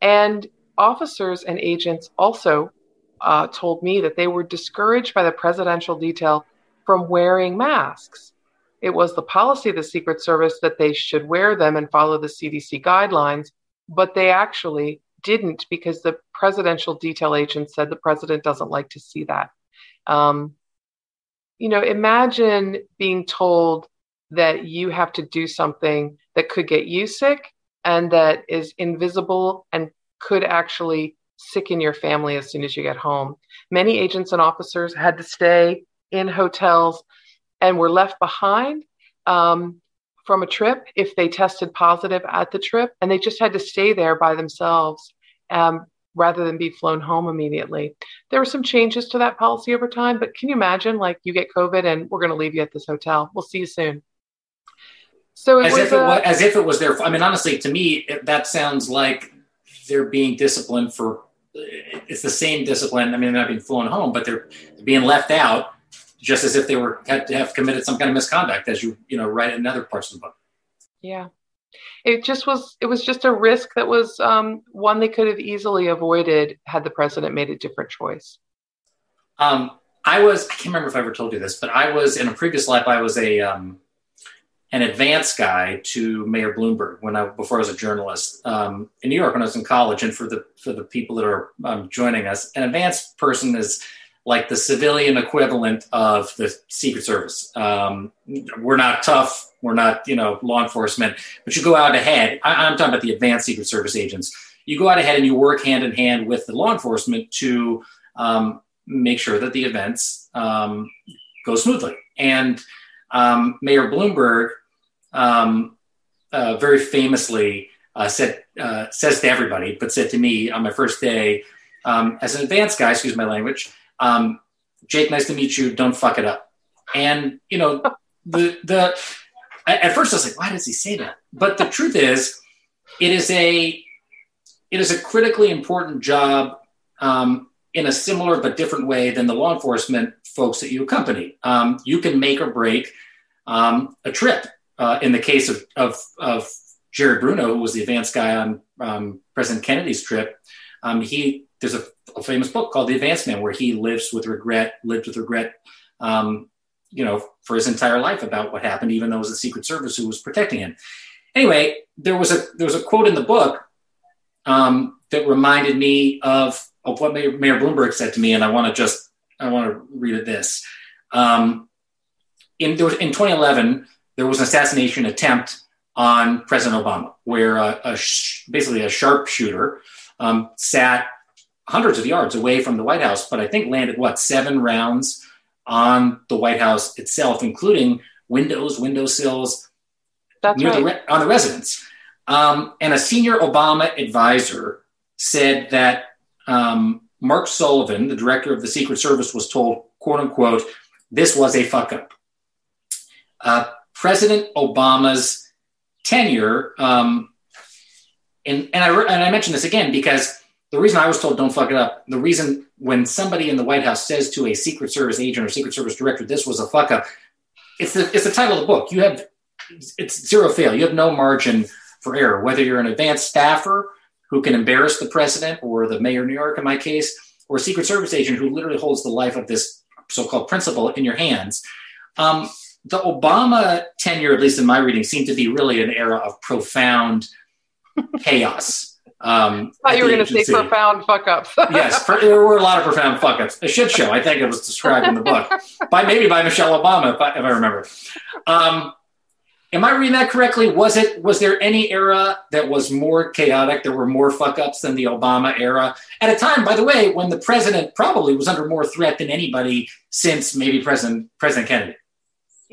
And 0.00 0.46
officers 0.76 1.44
and 1.44 1.58
agents 1.58 2.10
also 2.18 2.70
uh, 3.20 3.46
told 3.48 3.82
me 3.82 4.00
that 4.02 4.16
they 4.16 4.26
were 4.26 4.42
discouraged 4.42 5.14
by 5.14 5.22
the 5.22 5.32
presidential 5.32 5.98
detail 5.98 6.44
from 6.84 7.08
wearing 7.08 7.56
masks. 7.56 8.33
It 8.84 8.92
was 8.92 9.14
the 9.14 9.22
policy 9.22 9.70
of 9.70 9.76
the 9.76 9.82
Secret 9.82 10.20
Service 10.20 10.58
that 10.60 10.76
they 10.76 10.92
should 10.92 11.26
wear 11.26 11.56
them 11.56 11.76
and 11.76 11.90
follow 11.90 12.18
the 12.18 12.26
CDC 12.26 12.84
guidelines, 12.84 13.50
but 13.88 14.14
they 14.14 14.28
actually 14.28 15.00
didn't 15.22 15.64
because 15.70 16.02
the 16.02 16.18
presidential 16.34 16.92
detail 16.92 17.34
agent 17.34 17.70
said 17.70 17.88
the 17.88 17.96
president 17.96 18.44
doesn't 18.44 18.68
like 18.68 18.90
to 18.90 19.00
see 19.00 19.24
that. 19.24 19.48
Um, 20.06 20.56
you 21.56 21.70
know, 21.70 21.80
imagine 21.80 22.82
being 22.98 23.24
told 23.24 23.88
that 24.32 24.66
you 24.66 24.90
have 24.90 25.14
to 25.14 25.22
do 25.22 25.46
something 25.46 26.18
that 26.34 26.50
could 26.50 26.68
get 26.68 26.84
you 26.84 27.06
sick 27.06 27.54
and 27.86 28.10
that 28.10 28.42
is 28.50 28.74
invisible 28.76 29.66
and 29.72 29.92
could 30.18 30.44
actually 30.44 31.16
sicken 31.38 31.80
your 31.80 31.94
family 31.94 32.36
as 32.36 32.50
soon 32.50 32.64
as 32.64 32.76
you 32.76 32.82
get 32.82 32.98
home. 32.98 33.36
Many 33.70 33.98
agents 33.98 34.32
and 34.32 34.42
officers 34.42 34.94
had 34.94 35.16
to 35.16 35.22
stay 35.22 35.84
in 36.10 36.28
hotels 36.28 37.02
and 37.64 37.78
were 37.78 37.90
left 37.90 38.18
behind 38.20 38.84
um, 39.26 39.80
from 40.26 40.42
a 40.42 40.46
trip 40.46 40.86
if 40.94 41.16
they 41.16 41.28
tested 41.28 41.72
positive 41.72 42.22
at 42.28 42.50
the 42.50 42.58
trip, 42.58 42.92
and 43.00 43.10
they 43.10 43.18
just 43.18 43.40
had 43.40 43.54
to 43.54 43.58
stay 43.58 43.94
there 43.94 44.16
by 44.16 44.34
themselves 44.34 45.14
um, 45.50 45.86
rather 46.14 46.44
than 46.44 46.58
be 46.58 46.70
flown 46.70 47.00
home 47.00 47.26
immediately. 47.28 47.96
There 48.30 48.40
were 48.40 48.44
some 48.44 48.62
changes 48.62 49.08
to 49.08 49.18
that 49.18 49.38
policy 49.38 49.74
over 49.74 49.88
time, 49.88 50.18
but 50.18 50.34
can 50.36 50.48
you 50.48 50.54
imagine, 50.54 50.98
like, 50.98 51.18
you 51.24 51.32
get 51.32 51.48
COVID 51.56 51.84
and 51.84 52.10
we're 52.10 52.20
going 52.20 52.30
to 52.30 52.36
leave 52.36 52.54
you 52.54 52.62
at 52.62 52.72
this 52.72 52.86
hotel? 52.86 53.30
We'll 53.34 53.42
see 53.42 53.58
you 53.58 53.66
soon. 53.66 54.02
So 55.34 55.58
as 55.58 55.76
if 55.76 55.92
it 55.92 55.96
was, 55.96 56.20
as 56.24 56.40
if 56.40 56.54
it 56.54 56.64
was 56.64 56.78
their. 56.78 57.02
I 57.02 57.10
mean, 57.10 57.22
honestly, 57.22 57.58
to 57.58 57.68
me, 57.68 58.04
it, 58.08 58.24
that 58.26 58.46
sounds 58.46 58.88
like 58.88 59.32
they're 59.88 60.06
being 60.06 60.36
disciplined 60.36 60.94
for. 60.94 61.24
It's 61.54 62.22
the 62.22 62.30
same 62.30 62.64
discipline. 62.64 63.08
I 63.08 63.16
mean, 63.16 63.32
they're 63.32 63.42
not 63.42 63.48
being 63.48 63.60
flown 63.60 63.86
home, 63.86 64.12
but 64.12 64.24
they're 64.24 64.48
being 64.84 65.02
left 65.02 65.30
out, 65.30 65.73
just 66.24 66.42
as 66.42 66.56
if 66.56 66.66
they 66.66 66.76
were 66.76 67.02
had 67.06 67.26
to 67.26 67.36
have 67.36 67.54
committed 67.54 67.84
some 67.84 67.98
kind 67.98 68.10
of 68.10 68.14
misconduct, 68.14 68.68
as 68.68 68.82
you 68.82 68.96
you 69.08 69.16
know 69.16 69.28
write 69.28 69.54
in 69.54 69.66
other 69.66 69.82
parts 69.82 70.10
of 70.10 70.18
the 70.18 70.26
book. 70.26 70.36
Yeah, 71.02 71.28
it 72.04 72.24
just 72.24 72.46
was 72.46 72.76
it 72.80 72.86
was 72.86 73.04
just 73.04 73.24
a 73.24 73.32
risk 73.32 73.74
that 73.74 73.86
was 73.86 74.18
um, 74.20 74.62
one 74.72 75.00
they 75.00 75.08
could 75.08 75.28
have 75.28 75.38
easily 75.38 75.88
avoided 75.88 76.58
had 76.66 76.82
the 76.82 76.90
president 76.90 77.34
made 77.34 77.50
a 77.50 77.56
different 77.56 77.90
choice. 77.90 78.38
Um, 79.38 79.72
I 80.04 80.22
was 80.22 80.46
I 80.48 80.54
can't 80.54 80.66
remember 80.66 80.88
if 80.88 80.96
I 80.96 81.00
ever 81.00 81.12
told 81.12 81.34
you 81.34 81.38
this, 81.38 81.60
but 81.60 81.70
I 81.70 81.90
was 81.90 82.16
in 82.16 82.28
a 82.28 82.32
previous 82.32 82.66
life 82.66 82.88
I 82.88 83.02
was 83.02 83.18
a 83.18 83.40
um, 83.40 83.78
an 84.72 84.82
advance 84.82 85.36
guy 85.36 85.80
to 85.84 86.26
Mayor 86.26 86.54
Bloomberg 86.54 86.98
when 87.00 87.16
I 87.16 87.26
before 87.26 87.58
I 87.58 87.60
was 87.60 87.68
a 87.68 87.76
journalist 87.76 88.44
um, 88.46 88.88
in 89.02 89.10
New 89.10 89.16
York 89.16 89.34
when 89.34 89.42
I 89.42 89.44
was 89.44 89.56
in 89.56 89.64
college. 89.64 90.02
And 90.02 90.14
for 90.14 90.26
the 90.26 90.46
for 90.56 90.72
the 90.72 90.84
people 90.84 91.16
that 91.16 91.26
are 91.26 91.50
um, 91.64 91.88
joining 91.90 92.26
us, 92.26 92.50
an 92.56 92.62
advance 92.62 93.14
person 93.18 93.54
is 93.56 93.84
like 94.26 94.48
the 94.48 94.56
civilian 94.56 95.16
equivalent 95.16 95.86
of 95.92 96.34
the 96.36 96.54
Secret 96.68 97.04
Service. 97.04 97.52
Um, 97.56 98.12
we're 98.58 98.76
not 98.76 99.02
tough. 99.02 99.52
We're 99.60 99.74
not, 99.74 100.06
you 100.08 100.16
know, 100.16 100.38
law 100.42 100.62
enforcement, 100.62 101.16
but 101.44 101.56
you 101.56 101.62
go 101.62 101.76
out 101.76 101.94
ahead. 101.94 102.40
I, 102.42 102.66
am 102.66 102.76
talking 102.76 102.94
about 102.94 103.02
the 103.02 103.12
advanced 103.12 103.46
Secret 103.46 103.66
Service 103.66 103.96
agents. 103.96 104.34
You 104.66 104.78
go 104.78 104.88
out 104.88 104.98
ahead 104.98 105.16
and 105.16 105.26
you 105.26 105.34
work 105.34 105.64
hand 105.64 105.84
in 105.84 105.92
hand 105.92 106.26
with 106.26 106.46
the 106.46 106.54
law 106.54 106.72
enforcement 106.72 107.30
to 107.32 107.84
um, 108.16 108.60
make 108.86 109.18
sure 109.18 109.38
that 109.38 109.52
the 109.52 109.64
events 109.64 110.30
um, 110.34 110.90
go 111.44 111.54
smoothly. 111.54 111.96
And 112.18 112.60
um, 113.10 113.58
Mayor 113.62 113.90
Bloomberg, 113.90 114.50
um, 115.12 115.76
uh, 116.32 116.56
very 116.56 116.80
famously 116.80 117.70
uh, 117.94 118.08
said 118.08 118.42
uh, 118.58 118.86
says 118.90 119.20
to 119.20 119.28
everybody, 119.28 119.76
but 119.78 119.92
said 119.92 120.10
to 120.10 120.18
me 120.18 120.50
on 120.50 120.62
my 120.62 120.70
first 120.70 121.00
day 121.00 121.44
um, 121.84 122.18
as 122.20 122.34
an 122.34 122.42
advanced 122.42 122.78
guy. 122.78 122.90
Excuse 122.90 123.16
my 123.16 123.24
language. 123.24 123.70
Um, 124.00 124.40
Jake, 124.86 125.10
nice 125.10 125.26
to 125.26 125.34
meet 125.34 125.56
you. 125.56 125.74
Don't 125.74 125.96
fuck 125.96 126.18
it 126.18 126.24
up. 126.24 126.50
And 126.94 127.40
you 127.48 127.58
know 127.58 127.82
the 128.26 128.58
the 128.64 128.96
at 129.66 129.94
first 129.94 130.12
I 130.12 130.16
was 130.16 130.26
like, 130.26 130.38
why 130.38 130.50
does 130.50 130.66
he 130.66 130.72
say 130.72 130.96
that? 130.98 131.16
But 131.32 131.58
the 131.58 131.64
truth 131.66 131.96
is, 131.96 132.38
it 133.00 133.10
is 133.10 133.30
a 133.30 133.82
it 134.70 134.80
is 134.80 134.90
a 134.90 135.00
critically 135.00 135.50
important 135.50 136.02
job 136.02 136.58
um, 137.00 137.48
in 137.72 137.86
a 137.86 137.92
similar 137.92 138.40
but 138.40 138.56
different 138.56 138.86
way 138.86 139.10
than 139.10 139.26
the 139.26 139.34
law 139.34 139.54
enforcement 139.54 140.14
folks 140.24 140.60
that 140.60 140.72
you 140.72 140.82
accompany. 140.82 141.38
Um, 141.42 141.78
you 141.84 141.98
can 141.98 142.18
make 142.18 142.40
or 142.40 142.50
break 142.50 142.90
um, 143.46 143.96
a 144.04 144.12
trip. 144.12 144.46
Uh, 144.76 144.98
in 145.02 145.12
the 145.12 145.20
case 145.20 145.48
of, 145.48 145.64
of, 145.76 145.96
of 146.18 146.48
Jared 146.90 147.20
Bruno, 147.20 147.54
who 147.54 147.60
was 147.60 147.72
the 147.72 147.82
advanced 147.82 148.12
guy 148.12 148.34
on 148.34 148.60
um, 148.80 149.20
President 149.32 149.64
Kennedy's 149.64 150.02
trip, 150.02 150.36
um, 150.82 151.00
he 151.00 151.46
there's 151.64 151.82
a, 151.82 152.18
a, 152.18 152.22
famous 152.22 152.50
book 152.50 152.72
called 152.72 152.88
The 152.88 152.94
Advanced 152.94 153.26
Man 153.26 153.40
where 153.40 153.52
he 153.52 153.72
lives 153.72 154.10
with 154.12 154.26
regret, 154.26 154.74
lived 154.84 155.06
with 155.06 155.16
regret, 155.16 155.54
um, 155.98 156.50
you 156.90 157.04
know, 157.04 157.26
for 157.42 157.56
his 157.56 157.66
entire 157.66 157.98
life 157.98 158.22
about 158.22 158.52
what 158.52 158.62
happened, 158.62 158.92
even 158.92 159.08
though 159.08 159.16
it 159.16 159.20
was 159.20 159.30
the 159.30 159.36
Secret 159.36 159.64
Service 159.64 159.96
who 159.96 160.06
was 160.06 160.20
protecting 160.20 160.60
him. 160.60 160.76
Anyway, 161.34 161.78
there 161.96 162.16
was 162.16 162.30
a 162.30 162.46
there 162.56 162.66
was 162.66 162.74
a 162.74 162.82
quote 162.82 163.08
in 163.08 163.14
the 163.14 163.22
book 163.22 163.64
um, 164.46 164.98
that 165.10 165.26
reminded 165.26 165.76
me 165.76 166.20
of 166.20 166.62
of 166.84 167.00
what 167.00 167.14
Mayor, 167.14 167.36
Mayor 167.36 167.58
Bloomberg 167.58 167.94
said 167.94 168.12
to 168.14 168.20
me, 168.20 168.34
and 168.34 168.44
I 168.44 168.50
want 168.50 168.66
to 168.68 168.72
just 168.72 169.10
I 169.40 169.48
want 169.48 169.72
to 169.72 169.88
read 169.90 170.14
it 170.14 170.26
this. 170.26 170.64
Um, 171.12 171.68
in, 172.58 172.72
in 172.72 172.76
2011, 172.76 173.86
there 174.16 174.26
was 174.26 174.38
an 174.38 174.44
assassination 174.44 175.06
attempt 175.06 175.60
on 175.96 176.44
President 176.44 176.84
Obama, 176.84 177.14
where 177.24 177.56
a, 177.56 177.80
a 177.84 177.96
sh- 177.96 178.46
basically 178.48 178.82
a 178.82 178.88
sharpshooter 178.88 179.80
um, 180.20 180.50
sat 180.56 181.08
hundreds 181.68 181.98
of 181.98 182.06
yards 182.06 182.34
away 182.34 182.62
from 182.62 182.76
the 182.76 182.84
White 182.84 183.00
House, 183.00 183.28
but 183.28 183.40
I 183.40 183.46
think 183.46 183.70
landed 183.70 183.98
what 183.98 184.18
seven 184.18 184.60
rounds 184.60 185.24
on 185.66 186.20
the 186.28 186.36
White 186.36 186.60
House 186.60 186.98
itself, 186.98 187.42
including 187.42 188.00
windows, 188.28 188.78
windowsills, 188.78 189.70
That's 190.42 190.58
near 190.58 190.70
right. 190.70 190.78
the 190.78 190.84
re- 190.84 191.00
on 191.08 191.20
the 191.20 191.26
residence. 191.26 191.86
Um, 192.26 192.74
and 192.80 192.92
a 192.92 192.98
senior 192.98 193.38
Obama 193.38 193.96
advisor 193.98 194.84
said 195.16 195.70
that 195.70 196.04
um, 196.46 197.02
Mark 197.20 197.46
Sullivan, 197.46 198.08
the 198.08 198.16
director 198.16 198.52
of 198.52 198.60
the 198.60 198.66
Secret 198.66 198.98
Service, 198.98 199.34
was 199.34 199.48
told, 199.48 199.84
quote 199.98 200.20
unquote, 200.20 200.62
this 201.10 201.36
was 201.36 201.56
a 201.56 201.64
fuck 201.64 201.92
up. 201.92 202.12
Uh, 203.40 203.70
President 203.94 204.52
Obama's 204.54 205.50
tenure, 206.04 206.74
um, 206.78 207.30
and, 208.44 208.68
and, 208.74 208.84
I, 208.84 209.02
and 209.02 209.24
I 209.24 209.30
mention 209.30 209.52
this 209.52 209.64
again 209.64 209.92
because 209.92 210.38
the 210.74 210.80
reason 210.80 210.98
I 210.98 211.06
was 211.06 211.20
told 211.20 211.36
don't 211.36 211.52
fuck 211.52 211.70
it 211.70 211.76
up, 211.76 212.04
the 212.08 212.18
reason 212.18 212.66
when 212.78 213.06
somebody 213.06 213.48
in 213.50 213.56
the 213.56 213.64
White 213.64 213.84
House 213.84 214.06
says 214.06 214.30
to 214.30 214.46
a 214.46 214.54
Secret 214.54 214.92
Service 214.92 215.20
agent 215.20 215.46
or 215.46 215.48
Secret 215.48 215.72
Service 215.72 215.96
director, 215.96 216.24
this 216.24 216.46
was 216.46 216.60
a 216.60 216.66
fuck 216.66 216.90
up, 216.90 217.06
it's 217.78 217.94
the, 217.94 218.10
it's 218.12 218.24
the 218.24 218.30
title 218.30 218.56
of 218.56 218.60
the 218.62 218.66
book. 218.66 218.92
You 218.92 219.02
have, 219.02 219.26
it's 219.98 220.26
zero 220.28 220.48
fail. 220.48 220.74
You 220.74 220.84
have 220.84 220.94
no 220.94 221.10
margin 221.10 221.66
for 222.02 222.16
error, 222.16 222.42
whether 222.42 222.62
you're 222.62 222.80
an 222.80 222.86
advanced 222.86 223.28
staffer 223.28 223.92
who 224.30 224.42
can 224.42 224.54
embarrass 224.54 224.98
the 224.98 225.06
president 225.06 225.60
or 225.62 225.86
the 225.86 226.00
mayor 226.00 226.22
of 226.22 226.26
New 226.26 226.34
York 226.34 226.58
in 226.58 226.64
my 226.64 226.76
case, 226.76 227.16
or 227.48 227.56
a 227.56 227.60
Secret 227.60 227.86
Service 227.86 228.14
agent 228.14 228.38
who 228.38 228.50
literally 228.50 228.78
holds 228.78 229.02
the 229.02 229.08
life 229.08 229.36
of 229.36 229.46
this 229.46 229.82
so-called 230.10 230.48
principal 230.48 230.90
in 230.90 231.04
your 231.04 231.16
hands. 231.16 231.62
Um, 232.16 232.48
the 232.84 232.98
Obama 232.98 233.84
tenure, 233.98 234.34
at 234.34 234.40
least 234.40 234.58
in 234.58 234.66
my 234.66 234.78
reading, 234.78 235.04
seemed 235.04 235.26
to 235.28 235.34
be 235.34 235.48
really 235.48 235.82
an 235.82 235.90
era 235.90 236.18
of 236.18 236.40
profound 236.40 237.26
chaos. 238.20 238.93
Um, 239.24 239.72
I 239.82 239.90
thought 239.92 239.98
you 239.98 240.04
were 240.04 240.10
going 240.10 240.26
to 240.26 240.44
say 240.44 240.52
profound 240.52 241.06
fuck 241.06 241.26
ups. 241.26 241.54
yes, 241.70 242.04
per- 242.04 242.20
there 242.20 242.44
were 242.44 242.58
a 242.58 242.62
lot 242.62 242.78
of 242.78 242.84
profound 242.84 243.20
fuck 243.20 243.40
ups. 243.40 243.58
A 243.62 243.68
shit 243.68 243.90
show, 243.90 244.10
I 244.10 244.22
think 244.22 244.42
it 244.42 244.46
was 244.46 244.66
described 244.66 245.08
in 245.08 245.14
the 245.14 245.22
book 245.22 245.50
by 245.90 246.04
maybe 246.04 246.28
by 246.28 246.42
Michelle 246.42 246.78
Obama, 246.78 247.14
if 247.14 247.20
I, 247.22 247.30
if 247.30 247.42
I 247.42 247.48
remember. 247.48 247.86
Um, 248.46 248.92
am 249.72 249.82
I 249.82 249.96
reading 249.96 250.12
that 250.12 250.28
correctly? 250.28 250.70
Was 250.70 250.98
it 250.98 251.22
was 251.22 251.40
there 251.40 251.60
any 251.62 251.90
era 251.90 252.38
that 252.52 252.68
was 252.68 252.90
more 252.90 253.30
chaotic? 253.30 253.82
There 253.82 253.96
were 253.96 254.06
more 254.06 254.30
fuck 254.30 254.58
ups 254.58 254.80
than 254.80 254.94
the 254.94 255.04
Obama 255.04 255.58
era 255.58 255.96
at 256.20 256.28
a 256.28 256.38
time, 256.38 256.62
by 256.62 256.76
the 256.76 256.84
way, 256.84 257.10
when 257.10 257.30
the 257.30 257.38
president 257.38 257.94
probably 257.94 258.36
was 258.36 258.46
under 258.46 258.68
more 258.68 258.84
threat 258.84 259.16
than 259.16 259.30
anybody 259.30 259.88
since 260.10 260.54
maybe 260.54 260.82
President 260.82 261.30
President 261.38 261.68
Kennedy. 261.68 261.96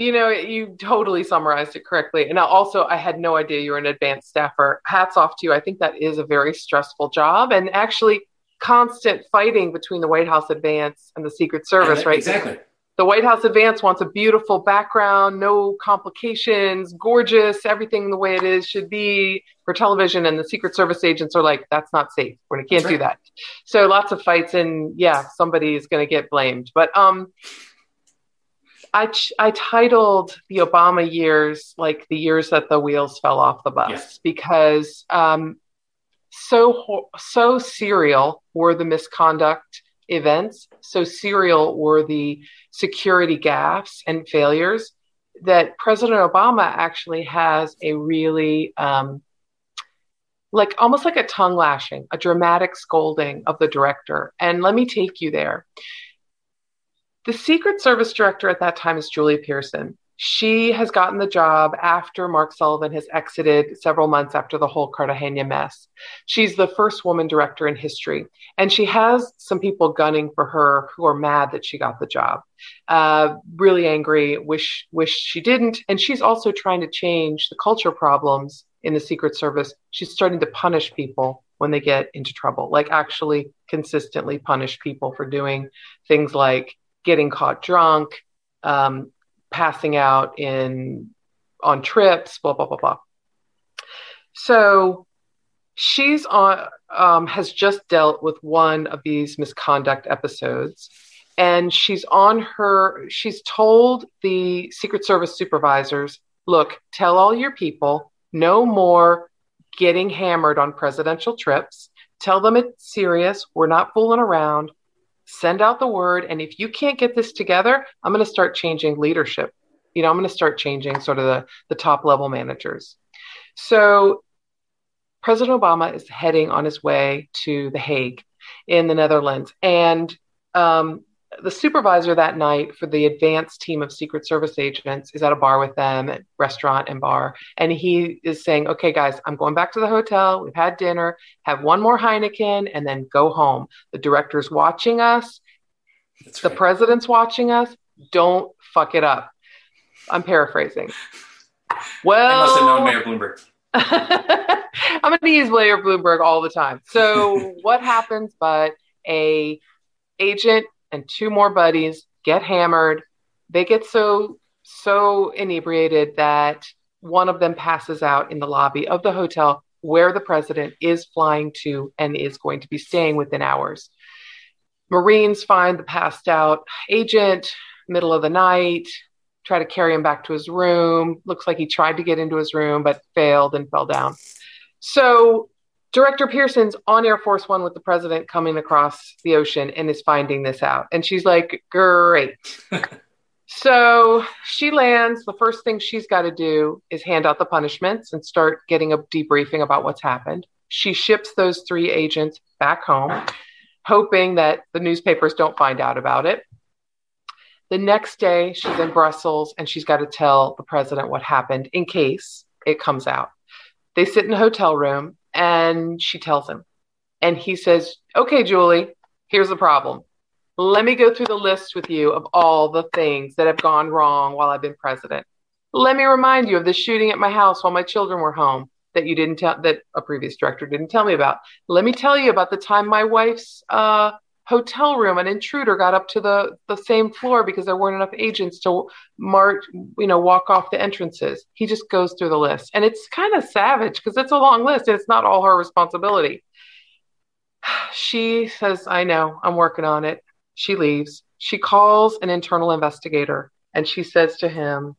You 0.01 0.11
know, 0.11 0.29
you 0.29 0.75
totally 0.79 1.23
summarized 1.23 1.75
it 1.75 1.85
correctly. 1.85 2.27
And 2.27 2.39
also, 2.39 2.85
I 2.85 2.95
had 2.95 3.19
no 3.19 3.35
idea 3.35 3.61
you 3.61 3.73
were 3.73 3.77
an 3.77 3.85
advanced 3.85 4.29
staffer. 4.29 4.81
Hats 4.87 5.15
off 5.15 5.33
to 5.37 5.45
you. 5.45 5.53
I 5.53 5.59
think 5.59 5.77
that 5.77 6.01
is 6.01 6.17
a 6.17 6.25
very 6.25 6.55
stressful 6.55 7.09
job 7.09 7.51
and 7.51 7.69
actually 7.69 8.21
constant 8.59 9.21
fighting 9.31 9.71
between 9.71 10.01
the 10.01 10.07
White 10.07 10.27
House 10.27 10.49
advance 10.49 11.11
and 11.15 11.23
the 11.23 11.29
Secret 11.29 11.67
Service, 11.67 12.03
right? 12.03 12.17
Exactly. 12.17 12.57
The 12.97 13.05
White 13.05 13.23
House 13.23 13.43
advance 13.43 13.81
wants 13.81 14.01
a 14.01 14.05
beautiful 14.05 14.59
background, 14.59 15.39
no 15.39 15.77
complications, 15.81 16.93
gorgeous, 16.93 17.65
everything 17.65 18.11
the 18.11 18.17
way 18.17 18.35
it 18.35 18.43
is 18.43 18.67
should 18.67 18.89
be 18.89 19.43
for 19.65 19.73
television. 19.73 20.25
And 20.25 20.37
the 20.37 20.43
Secret 20.43 20.75
Service 20.75 21.03
agents 21.03 21.35
are 21.35 21.43
like, 21.43 21.65
that's 21.71 21.93
not 21.93 22.11
safe. 22.11 22.37
We 22.49 22.57
can't 22.57 22.83
That's 22.83 22.85
do 22.91 22.97
that. 22.97 23.17
So 23.65 23.87
lots 23.87 24.11
of 24.11 24.21
fights, 24.21 24.53
and 24.55 24.93
yeah, 24.99 25.25
somebody 25.35 25.75
is 25.75 25.85
going 25.87 26.05
to 26.05 26.09
get 26.09 26.29
blamed. 26.29 26.71
But 26.75 26.95
um, 26.97 27.31
I 28.93 29.07
ch- 29.07 29.33
I 29.39 29.51
titled 29.51 30.35
the 30.49 30.57
Obama 30.57 31.09
years 31.09 31.73
like 31.77 32.07
the 32.09 32.17
years 32.17 32.49
that 32.49 32.67
the 32.69 32.79
wheels 32.79 33.19
fell 33.19 33.39
off 33.39 33.63
the 33.63 33.71
bus 33.71 33.89
Yeah. 33.91 34.01
because 34.23 35.05
um, 35.09 35.57
so 36.29 37.09
so 37.17 37.57
serial 37.57 38.43
were 38.53 38.75
the 38.75 38.85
misconduct 38.85 39.81
events, 40.07 40.67
so 40.81 41.03
serial 41.03 41.77
were 41.77 42.03
the 42.05 42.43
security 42.71 43.37
gaffes 43.37 44.01
and 44.07 44.27
failures 44.27 44.91
that 45.43 45.77
President 45.77 46.19
Obama 46.19 46.63
actually 46.63 47.23
has 47.23 47.75
a 47.81 47.93
really 47.93 48.73
um, 48.77 49.21
like 50.51 50.75
almost 50.77 51.05
like 51.05 51.15
a 51.15 51.25
tongue 51.25 51.55
lashing, 51.55 52.07
a 52.11 52.17
dramatic 52.17 52.75
scolding 52.75 53.43
of 53.47 53.57
the 53.59 53.67
director. 53.69 54.33
And 54.39 54.61
let 54.61 54.75
me 54.75 54.85
take 54.85 55.21
you 55.21 55.31
there. 55.31 55.65
The 57.27 57.33
Secret 57.33 57.79
Service 57.79 58.13
director 58.13 58.49
at 58.49 58.61
that 58.61 58.75
time 58.75 58.97
is 58.97 59.07
Julia 59.07 59.37
Pierson. 59.37 59.95
She 60.17 60.71
has 60.71 60.89
gotten 60.89 61.19
the 61.19 61.27
job 61.27 61.75
after 61.79 62.27
Mark 62.27 62.51
Sullivan 62.51 62.91
has 62.93 63.07
exited 63.13 63.79
several 63.79 64.07
months 64.07 64.33
after 64.33 64.57
the 64.57 64.67
whole 64.67 64.87
Cartagena 64.87 65.43
mess. 65.43 65.87
She's 66.25 66.55
the 66.55 66.67
first 66.67 67.05
woman 67.05 67.27
director 67.27 67.67
in 67.67 67.75
history, 67.75 68.25
and 68.57 68.73
she 68.73 68.85
has 68.85 69.33
some 69.37 69.59
people 69.59 69.93
gunning 69.93 70.31
for 70.33 70.47
her 70.47 70.89
who 70.95 71.05
are 71.05 71.13
mad 71.13 71.51
that 71.51 71.63
she 71.63 71.77
got 71.77 71.99
the 71.99 72.07
job, 72.07 72.41
uh, 72.87 73.35
really 73.55 73.87
angry, 73.87 74.39
wish 74.39 74.87
wish 74.91 75.15
she 75.15 75.41
didn't, 75.41 75.79
and 75.87 76.01
she's 76.01 76.23
also 76.23 76.51
trying 76.51 76.81
to 76.81 76.89
change 76.89 77.49
the 77.49 77.57
culture 77.61 77.91
problems 77.91 78.65
in 78.81 78.95
the 78.95 78.99
Secret 78.99 79.35
Service. 79.35 79.75
She's 79.91 80.11
starting 80.11 80.39
to 80.39 80.47
punish 80.47 80.91
people 80.95 81.43
when 81.59 81.69
they 81.69 81.79
get 81.79 82.09
into 82.15 82.33
trouble, 82.33 82.69
like 82.71 82.89
actually 82.89 83.51
consistently 83.69 84.39
punish 84.39 84.79
people 84.79 85.13
for 85.13 85.27
doing 85.27 85.69
things 86.07 86.33
like 86.33 86.75
getting 87.03 87.29
caught 87.29 87.61
drunk, 87.61 88.09
um, 88.63 89.11
passing 89.49 89.95
out 89.95 90.39
in 90.39 91.11
on 91.63 91.81
trips, 91.81 92.39
blah 92.39 92.53
blah 92.53 92.65
blah 92.65 92.77
blah. 92.77 92.97
So 94.33 95.05
she's 95.75 96.25
on 96.25 96.67
um, 96.95 97.27
has 97.27 97.51
just 97.51 97.87
dealt 97.87 98.21
with 98.21 98.37
one 98.41 98.87
of 98.87 99.01
these 99.03 99.37
misconduct 99.37 100.07
episodes, 100.09 100.89
and 101.37 101.73
she's 101.73 102.03
on 102.05 102.39
her. 102.39 103.05
She's 103.09 103.41
told 103.43 104.05
the 104.21 104.71
Secret 104.71 105.05
Service 105.05 105.37
supervisors, 105.37 106.19
"Look, 106.47 106.79
tell 106.93 107.17
all 107.17 107.33
your 107.33 107.51
people 107.51 108.11
no 108.33 108.65
more 108.65 109.29
getting 109.77 110.09
hammered 110.09 110.57
on 110.59 110.73
presidential 110.73 111.35
trips. 111.37 111.89
Tell 112.19 112.41
them 112.41 112.55
it's 112.55 112.91
serious. 112.93 113.45
We're 113.53 113.67
not 113.67 113.93
fooling 113.93 114.19
around." 114.19 114.71
Send 115.39 115.61
out 115.61 115.79
the 115.79 115.87
word. 115.87 116.25
And 116.25 116.41
if 116.41 116.59
you 116.59 116.69
can't 116.69 116.99
get 116.99 117.15
this 117.15 117.31
together, 117.31 117.85
I'm 118.03 118.11
going 118.11 118.23
to 118.23 118.29
start 118.29 118.55
changing 118.55 118.97
leadership 118.97 119.53
you 119.93 120.01
know 120.01 120.09
i'm 120.09 120.15
going 120.15 120.27
to 120.27 120.33
start 120.33 120.57
changing 120.57 120.99
sort 120.99 121.19
of 121.19 121.25
the, 121.25 121.45
the 121.69 121.75
top 121.75 122.05
level 122.05 122.29
managers 122.29 122.95
so 123.55 124.23
president 125.21 125.59
obama 125.59 125.93
is 125.93 126.07
heading 126.07 126.49
on 126.49 126.65
his 126.65 126.83
way 126.83 127.29
to 127.33 127.69
the 127.71 127.79
hague 127.79 128.23
in 128.67 128.87
the 128.87 128.95
netherlands 128.95 129.53
and 129.61 130.15
um, 130.53 131.03
the 131.41 131.51
supervisor 131.51 132.13
that 132.13 132.37
night 132.37 132.75
for 132.75 132.87
the 132.87 133.05
advanced 133.05 133.61
team 133.61 133.81
of 133.81 133.91
secret 133.91 134.27
service 134.27 134.59
agents 134.59 135.11
is 135.13 135.23
at 135.23 135.31
a 135.31 135.35
bar 135.35 135.59
with 135.59 135.75
them 135.75 136.09
at 136.09 136.23
restaurant 136.37 136.89
and 136.89 136.99
bar 136.99 137.35
and 137.57 137.71
he 137.71 138.19
is 138.23 138.43
saying 138.43 138.67
okay 138.67 138.91
guys 138.91 139.19
i'm 139.25 139.35
going 139.35 139.53
back 139.53 139.71
to 139.71 139.79
the 139.79 139.87
hotel 139.87 140.43
we've 140.43 140.55
had 140.55 140.75
dinner 140.77 141.17
have 141.43 141.63
one 141.63 141.81
more 141.81 141.97
heineken 141.97 142.69
and 142.73 142.85
then 142.85 143.07
go 143.11 143.29
home 143.31 143.67
the 143.93 143.97
director's 143.97 144.51
watching 144.51 144.99
us 144.99 145.39
That's 146.25 146.41
the 146.41 146.49
right. 146.49 146.57
president's 146.57 147.07
watching 147.07 147.49
us 147.49 147.75
don't 148.11 148.51
fuck 148.73 148.93
it 148.95 149.03
up 149.03 149.31
i'm 150.09 150.23
paraphrasing 150.23 150.91
Well, 152.03 152.41
I 152.41 152.45
must 152.45 152.59
have 152.59 152.67
known 152.67 152.83
Mayor 152.83 153.01
Bloomberg. 153.01 153.41
I'm 155.03 155.11
going 155.11 155.19
to 155.19 155.29
use 155.29 155.49
Mayor 155.49 155.77
Bloomberg 155.77 156.19
all 156.19 156.41
the 156.41 156.49
time. 156.49 156.81
So 156.87 157.53
what 157.61 157.81
happens? 157.81 158.35
But 158.39 158.73
a 159.07 159.59
agent 160.19 160.65
and 160.91 161.07
two 161.07 161.29
more 161.29 161.49
buddies 161.49 162.05
get 162.23 162.43
hammered. 162.43 163.01
They 163.49 163.65
get 163.65 163.85
so 163.85 164.37
so 164.63 165.29
inebriated 165.31 166.15
that 166.17 166.65
one 166.99 167.29
of 167.29 167.39
them 167.39 167.55
passes 167.55 168.03
out 168.03 168.31
in 168.31 168.39
the 168.39 168.47
lobby 168.47 168.87
of 168.87 169.01
the 169.01 169.11
hotel 169.11 169.63
where 169.81 170.13
the 170.13 170.19
president 170.19 170.75
is 170.79 171.05
flying 171.05 171.51
to 171.63 171.91
and 171.97 172.15
is 172.15 172.37
going 172.37 172.59
to 172.61 172.69
be 172.69 172.77
staying 172.77 173.15
within 173.15 173.41
hours. 173.41 173.89
Marines 174.91 175.43
find 175.43 175.79
the 175.79 175.83
passed 175.83 176.27
out 176.27 176.67
agent, 176.89 177.51
middle 177.87 178.13
of 178.13 178.21
the 178.21 178.29
night, 178.29 178.87
try 179.45 179.59
to 179.59 179.65
carry 179.65 179.93
him 179.93 180.03
back 180.03 180.25
to 180.25 180.33
his 180.33 180.47
room. 180.47 181.21
Looks 181.25 181.47
like 181.47 181.57
he 181.57 181.65
tried 181.65 181.97
to 181.97 182.03
get 182.03 182.19
into 182.19 182.35
his 182.35 182.53
room, 182.53 182.83
but 182.83 183.01
failed 183.15 183.55
and 183.55 183.69
fell 183.69 183.85
down. 183.85 184.15
So, 184.79 185.49
Director 185.93 186.25
Pierson's 186.25 186.75
on 186.87 187.05
Air 187.05 187.17
Force 187.17 187.49
One 187.49 187.63
with 187.63 187.73
the 187.73 187.81
president 187.81 188.29
coming 188.29 188.57
across 188.57 189.15
the 189.23 189.35
ocean 189.35 189.71
and 189.71 189.89
is 189.89 190.01
finding 190.01 190.43
this 190.43 190.63
out. 190.63 190.87
And 190.91 191.05
she's 191.05 191.25
like, 191.25 191.63
Great. 191.69 192.35
so 193.47 194.25
she 194.45 194.71
lands. 194.71 195.25
The 195.25 195.33
first 195.37 195.65
thing 195.65 195.79
she's 195.79 196.07
got 196.07 196.21
to 196.21 196.31
do 196.31 196.81
is 196.89 197.03
hand 197.03 197.25
out 197.25 197.39
the 197.39 197.45
punishments 197.45 198.13
and 198.13 198.25
start 198.25 198.61
getting 198.69 198.93
a 198.93 198.99
debriefing 198.99 199.61
about 199.61 199.83
what's 199.83 200.01
happened. 200.01 200.47
She 200.69 200.93
ships 200.93 201.33
those 201.35 201.63
three 201.67 201.91
agents 201.91 202.39
back 202.57 202.85
home, 202.85 203.25
hoping 203.85 204.35
that 204.35 204.61
the 204.71 204.79
newspapers 204.79 205.33
don't 205.33 205.57
find 205.57 205.81
out 205.81 205.97
about 205.97 206.25
it. 206.25 206.43
The 207.69 207.77
next 207.77 208.19
day, 208.19 208.53
she's 208.53 208.79
in 208.79 208.91
Brussels 208.91 209.53
and 209.57 209.67
she's 209.67 209.85
got 209.85 209.97
to 209.97 210.05
tell 210.05 210.55
the 210.55 210.63
president 210.63 211.09
what 211.09 211.21
happened 211.21 211.69
in 211.73 211.85
case 211.85 212.45
it 212.65 212.79
comes 212.79 213.07
out. 213.07 213.31
They 213.97 214.05
sit 214.05 214.23
in 214.23 214.31
a 214.31 214.37
hotel 214.37 214.75
room 214.77 215.17
and 215.33 216.01
she 216.01 216.19
tells 216.19 216.49
him. 216.49 216.63
And 217.21 217.37
he 217.37 217.55
says, 217.55 217.95
Okay, 218.15 218.43
Julie, 218.43 218.89
here's 219.27 219.49
the 219.49 219.55
problem. 219.55 220.03
Let 220.57 220.85
me 220.85 220.95
go 220.95 221.13
through 221.13 221.27
the 221.27 221.35
list 221.35 221.75
with 221.75 221.89
you 221.89 222.11
of 222.11 222.27
all 222.33 222.69
the 222.69 222.83
things 222.93 223.35
that 223.35 223.47
have 223.47 223.57
gone 223.57 223.89
wrong 223.89 224.33
while 224.33 224.49
I've 224.49 224.61
been 224.61 224.75
president. 224.75 225.25
Let 225.73 225.95
me 225.95 226.03
remind 226.03 226.49
you 226.49 226.57
of 226.57 226.65
the 226.65 226.73
shooting 226.73 227.11
at 227.11 227.17
my 227.17 227.29
house 227.29 227.63
while 227.63 227.71
my 227.71 227.83
children 227.83 228.19
were 228.19 228.33
home 228.33 228.69
that 228.93 229.05
you 229.05 229.15
didn't 229.15 229.37
tell 229.37 229.61
that 229.61 229.79
a 229.95 230.01
previous 230.01 230.35
director 230.35 230.65
didn't 230.65 230.89
tell 230.89 231.05
me 231.05 231.13
about. 231.13 231.37
Let 231.67 231.85
me 231.85 231.93
tell 231.93 232.17
you 232.17 232.29
about 232.29 232.49
the 232.49 232.57
time 232.57 232.87
my 232.87 233.05
wife's 233.05 233.63
uh, 233.69 234.11
hotel 234.51 234.97
room, 234.97 235.17
an 235.17 235.25
intruder 235.25 235.75
got 235.75 235.95
up 235.95 236.07
to 236.09 236.21
the, 236.21 236.57
the 236.67 236.75
same 236.75 237.11
floor 237.11 237.43
because 237.43 237.65
there 237.65 237.77
weren't 237.77 237.95
enough 237.95 238.13
agents 238.17 238.59
to 238.59 238.87
march, 239.17 239.63
you 239.97 240.05
know, 240.05 240.19
walk 240.19 240.49
off 240.49 240.69
the 240.69 240.79
entrances. 240.79 241.45
He 241.53 241.65
just 241.65 241.89
goes 241.89 242.13
through 242.13 242.29
the 242.29 242.37
list. 242.37 242.69
And 242.73 242.85
it's 242.85 243.07
kind 243.07 243.33
of 243.35 243.43
savage 243.45 243.95
because 243.95 244.17
it's 244.17 244.31
a 244.31 244.37
long 244.37 244.63
list 244.63 244.87
and 244.87 244.95
it's 244.95 245.07
not 245.07 245.25
all 245.25 245.43
her 245.43 245.57
responsibility. 245.57 246.43
She 247.93 248.47
says, 248.47 248.87
I 248.87 249.03
know, 249.03 249.37
I'm 249.43 249.57
working 249.57 249.83
on 249.83 250.05
it. 250.05 250.23
She 250.55 250.75
leaves. 250.75 251.23
She 251.39 251.57
calls 251.57 252.17
an 252.21 252.29
internal 252.29 252.71
investigator 252.71 253.51
and 253.73 253.85
she 253.85 254.03
says 254.03 254.37
to 254.37 254.47
him, 254.49 254.95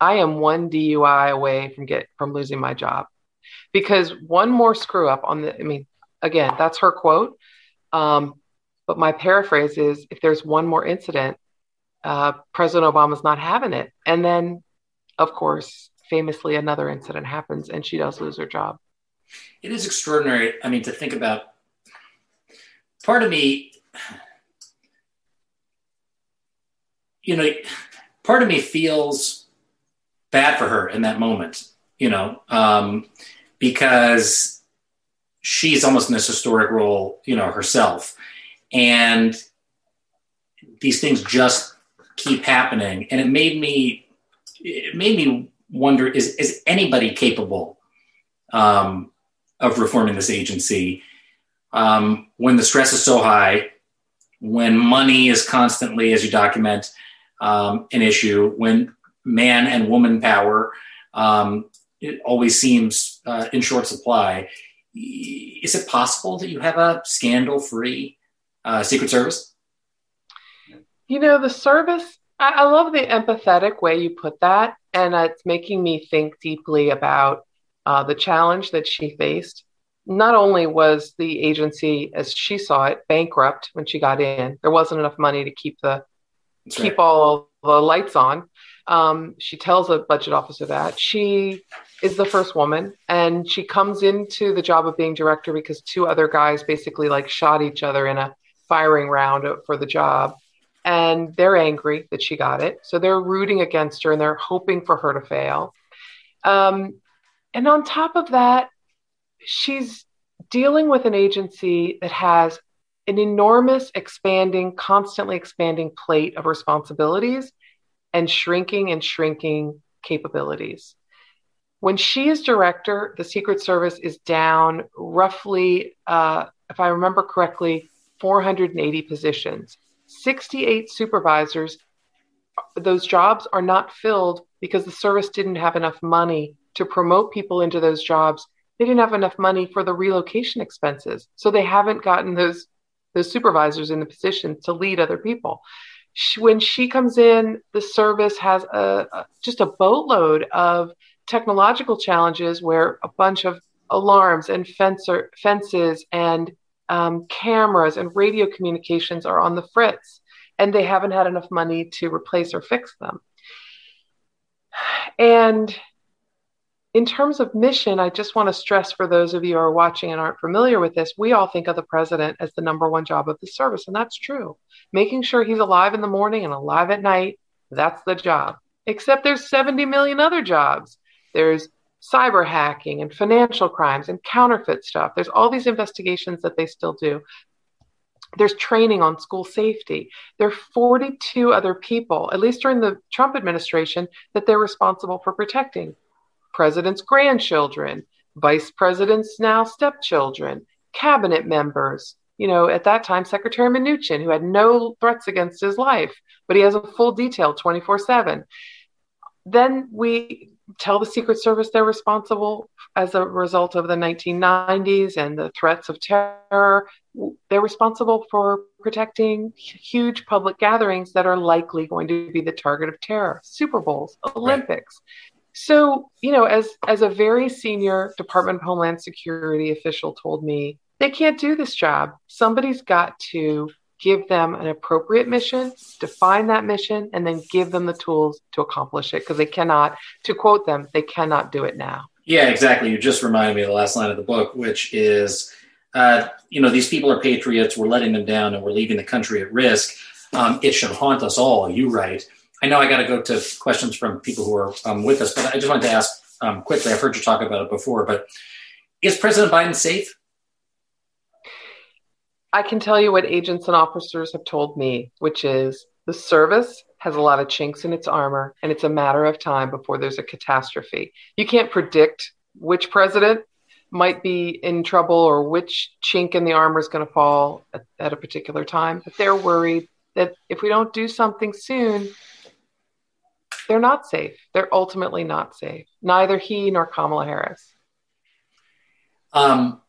I 0.00 0.14
am 0.14 0.38
one 0.38 0.68
DUI 0.68 1.30
away 1.30 1.72
from 1.74 1.86
get 1.86 2.08
from 2.18 2.32
losing 2.32 2.60
my 2.60 2.74
job. 2.74 3.06
Because 3.72 4.12
one 4.26 4.50
more 4.50 4.74
screw 4.74 5.08
up 5.08 5.22
on 5.24 5.42
the 5.42 5.54
I 5.58 5.62
mean, 5.62 5.86
again, 6.22 6.54
that's 6.58 6.78
her 6.78 6.92
quote. 6.92 7.38
Um, 7.92 8.34
but 8.88 8.98
my 8.98 9.12
paraphrase 9.12 9.76
is 9.76 10.06
if 10.10 10.22
there's 10.22 10.44
one 10.44 10.66
more 10.66 10.84
incident, 10.84 11.36
uh, 12.02 12.32
President 12.54 12.92
Obama's 12.92 13.22
not 13.22 13.38
having 13.38 13.74
it. 13.74 13.92
And 14.06 14.24
then, 14.24 14.64
of 15.18 15.32
course, 15.32 15.90
famously, 16.08 16.56
another 16.56 16.88
incident 16.88 17.26
happens 17.26 17.68
and 17.68 17.84
she 17.84 17.98
does 17.98 18.18
lose 18.18 18.38
her 18.38 18.46
job. 18.46 18.78
It 19.62 19.72
is 19.72 19.84
extraordinary. 19.84 20.54
I 20.64 20.70
mean, 20.70 20.82
to 20.82 20.90
think 20.90 21.12
about 21.12 21.42
part 23.04 23.22
of 23.22 23.30
me, 23.30 23.72
you 27.22 27.36
know, 27.36 27.50
part 28.24 28.42
of 28.42 28.48
me 28.48 28.58
feels 28.58 29.44
bad 30.30 30.58
for 30.58 30.66
her 30.66 30.88
in 30.88 31.02
that 31.02 31.20
moment, 31.20 31.68
you 31.98 32.08
know, 32.08 32.40
um, 32.48 33.04
because 33.58 34.62
she's 35.42 35.84
almost 35.84 36.08
in 36.08 36.14
this 36.14 36.26
historic 36.26 36.70
role, 36.70 37.20
you 37.26 37.36
know, 37.36 37.50
herself 37.50 38.16
and 38.72 39.34
these 40.80 41.00
things 41.00 41.22
just 41.22 41.74
keep 42.16 42.44
happening. 42.44 43.06
And 43.10 43.20
it 43.20 43.28
made 43.28 43.60
me 43.60 44.06
it 44.60 44.94
made 44.94 45.16
me 45.16 45.50
wonder 45.70 46.06
is 46.06 46.34
is 46.36 46.62
anybody 46.66 47.12
capable 47.12 47.78
um, 48.52 49.10
of 49.60 49.78
reforming 49.78 50.14
this 50.14 50.30
agency? 50.30 51.02
Um, 51.72 52.28
when 52.38 52.56
the 52.56 52.64
stress 52.64 52.92
is 52.92 53.04
so 53.04 53.18
high 53.18 53.70
when 54.40 54.76
money 54.76 55.28
is 55.28 55.48
constantly 55.48 56.12
as 56.12 56.24
you 56.24 56.30
document 56.30 56.92
um, 57.40 57.86
an 57.92 58.02
issue 58.02 58.50
when 58.56 58.94
man 59.24 59.66
and 59.66 59.88
woman 59.88 60.20
power 60.20 60.72
um, 61.14 61.66
it 62.00 62.20
always 62.24 62.58
seems 62.60 63.20
uh, 63.26 63.48
in 63.52 63.60
short 63.60 63.86
supply 63.86 64.48
is 64.94 65.74
it 65.74 65.88
possible 65.88 66.38
that 66.38 66.48
you 66.48 66.60
have 66.60 66.78
a 66.78 67.02
scandal 67.04 67.58
free 67.58 68.16
uh, 68.64 68.82
Secret 68.82 69.10
Service? 69.10 69.54
You 71.06 71.20
know, 71.20 71.40
the 71.40 71.50
service, 71.50 72.18
I, 72.38 72.50
I 72.50 72.62
love 72.64 72.92
the 72.92 73.00
empathetic 73.00 73.80
way 73.82 74.00
you 74.00 74.10
put 74.10 74.40
that. 74.40 74.74
And 74.92 75.14
it's 75.14 75.44
making 75.44 75.82
me 75.82 76.06
think 76.06 76.34
deeply 76.40 76.90
about 76.90 77.46
uh, 77.86 78.04
the 78.04 78.14
challenge 78.14 78.72
that 78.72 78.86
she 78.86 79.16
faced. 79.16 79.64
Not 80.06 80.34
only 80.34 80.66
was 80.66 81.14
the 81.18 81.42
agency, 81.42 82.10
as 82.14 82.32
she 82.32 82.56
saw 82.58 82.86
it, 82.86 83.02
bankrupt 83.08 83.70
when 83.74 83.86
she 83.86 84.00
got 84.00 84.20
in, 84.20 84.58
there 84.62 84.70
wasn't 84.70 85.00
enough 85.00 85.18
money 85.18 85.44
to 85.44 85.50
keep 85.50 85.78
the 85.82 86.04
That's 86.64 86.76
keep 86.76 86.98
right. 86.98 87.04
all 87.04 87.50
the 87.62 87.80
lights 87.80 88.16
on. 88.16 88.48
Um, 88.86 89.34
she 89.38 89.58
tells 89.58 89.90
a 89.90 89.98
budget 89.98 90.32
officer 90.32 90.64
that 90.66 90.98
she 90.98 91.62
is 92.02 92.16
the 92.16 92.24
first 92.24 92.54
woman 92.54 92.94
and 93.06 93.48
she 93.48 93.64
comes 93.64 94.02
into 94.02 94.54
the 94.54 94.62
job 94.62 94.86
of 94.86 94.96
being 94.96 95.12
director 95.12 95.52
because 95.52 95.82
two 95.82 96.06
other 96.06 96.26
guys 96.26 96.62
basically 96.62 97.10
like 97.10 97.28
shot 97.28 97.60
each 97.60 97.82
other 97.82 98.06
in 98.06 98.16
a 98.16 98.34
firing 98.68 99.08
round 99.08 99.44
for 99.66 99.76
the 99.76 99.86
job. 99.86 100.36
And 100.84 101.34
they're 101.36 101.56
angry 101.56 102.06
that 102.10 102.22
she 102.22 102.36
got 102.36 102.62
it. 102.62 102.78
So 102.82 102.98
they're 102.98 103.20
rooting 103.20 103.60
against 103.60 104.04
her 104.04 104.12
and 104.12 104.20
they're 104.20 104.34
hoping 104.34 104.84
for 104.84 104.96
her 104.96 105.20
to 105.20 105.26
fail. 105.26 105.74
Um, 106.44 107.00
and 107.52 107.66
on 107.66 107.84
top 107.84 108.16
of 108.16 108.30
that, 108.30 108.70
she's 109.40 110.04
dealing 110.50 110.88
with 110.88 111.04
an 111.04 111.14
agency 111.14 111.98
that 112.00 112.12
has 112.12 112.58
an 113.06 113.18
enormous, 113.18 113.90
expanding, 113.94 114.76
constantly 114.76 115.36
expanding 115.36 115.90
plate 115.96 116.36
of 116.36 116.46
responsibilities 116.46 117.50
and 118.12 118.30
shrinking 118.30 118.90
and 118.90 119.02
shrinking 119.02 119.80
capabilities. 120.02 120.94
When 121.80 121.96
she 121.96 122.28
is 122.28 122.42
director, 122.42 123.14
the 123.16 123.24
Secret 123.24 123.62
Service 123.62 123.98
is 123.98 124.18
down 124.18 124.84
roughly, 124.96 125.96
uh, 126.06 126.46
if 126.70 126.80
I 126.80 126.88
remember 126.88 127.22
correctly, 127.22 127.88
480 128.20 129.02
positions. 129.02 129.78
68 130.06 130.90
supervisors, 130.90 131.78
those 132.76 133.06
jobs 133.06 133.46
are 133.52 133.62
not 133.62 133.92
filled 133.92 134.40
because 134.60 134.84
the 134.84 134.90
service 134.90 135.28
didn't 135.28 135.56
have 135.56 135.76
enough 135.76 136.02
money 136.02 136.56
to 136.74 136.84
promote 136.84 137.32
people 137.32 137.60
into 137.60 137.80
those 137.80 138.02
jobs. 138.02 138.46
They 138.78 138.84
didn't 138.84 139.00
have 139.00 139.12
enough 139.12 139.38
money 139.38 139.66
for 139.72 139.82
the 139.82 139.94
relocation 139.94 140.60
expenses. 140.60 141.28
So 141.36 141.50
they 141.50 141.64
haven't 141.64 142.02
gotten 142.02 142.34
those 142.34 142.66
those 143.14 143.32
supervisors 143.32 143.90
in 143.90 144.00
the 144.00 144.06
position 144.06 144.58
to 144.64 144.72
lead 144.72 145.00
other 145.00 145.16
people. 145.16 145.60
She, 146.12 146.40
when 146.40 146.60
she 146.60 146.88
comes 146.88 147.16
in, 147.16 147.62
the 147.72 147.80
service 147.80 148.36
has 148.38 148.64
a, 148.64 149.06
a 149.12 149.26
just 149.42 149.60
a 149.60 149.66
boatload 149.66 150.44
of 150.52 150.90
technological 151.26 151.98
challenges 151.98 152.62
where 152.62 152.98
a 153.02 153.08
bunch 153.08 153.44
of 153.44 153.60
alarms 153.90 154.48
and 154.48 154.66
fencer, 154.66 155.30
fences 155.42 156.04
and 156.12 156.52
um, 156.88 157.26
cameras 157.28 157.96
and 157.96 158.14
radio 158.14 158.46
communications 158.46 159.26
are 159.26 159.40
on 159.40 159.54
the 159.54 159.66
fritz, 159.74 160.20
and 160.58 160.72
they 160.72 160.84
haven't 160.84 161.12
had 161.12 161.26
enough 161.26 161.50
money 161.50 161.90
to 161.94 162.12
replace 162.12 162.54
or 162.54 162.62
fix 162.62 162.94
them. 163.00 163.20
And 165.18 165.74
in 166.94 167.04
terms 167.04 167.38
of 167.38 167.54
mission, 167.54 168.00
I 168.00 168.08
just 168.08 168.34
want 168.34 168.48
to 168.48 168.52
stress 168.52 168.92
for 168.92 169.06
those 169.06 169.34
of 169.34 169.44
you 169.44 169.54
who 169.54 169.60
are 169.60 169.72
watching 169.72 170.10
and 170.10 170.20
aren't 170.20 170.40
familiar 170.40 170.80
with 170.80 170.94
this, 170.94 171.12
we 171.18 171.32
all 171.32 171.46
think 171.46 171.68
of 171.68 171.76
the 171.76 171.82
president 171.82 172.38
as 172.40 172.52
the 172.54 172.62
number 172.62 172.88
one 172.88 173.04
job 173.04 173.28
of 173.28 173.38
the 173.40 173.46
service, 173.46 173.86
and 173.86 173.94
that's 173.94 174.16
true. 174.16 174.56
Making 174.92 175.22
sure 175.22 175.44
he's 175.44 175.58
alive 175.58 175.94
in 175.94 176.00
the 176.00 176.06
morning 176.08 176.44
and 176.44 176.54
alive 176.54 176.90
at 176.90 177.02
night, 177.02 177.38
that's 177.70 178.02
the 178.06 178.14
job. 178.14 178.56
Except 178.86 179.22
there's 179.22 179.50
70 179.50 179.84
million 179.84 180.18
other 180.18 180.42
jobs. 180.42 180.98
There's 181.34 181.68
cyber 182.02 182.46
hacking 182.46 183.02
and 183.02 183.12
financial 183.12 183.68
crimes 183.68 184.08
and 184.08 184.22
counterfeit 184.22 184.84
stuff. 184.84 185.12
There's 185.14 185.28
all 185.28 185.50
these 185.50 185.66
investigations 185.66 186.42
that 186.42 186.56
they 186.56 186.66
still 186.66 186.92
do. 186.92 187.22
there's 188.36 188.54
training 188.54 189.00
on 189.00 189.18
school 189.18 189.42
safety. 189.42 190.10
There 190.38 190.48
are 190.48 190.62
42 190.74 191.50
other 191.50 191.74
people, 191.74 192.28
at 192.30 192.40
least 192.40 192.60
during 192.60 192.80
the 192.80 192.98
Trump 193.10 193.34
administration, 193.36 194.06
that 194.34 194.44
they're 194.46 194.58
responsible 194.58 195.18
for 195.24 195.32
protecting. 195.32 195.96
President's 196.52 197.00
grandchildren, 197.00 198.04
vice 198.36 198.70
president's 198.70 199.40
now 199.40 199.64
stepchildren, 199.64 200.66
cabinet 200.92 201.46
members. 201.46 202.16
You 202.36 202.48
know, 202.48 202.68
at 202.68 202.84
that 202.84 203.02
time, 203.02 203.24
Secretary 203.24 203.68
Mnuchin, 203.68 204.22
who 204.22 204.30
had 204.30 204.42
no 204.44 204.94
threats 205.00 205.26
against 205.26 205.62
his 205.62 205.78
life, 205.78 206.14
but 206.46 206.56
he 206.56 206.62
has 206.62 206.74
a 206.74 206.82
full 206.82 207.12
detail 207.12 207.54
24 207.54 207.98
7. 207.98 208.44
Then 209.46 209.88
we 209.90 210.50
tell 210.78 210.98
the 210.98 211.06
Secret 211.06 211.40
Service 211.40 211.70
they're 211.72 211.84
responsible 211.84 212.68
as 212.96 213.14
a 213.14 213.24
result 213.24 213.74
of 213.74 213.88
the 213.88 213.94
1990s 213.94 215.16
and 215.16 215.38
the 215.38 215.50
threats 215.58 215.88
of 215.88 216.00
terror. 216.00 216.88
They're 217.48 217.60
responsible 217.60 218.26
for 218.30 218.62
protecting 218.80 219.52
huge 219.56 220.26
public 220.26 220.58
gatherings 220.58 221.12
that 221.12 221.26
are 221.26 221.36
likely 221.36 221.86
going 221.86 222.08
to 222.08 222.30
be 222.30 222.40
the 222.40 222.52
target 222.52 222.88
of 222.88 223.00
terror 223.00 223.40
Super 223.44 223.80
Bowls, 223.80 224.18
Olympics. 224.36 225.00
Right. 225.00 225.34
So, 225.54 226.10
you 226.20 226.30
know, 226.30 226.44
as, 226.44 226.68
as 226.86 227.02
a 227.02 227.08
very 227.08 227.48
senior 227.48 228.12
Department 228.16 228.56
of 228.56 228.62
Homeland 228.62 229.02
Security 229.02 229.72
official 229.72 230.14
told 230.14 230.44
me, 230.44 230.78
they 231.00 231.10
can't 231.10 231.38
do 231.38 231.56
this 231.56 231.74
job. 231.74 232.12
Somebody's 232.26 232.82
got 232.82 233.18
to 233.30 233.70
give 234.00 234.28
them 234.28 234.54
an 234.54 234.66
appropriate 234.66 235.28
mission, 235.28 235.72
define 236.00 236.46
that 236.48 236.64
mission, 236.64 237.10
and 237.12 237.26
then 237.26 237.42
give 237.50 237.70
them 237.70 237.86
the 237.86 237.92
tools 237.92 238.40
to 238.52 238.60
accomplish 238.60 239.12
it 239.14 239.20
because 239.20 239.36
they 239.36 239.46
cannot, 239.46 239.96
to 240.24 240.34
quote 240.34 240.66
them, 240.66 240.88
they 240.92 241.02
cannot 241.02 241.52
do 241.52 241.64
it 241.64 241.76
now. 241.76 242.06
Yeah, 242.24 242.48
exactly. 242.48 242.90
You 242.90 242.98
just 242.98 243.22
reminded 243.22 243.56
me 243.56 243.62
of 243.62 243.68
the 243.68 243.74
last 243.74 243.96
line 243.96 244.10
of 244.10 244.16
the 244.16 244.22
book, 244.22 244.54
which 244.54 244.92
is, 244.92 245.52
uh, 245.94 246.28
you 246.50 246.60
know, 246.60 246.68
these 246.68 246.88
people 246.88 247.10
are 247.10 247.20
patriots. 247.20 247.76
We're 247.76 247.88
letting 247.88 248.12
them 248.12 248.24
down 248.24 248.54
and 248.54 248.62
we're 248.62 248.72
leaving 248.72 248.98
the 248.98 249.04
country 249.04 249.40
at 249.40 249.52
risk. 249.52 249.96
Um, 250.34 250.60
it 250.62 250.72
should 250.72 250.90
haunt 250.90 251.22
us 251.22 251.38
all. 251.38 251.70
You 251.70 251.88
write. 251.88 252.28
I 252.62 252.66
know 252.66 252.80
I 252.80 252.88
got 252.88 252.98
to 252.98 253.06
go 253.06 253.22
to 253.22 253.42
questions 253.58 253.96
from 253.96 254.20
people 254.20 254.44
who 254.44 254.54
are 254.56 254.74
um, 254.84 255.04
with 255.04 255.22
us, 255.22 255.32
but 255.32 255.46
I 255.46 255.52
just 255.52 255.68
wanted 255.68 255.82
to 255.82 255.92
ask 255.92 256.10
um, 256.42 256.62
quickly. 256.62 256.92
I've 256.92 257.00
heard 257.00 257.16
you 257.16 257.22
talk 257.22 257.40
about 257.40 257.64
it 257.64 257.70
before, 257.70 258.04
but 258.04 258.26
is 259.00 259.16
President 259.16 259.52
Biden 259.52 259.74
safe? 259.74 260.17
I 262.52 262.62
can 262.62 262.80
tell 262.80 263.00
you 263.00 263.12
what 263.12 263.26
agents 263.26 263.66
and 263.66 263.76
officers 263.76 264.32
have 264.32 264.44
told 264.44 264.76
me, 264.76 265.12
which 265.18 265.44
is 265.44 265.86
the 266.06 266.14
service 266.14 266.82
has 266.98 267.14
a 267.14 267.20
lot 267.20 267.38
of 267.38 267.48
chinks 267.48 267.84
in 267.84 267.92
its 267.92 268.08
armor, 268.08 268.54
and 268.62 268.72
it's 268.72 268.84
a 268.84 268.88
matter 268.88 269.24
of 269.24 269.38
time 269.38 269.70
before 269.70 269.98
there's 269.98 270.18
a 270.18 270.22
catastrophe. 270.22 271.12
You 271.36 271.46
can't 271.46 271.70
predict 271.70 272.32
which 272.54 272.90
president 272.90 273.40
might 273.90 274.22
be 274.22 274.48
in 274.48 274.82
trouble 274.82 275.16
or 275.16 275.48
which 275.48 275.90
chink 276.02 276.34
in 276.34 276.44
the 276.44 276.52
armor 276.52 276.80
is 276.80 276.88
going 276.88 277.06
to 277.06 277.12
fall 277.12 277.64
at, 277.72 277.84
at 277.98 278.12
a 278.12 278.16
particular 278.16 278.64
time, 278.64 279.00
but 279.04 279.16
they're 279.16 279.36
worried 279.36 279.88
that 280.14 280.34
if 280.48 280.62
we 280.62 280.68
don't 280.68 280.92
do 280.92 281.08
something 281.08 281.52
soon, 281.52 282.08
they're 283.68 283.78
not 283.78 284.06
safe. 284.06 284.36
They're 284.54 284.72
ultimately 284.74 285.24
not 285.24 285.54
safe. 285.54 285.86
Neither 286.02 286.38
he 286.38 286.70
nor 286.70 286.86
Kamala 286.86 287.24
Harris. 287.24 287.74
Um, 289.32 289.82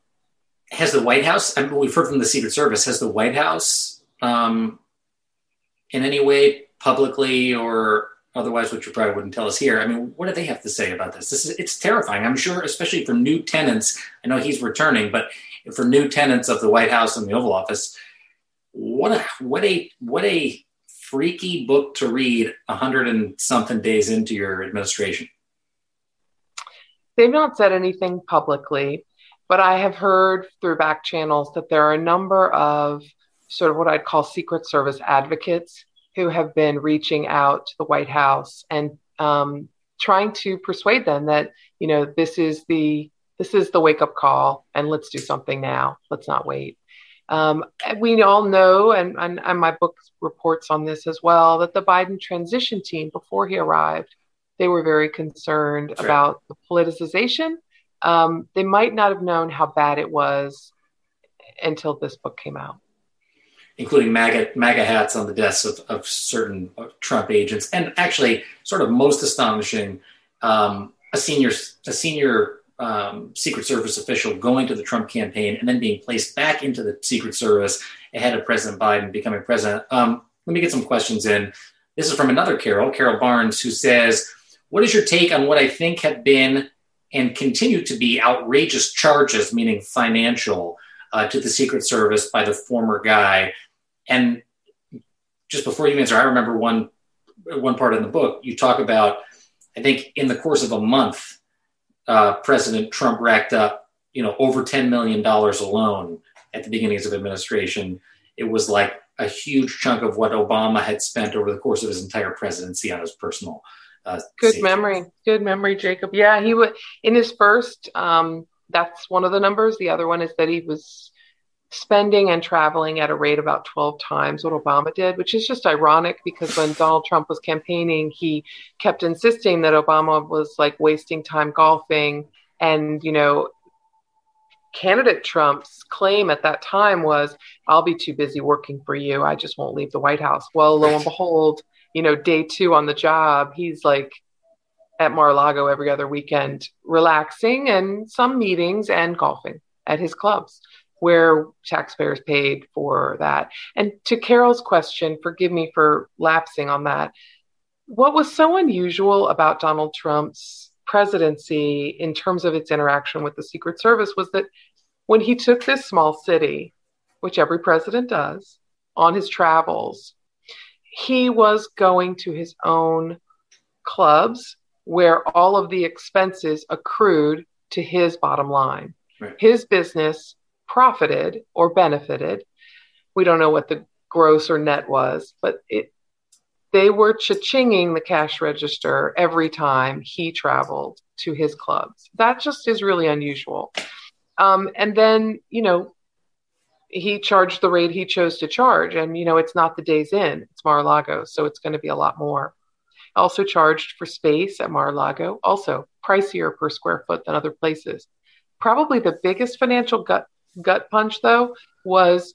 has 0.71 0.91
the 0.91 1.01
White 1.01 1.25
House, 1.25 1.57
I 1.57 1.63
mean, 1.63 1.75
we've 1.75 1.93
heard 1.93 2.07
from 2.07 2.19
the 2.19 2.25
Secret 2.25 2.53
Service, 2.53 2.85
has 2.85 2.99
the 2.99 3.07
White 3.07 3.35
House 3.35 4.01
um, 4.21 4.79
in 5.91 6.03
any 6.03 6.19
way 6.19 6.65
publicly 6.79 7.53
or 7.53 8.09
otherwise, 8.35 8.71
which 8.71 8.85
you 8.85 8.91
probably 8.91 9.15
wouldn't 9.15 9.33
tell 9.33 9.47
us 9.47 9.57
here, 9.57 9.79
I 9.79 9.87
mean, 9.87 10.13
what 10.15 10.27
do 10.27 10.33
they 10.33 10.45
have 10.45 10.61
to 10.61 10.69
say 10.69 10.91
about 10.91 11.13
this? 11.13 11.29
This 11.29 11.45
is, 11.45 11.51
it's 11.57 11.79
terrifying. 11.79 12.25
I'm 12.25 12.37
sure, 12.37 12.61
especially 12.61 13.05
for 13.05 13.13
new 13.13 13.41
tenants. 13.41 13.99
I 14.23 14.27
know 14.27 14.37
he's 14.37 14.61
returning, 14.61 15.11
but 15.11 15.29
for 15.75 15.83
new 15.85 16.07
tenants 16.07 16.47
of 16.47 16.61
the 16.61 16.69
White 16.69 16.91
House 16.91 17.17
and 17.17 17.27
the 17.27 17.33
Oval 17.33 17.53
Office, 17.53 17.97
what 18.71 19.11
a, 19.11 19.25
what 19.39 19.65
a, 19.65 19.91
what 19.99 20.23
a 20.23 20.63
freaky 20.87 21.65
book 21.65 21.95
to 21.95 22.07
read 22.07 22.53
a 22.67 22.75
hundred 22.75 23.07
and 23.07 23.33
something 23.39 23.81
days 23.81 24.09
into 24.09 24.35
your 24.35 24.63
administration. 24.63 25.27
They've 27.17 27.31
not 27.31 27.57
said 27.57 27.73
anything 27.73 28.21
publicly. 28.25 29.05
But 29.49 29.59
I 29.59 29.79
have 29.79 29.95
heard 29.95 30.47
through 30.61 30.77
back 30.77 31.03
channels 31.03 31.51
that 31.55 31.69
there 31.69 31.83
are 31.83 31.95
a 31.95 32.01
number 32.01 32.49
of 32.53 33.03
sort 33.49 33.71
of 33.71 33.77
what 33.77 33.87
I'd 33.87 34.05
call 34.05 34.23
Secret 34.23 34.69
Service 34.69 35.01
advocates 35.05 35.83
who 36.15 36.29
have 36.29 36.53
been 36.53 36.79
reaching 36.79 37.27
out 37.27 37.67
to 37.67 37.73
the 37.79 37.85
White 37.85 38.09
House 38.09 38.63
and 38.69 38.97
um, 39.17 39.67
trying 39.99 40.31
to 40.33 40.57
persuade 40.59 41.03
them 41.03 41.25
that 41.25 41.51
you 41.79 41.87
know 41.87 42.05
this 42.05 42.37
is 42.37 42.63
the 42.69 43.11
this 43.39 43.53
is 43.53 43.71
the 43.71 43.79
wake 43.79 44.01
up 44.01 44.15
call 44.15 44.67
and 44.75 44.87
let's 44.87 45.09
do 45.09 45.17
something 45.17 45.59
now. 45.59 45.97
Let's 46.11 46.27
not 46.27 46.45
wait. 46.45 46.77
Um, 47.29 47.63
we 47.97 48.21
all 48.23 48.43
know, 48.43 48.91
and, 48.91 49.15
and, 49.17 49.39
and 49.43 49.59
my 49.59 49.71
book 49.79 49.95
reports 50.19 50.71
on 50.71 50.83
this 50.83 51.05
as 51.05 51.19
well, 51.21 51.59
that 51.59 51.75
the 51.75 51.83
Biden 51.83 52.19
transition 52.19 52.81
team, 52.83 53.11
before 53.13 53.47
he 53.47 53.57
arrived, 53.57 54.15
they 54.57 54.67
were 54.67 54.83
very 54.83 55.09
concerned 55.09 55.93
sure. 55.95 56.05
about 56.05 56.41
the 56.49 56.55
politicization 56.69 57.55
um, 58.01 58.47
they 58.53 58.63
might 58.63 58.93
not 58.93 59.11
have 59.11 59.21
known 59.21 59.49
how 59.49 59.67
bad 59.67 59.99
it 59.99 60.09
was 60.09 60.71
until 61.61 61.95
this 61.95 62.15
book 62.15 62.37
came 62.37 62.57
out. 62.57 62.77
Including 63.77 64.11
MAGA, 64.11 64.51
MAGA 64.55 64.83
hats 64.83 65.15
on 65.15 65.25
the 65.25 65.33
desks 65.33 65.65
of, 65.65 65.79
of 65.87 66.05
certain 66.05 66.69
Trump 66.99 67.31
agents, 67.31 67.69
and 67.71 67.93
actually, 67.95 68.43
sort 68.63 68.81
of 68.81 68.89
most 68.89 69.23
astonishing, 69.23 70.01
um, 70.41 70.93
a 71.13 71.17
senior 71.17 71.51
a 71.87 71.93
senior 71.93 72.59
um, 72.77 73.31
Secret 73.35 73.65
Service 73.65 73.97
official 73.97 74.35
going 74.35 74.67
to 74.67 74.75
the 74.75 74.83
Trump 74.83 75.09
campaign 75.09 75.57
and 75.57 75.67
then 75.67 75.79
being 75.79 76.01
placed 76.01 76.35
back 76.35 76.63
into 76.63 76.83
the 76.83 76.97
Secret 77.01 77.35
Service 77.35 77.81
ahead 78.13 78.37
of 78.37 78.45
President 78.45 78.81
Biden 78.81 79.11
becoming 79.11 79.43
president. 79.43 79.83
Um, 79.91 80.23
let 80.45 80.53
me 80.53 80.61
get 80.61 80.71
some 80.71 80.85
questions 80.85 81.25
in. 81.25 81.53
This 81.95 82.07
is 82.07 82.13
from 82.13 82.29
another 82.29 82.57
Carol, 82.57 82.91
Carol 82.91 83.19
Barnes, 83.19 83.59
who 83.61 83.71
says, 83.71 84.29
"What 84.69 84.83
is 84.83 84.93
your 84.93 85.03
take 85.03 85.33
on 85.33 85.47
what 85.47 85.57
I 85.57 85.67
think 85.67 85.99
have 86.01 86.23
been 86.23 86.69
and 87.13 87.35
continue 87.35 87.83
to 87.85 87.97
be 87.97 88.21
outrageous 88.21 88.93
charges, 88.93 89.53
meaning 89.53 89.81
financial, 89.81 90.77
uh, 91.11 91.27
to 91.27 91.39
the 91.39 91.49
Secret 91.49 91.85
Service 91.85 92.29
by 92.29 92.43
the 92.43 92.53
former 92.53 92.99
guy. 92.99 93.53
And 94.07 94.43
just 95.49 95.65
before 95.65 95.87
you 95.87 95.97
answer, 95.97 96.15
I 96.15 96.23
remember 96.23 96.57
one 96.57 96.89
one 97.45 97.75
part 97.75 97.95
in 97.95 98.03
the 98.03 98.09
book 98.09 98.41
you 98.43 98.55
talk 98.55 98.79
about. 98.79 99.19
I 99.75 99.81
think 99.81 100.11
in 100.15 100.27
the 100.27 100.35
course 100.35 100.63
of 100.63 100.71
a 100.71 100.79
month, 100.79 101.39
uh, 102.07 102.35
President 102.35 102.91
Trump 102.91 103.21
racked 103.21 103.53
up, 103.53 103.89
you 104.13 104.21
know, 104.21 104.35
over 104.37 104.63
ten 104.63 104.89
million 104.89 105.21
dollars 105.21 105.61
alone 105.61 106.19
at 106.53 106.63
the 106.63 106.69
beginnings 106.69 107.05
of 107.05 107.13
administration. 107.13 107.99
It 108.37 108.43
was 108.43 108.69
like 108.69 108.93
a 109.17 109.27
huge 109.27 109.79
chunk 109.79 110.01
of 110.01 110.17
what 110.17 110.31
Obama 110.31 110.81
had 110.81 111.01
spent 111.01 111.35
over 111.35 111.51
the 111.51 111.59
course 111.59 111.83
of 111.83 111.89
his 111.89 112.03
entire 112.03 112.31
presidency 112.31 112.91
on 112.91 113.01
his 113.01 113.11
personal 113.11 113.63
uh, 114.05 114.19
Good 114.39 114.53
safety. 114.53 114.61
memory. 114.63 115.03
Good 115.25 115.41
memory, 115.41 115.75
Jacob. 115.75 116.11
Yeah, 116.13 116.41
he 116.41 116.53
would 116.53 116.73
in 117.03 117.15
his 117.15 117.31
first. 117.31 117.89
Um, 117.95 118.47
that's 118.69 119.09
one 119.09 119.23
of 119.23 119.31
the 119.31 119.39
numbers. 119.39 119.77
The 119.77 119.89
other 119.89 120.07
one 120.07 120.21
is 120.21 120.31
that 120.37 120.49
he 120.49 120.61
was 120.61 121.11
spending 121.71 122.31
and 122.31 122.41
traveling 122.41 122.99
at 122.99 123.11
a 123.11 123.15
rate 123.15 123.37
about 123.39 123.65
12 123.65 123.99
times 123.99 124.43
what 124.43 124.53
Obama 124.53 124.93
did, 124.93 125.17
which 125.17 125.33
is 125.35 125.45
just 125.47 125.65
ironic 125.65 126.19
because 126.25 126.55
when 126.57 126.73
Donald 126.77 127.05
Trump 127.05 127.29
was 127.29 127.39
campaigning, 127.39 128.11
he 128.11 128.43
kept 128.79 129.03
insisting 129.03 129.61
that 129.61 129.73
Obama 129.73 130.27
was 130.27 130.55
like 130.57 130.79
wasting 130.79 131.23
time 131.23 131.51
golfing. 131.51 132.27
And, 132.59 133.03
you 133.03 133.11
know, 133.11 133.49
candidate 134.73 135.23
Trump's 135.23 135.83
claim 135.83 136.29
at 136.29 136.43
that 136.43 136.61
time 136.61 137.03
was, 137.03 137.35
I'll 137.67 137.81
be 137.83 137.95
too 137.95 138.13
busy 138.13 138.41
working 138.41 138.81
for 138.85 138.95
you. 138.95 139.23
I 139.23 139.35
just 139.35 139.57
won't 139.57 139.75
leave 139.75 139.91
the 139.91 139.99
White 139.99 140.21
House. 140.21 140.47
Well, 140.53 140.79
lo 140.79 140.95
and 140.95 141.03
behold, 141.03 141.61
you 141.93 142.01
know, 142.01 142.15
day 142.15 142.43
two 142.43 142.73
on 142.73 142.85
the 142.85 142.93
job, 142.93 143.53
he's 143.55 143.83
like 143.83 144.11
at 144.99 145.11
Mar-a-Lago 145.11 145.67
every 145.67 145.89
other 145.89 146.07
weekend, 146.07 146.67
relaxing 146.83 147.69
and 147.69 148.09
some 148.09 148.37
meetings 148.37 148.89
and 148.89 149.17
golfing 149.17 149.61
at 149.87 149.99
his 149.99 150.13
clubs 150.13 150.61
where 150.99 151.45
taxpayers 151.65 152.19
paid 152.27 152.67
for 152.73 153.15
that. 153.19 153.49
And 153.75 153.93
to 154.05 154.17
Carol's 154.17 154.61
question, 154.61 155.17
forgive 155.23 155.51
me 155.51 155.71
for 155.73 156.09
lapsing 156.17 156.69
on 156.69 156.83
that. 156.83 157.13
What 157.85 158.13
was 158.13 158.33
so 158.35 158.57
unusual 158.57 159.29
about 159.29 159.61
Donald 159.61 159.93
Trump's 159.93 160.71
presidency 160.85 161.95
in 161.99 162.13
terms 162.13 162.43
of 162.43 162.53
its 162.53 162.69
interaction 162.69 163.23
with 163.23 163.35
the 163.35 163.43
Secret 163.43 163.79
Service 163.79 164.13
was 164.17 164.29
that 164.31 164.45
when 165.05 165.21
he 165.21 165.35
took 165.35 165.63
this 165.63 165.85
small 165.85 166.13
city, 166.13 166.73
which 167.21 167.39
every 167.39 167.59
president 167.59 168.09
does, 168.09 168.59
on 168.95 169.13
his 169.13 169.29
travels, 169.29 170.13
he 170.91 171.29
was 171.29 171.67
going 171.75 172.15
to 172.15 172.31
his 172.31 172.55
own 172.63 173.17
clubs 173.83 174.57
where 174.85 175.27
all 175.27 175.55
of 175.55 175.69
the 175.69 175.85
expenses 175.85 176.65
accrued 176.69 177.45
to 177.71 177.81
his 177.81 178.17
bottom 178.17 178.49
line. 178.49 178.93
Right. 179.21 179.35
His 179.37 179.65
business 179.65 180.35
profited 180.67 181.41
or 181.53 181.73
benefited. 181.73 182.43
We 183.15 183.23
don't 183.23 183.39
know 183.39 183.49
what 183.49 183.67
the 183.67 183.85
gross 184.09 184.49
or 184.49 184.57
net 184.57 184.89
was, 184.89 185.33
but 185.41 185.59
it 185.69 185.91
they 186.71 186.91
were 186.91 187.13
cha-chinging 187.13 187.95
the 187.95 188.01
cash 188.01 188.41
register 188.41 189.13
every 189.17 189.49
time 189.49 190.01
he 190.03 190.31
traveled 190.31 190.99
to 191.17 191.33
his 191.33 191.55
clubs. 191.55 192.09
That 192.15 192.39
just 192.39 192.67
is 192.67 192.83
really 192.83 193.07
unusual. 193.07 193.73
Um, 194.37 194.69
and 194.75 194.95
then, 194.95 195.39
you 195.49 195.63
know, 195.63 195.93
he 196.89 197.19
charged 197.19 197.61
the 197.61 197.69
rate 197.69 197.91
he 197.91 198.05
chose 198.05 198.39
to 198.39 198.47
charge. 198.47 198.95
And, 198.95 199.17
you 199.17 199.25
know, 199.25 199.37
it's 199.37 199.55
not 199.55 199.75
the 199.75 199.81
Days 199.81 200.11
Inn, 200.11 200.47
it's 200.51 200.65
Mar 200.65 200.79
a 200.79 200.83
Lago. 200.83 201.23
So 201.25 201.45
it's 201.45 201.59
going 201.59 201.73
to 201.73 201.79
be 201.79 201.87
a 201.87 201.95
lot 201.95 202.17
more. 202.17 202.53
Also 203.15 203.43
charged 203.43 203.93
for 203.97 204.05
space 204.05 204.59
at 204.59 204.71
Mar 204.71 204.89
a 204.89 204.91
Lago, 204.91 205.39
also 205.43 205.87
pricier 206.05 206.55
per 206.55 206.69
square 206.69 207.03
foot 207.07 207.23
than 207.25 207.35
other 207.35 207.51
places. 207.51 208.07
Probably 208.59 208.99
the 208.99 209.19
biggest 209.23 209.59
financial 209.59 210.03
gut 210.03 210.25
gut 210.61 210.89
punch, 210.89 211.21
though, 211.21 211.55
was 211.85 212.33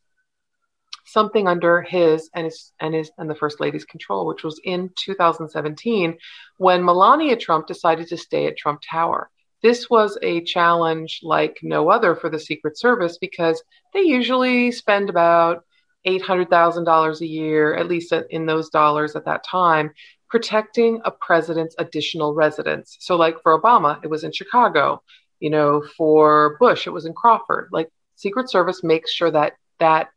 something 1.05 1.47
under 1.47 1.83
his 1.83 2.31
and 2.35 2.47
his 2.47 2.73
and 2.81 2.95
his 2.95 3.11
and 3.19 3.29
the 3.29 3.35
first 3.35 3.61
lady's 3.61 3.85
control, 3.85 4.27
which 4.27 4.43
was 4.43 4.61
in 4.65 4.91
2017 4.97 6.17
when 6.57 6.85
Melania 6.85 7.37
Trump 7.37 7.67
decided 7.67 8.09
to 8.09 8.17
stay 8.17 8.47
at 8.47 8.57
Trump 8.57 8.81
Tower. 8.89 9.31
This 9.65 9.89
was 9.89 10.19
a 10.21 10.43
challenge 10.43 11.21
like 11.23 11.59
no 11.63 11.89
other 11.89 12.15
for 12.15 12.29
the 12.29 12.39
Secret 12.39 12.79
Service 12.79 13.17
because 13.17 13.63
they 13.95 14.03
usually 14.03 14.71
spend 14.71 15.09
about 15.09 15.65
$800,000 16.07 17.21
a 17.21 17.27
year, 17.27 17.75
at 17.75 17.89
least 17.89 18.13
in 18.13 18.45
those 18.45 18.69
dollars 18.69 19.17
at 19.17 19.25
that 19.25 19.43
time, 19.43 19.91
protecting 20.29 21.01
a 21.07 21.11
president's 21.11 21.75
additional 21.79 22.35
residence. 22.35 22.99
So, 23.01 23.17
like 23.17 23.37
for 23.43 23.59
Obama, 23.59 23.99
it 24.05 24.11
was 24.11 24.23
in 24.23 24.33
Chicago. 24.33 25.03
You 25.41 25.49
know, 25.49 25.83
for 25.97 26.59
Bush, 26.61 26.87
it 26.87 26.91
was 26.91 27.07
in 27.07 27.15
Crawford. 27.15 27.71
Like 27.73 27.89
Secret 28.17 28.51
Service 28.51 28.85
makes 28.85 29.13
sure 29.13 29.31
that 29.31 29.55
that 29.81 30.09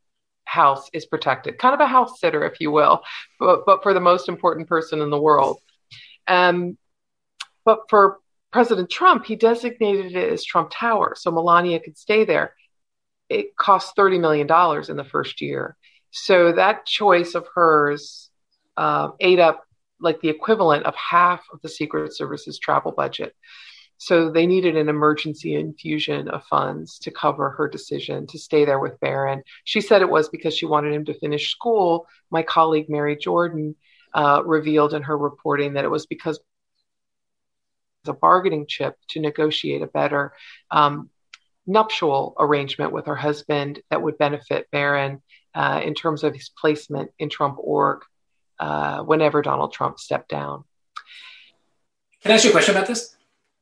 house 0.44 0.90
is 0.92 1.06
protected, 1.06 1.58
kind 1.58 1.74
of 1.74 1.80
a 1.80 1.88
house 1.88 2.20
sitter, 2.20 2.46
if 2.46 2.60
you 2.60 2.70
will, 2.72 3.02
but, 3.40 3.66
but 3.66 3.82
for 3.82 3.94
the 3.94 4.02
most 4.02 4.28
important 4.28 4.68
person 4.68 5.00
in 5.00 5.10
the 5.10 5.22
world. 5.22 5.60
Um, 6.28 6.78
but 7.64 7.84
for 7.90 8.18
President 8.52 8.90
Trump, 8.90 9.26
he 9.26 9.36
designated 9.36 10.16
it 10.16 10.32
as 10.32 10.44
Trump 10.44 10.72
Tower 10.72 11.16
so 11.18 11.32
Melania 11.32 11.80
could 11.80 11.98
stay 11.98 12.26
there. 12.26 12.54
It 13.30 13.56
cost 13.58 13.96
$30 13.96 14.20
million 14.20 14.48
in 14.90 14.98
the 14.98 15.04
first 15.04 15.42
year. 15.42 15.76
So 16.12 16.54
that 16.54 16.86
choice 16.86 17.36
of 17.36 17.46
hers 17.54 18.30
uh, 18.78 19.10
ate 19.20 19.40
up 19.40 19.64
like 20.00 20.22
the 20.22 20.30
equivalent 20.30 20.86
of 20.86 20.96
half 20.96 21.44
of 21.52 21.62
the 21.62 21.70
Secret 21.70 22.16
Service's 22.16 22.60
travel 22.60 22.92
budget. 22.92 23.36
So 23.98 24.30
they 24.30 24.46
needed 24.46 24.78
an 24.78 24.90
emergency 24.90 25.56
infusion 25.56 26.30
of 26.30 26.44
funds 26.44 27.00
to 27.00 27.12
cover 27.12 27.50
her 27.52 27.68
decision 27.68 28.28
to 28.28 28.38
stay 28.38 28.64
there 28.64 28.80
with 28.80 29.00
Barron. 29.00 29.42
She 29.64 29.82
said 29.82 30.02
it 30.02 30.10
was 30.10 30.30
because 30.30 30.56
she 30.56 30.68
wanted 30.68 30.94
him 30.94 31.06
to 31.06 31.20
finish 31.20 31.52
school. 31.52 32.08
My 32.30 32.44
colleague 32.44 32.90
Mary 32.90 33.16
Jordan 33.16 33.76
uh, 34.14 34.44
revealed 34.46 34.94
in 34.94 35.02
her 35.02 35.18
reporting 35.18 35.74
that 35.74 35.84
it 35.84 35.92
was 35.92 36.06
because 36.06 36.40
a 38.08 38.14
bargaining 38.14 38.66
chip 38.68 38.96
to 39.10 39.20
negotiate 39.20 39.82
a 39.82 39.88
better 39.88 40.34
um, 40.72 41.10
nuptial 41.66 42.36
arrangement 42.40 42.92
with 42.92 43.06
her 43.08 43.16
husband 43.16 43.82
that 43.90 44.02
would 44.02 44.18
benefit 44.18 44.68
Barron 44.72 45.22
uh, 45.54 45.82
in 45.84 45.94
terms 45.94 46.24
of 46.24 46.34
his 46.34 46.50
placement 46.50 47.12
in 47.20 47.30
Trump 47.30 47.58
org 47.60 48.04
uh, 48.60 49.02
whenever 49.02 49.42
Donald 49.42 49.74
Trump 49.74 50.00
stepped 50.00 50.30
down. 50.30 50.64
Can 52.22 52.32
I 52.32 52.36
ask 52.36 52.44
you 52.44 52.52
a 52.52 52.54
question 52.54 52.76
about 52.76 52.88
this? 52.88 53.16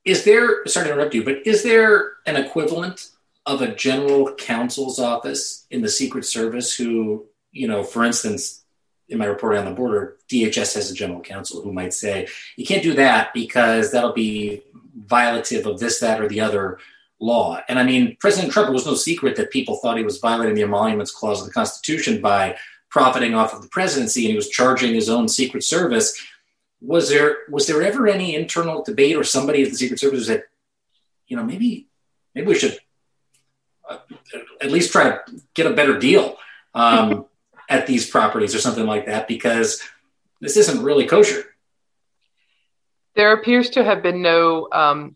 Is 0.04 0.24
there, 0.24 0.66
sorry 0.68 0.88
to 0.88 0.94
interrupt 0.94 1.16
you, 1.16 1.24
but 1.24 1.46
is 1.48 1.64
there 1.64 2.14
an 2.26 2.36
equivalent 2.36 3.10
of 3.46 3.62
a 3.62 3.74
general 3.74 4.34
counsel's 4.36 5.00
office 5.00 5.66
in 5.72 5.82
the 5.82 5.90
Secret 5.90 6.26
Service 6.26 6.76
who, 6.76 7.26
you 7.52 7.68
know, 7.68 7.84
for 7.84 8.04
instance, 8.04 8.65
in 9.10 9.18
my 9.18 9.26
reporting 9.26 9.60
on 9.60 9.66
the 9.66 9.72
border, 9.72 10.18
DHS 10.30 10.76
has 10.76 10.92
a 10.92 10.96
general 10.96 11.22
counsel 11.22 11.62
who 11.62 11.72
might 11.72 11.94
say, 11.94 12.28
you 12.56 12.66
can't 12.66 12.84
do 12.84 12.94
that 12.96 13.34
because 13.34 13.92
that'll 13.92 14.14
be 14.14 14.64
violative 15.06 15.66
of 15.66 15.80
this, 15.80 16.00
that, 16.00 16.22
or 16.22 16.28
the 16.28 16.42
other 16.42 16.80
law. 17.20 17.62
And 17.68 17.78
I 17.78 17.84
mean, 17.84 18.18
President 18.20 18.52
Trump, 18.52 18.70
it 18.70 18.74
was 18.74 18.86
no 18.86 18.96
secret 18.96 19.36
that 19.36 19.52
people 19.52 19.76
thought 19.78 19.98
he 19.98 20.04
was 20.04 20.18
violating 20.18 20.56
the 20.56 20.64
emoluments 20.64 21.12
clause 21.12 21.42
of 21.42 21.48
the 21.48 21.54
Constitution 21.54 22.22
by 22.22 22.58
profiting 22.90 23.36
off 23.36 23.54
of 23.54 23.62
the 23.62 23.68
presidency 23.68 24.24
and 24.26 24.32
he 24.32 24.36
was 24.36 24.50
charging 24.50 24.94
his 24.94 25.10
own 25.10 25.28
Secret 25.28 25.64
Service. 25.64 26.20
Was 26.82 27.10
there 27.10 27.38
was 27.50 27.68
there 27.68 27.82
ever 27.82 28.08
any 28.08 28.36
internal 28.36 28.84
debate 28.84 29.16
or 29.16 29.24
somebody 29.24 29.64
at 29.64 29.70
the 29.70 29.76
Secret 29.76 30.00
Service 30.00 30.28
said, 30.28 30.44
you 31.28 31.36
know, 31.36 31.44
maybe 31.44 31.88
maybe 32.34 32.48
we 32.48 32.56
should 32.56 32.78
uh, 33.90 33.98
at 34.62 34.72
least 34.72 34.92
try 34.92 35.10
to 35.10 35.22
get 35.54 35.68
a 35.68 35.74
better 35.74 35.98
deal? 35.98 36.38
Um, 36.74 37.26
at 37.70 37.88
these 37.88 38.10
properties 38.10 38.56
or 38.56 38.60
something 38.60 38.86
like 38.86 39.06
that 39.06 39.28
because 39.28 39.82
this 40.42 40.58
isn't 40.58 40.84
really 40.84 41.08
kosher. 41.08 41.44
There 43.16 43.34
appears 43.34 43.72
to 43.72 43.84
have 43.84 44.04
been 44.04 44.22
no, 44.22 44.68
um, 44.72 45.16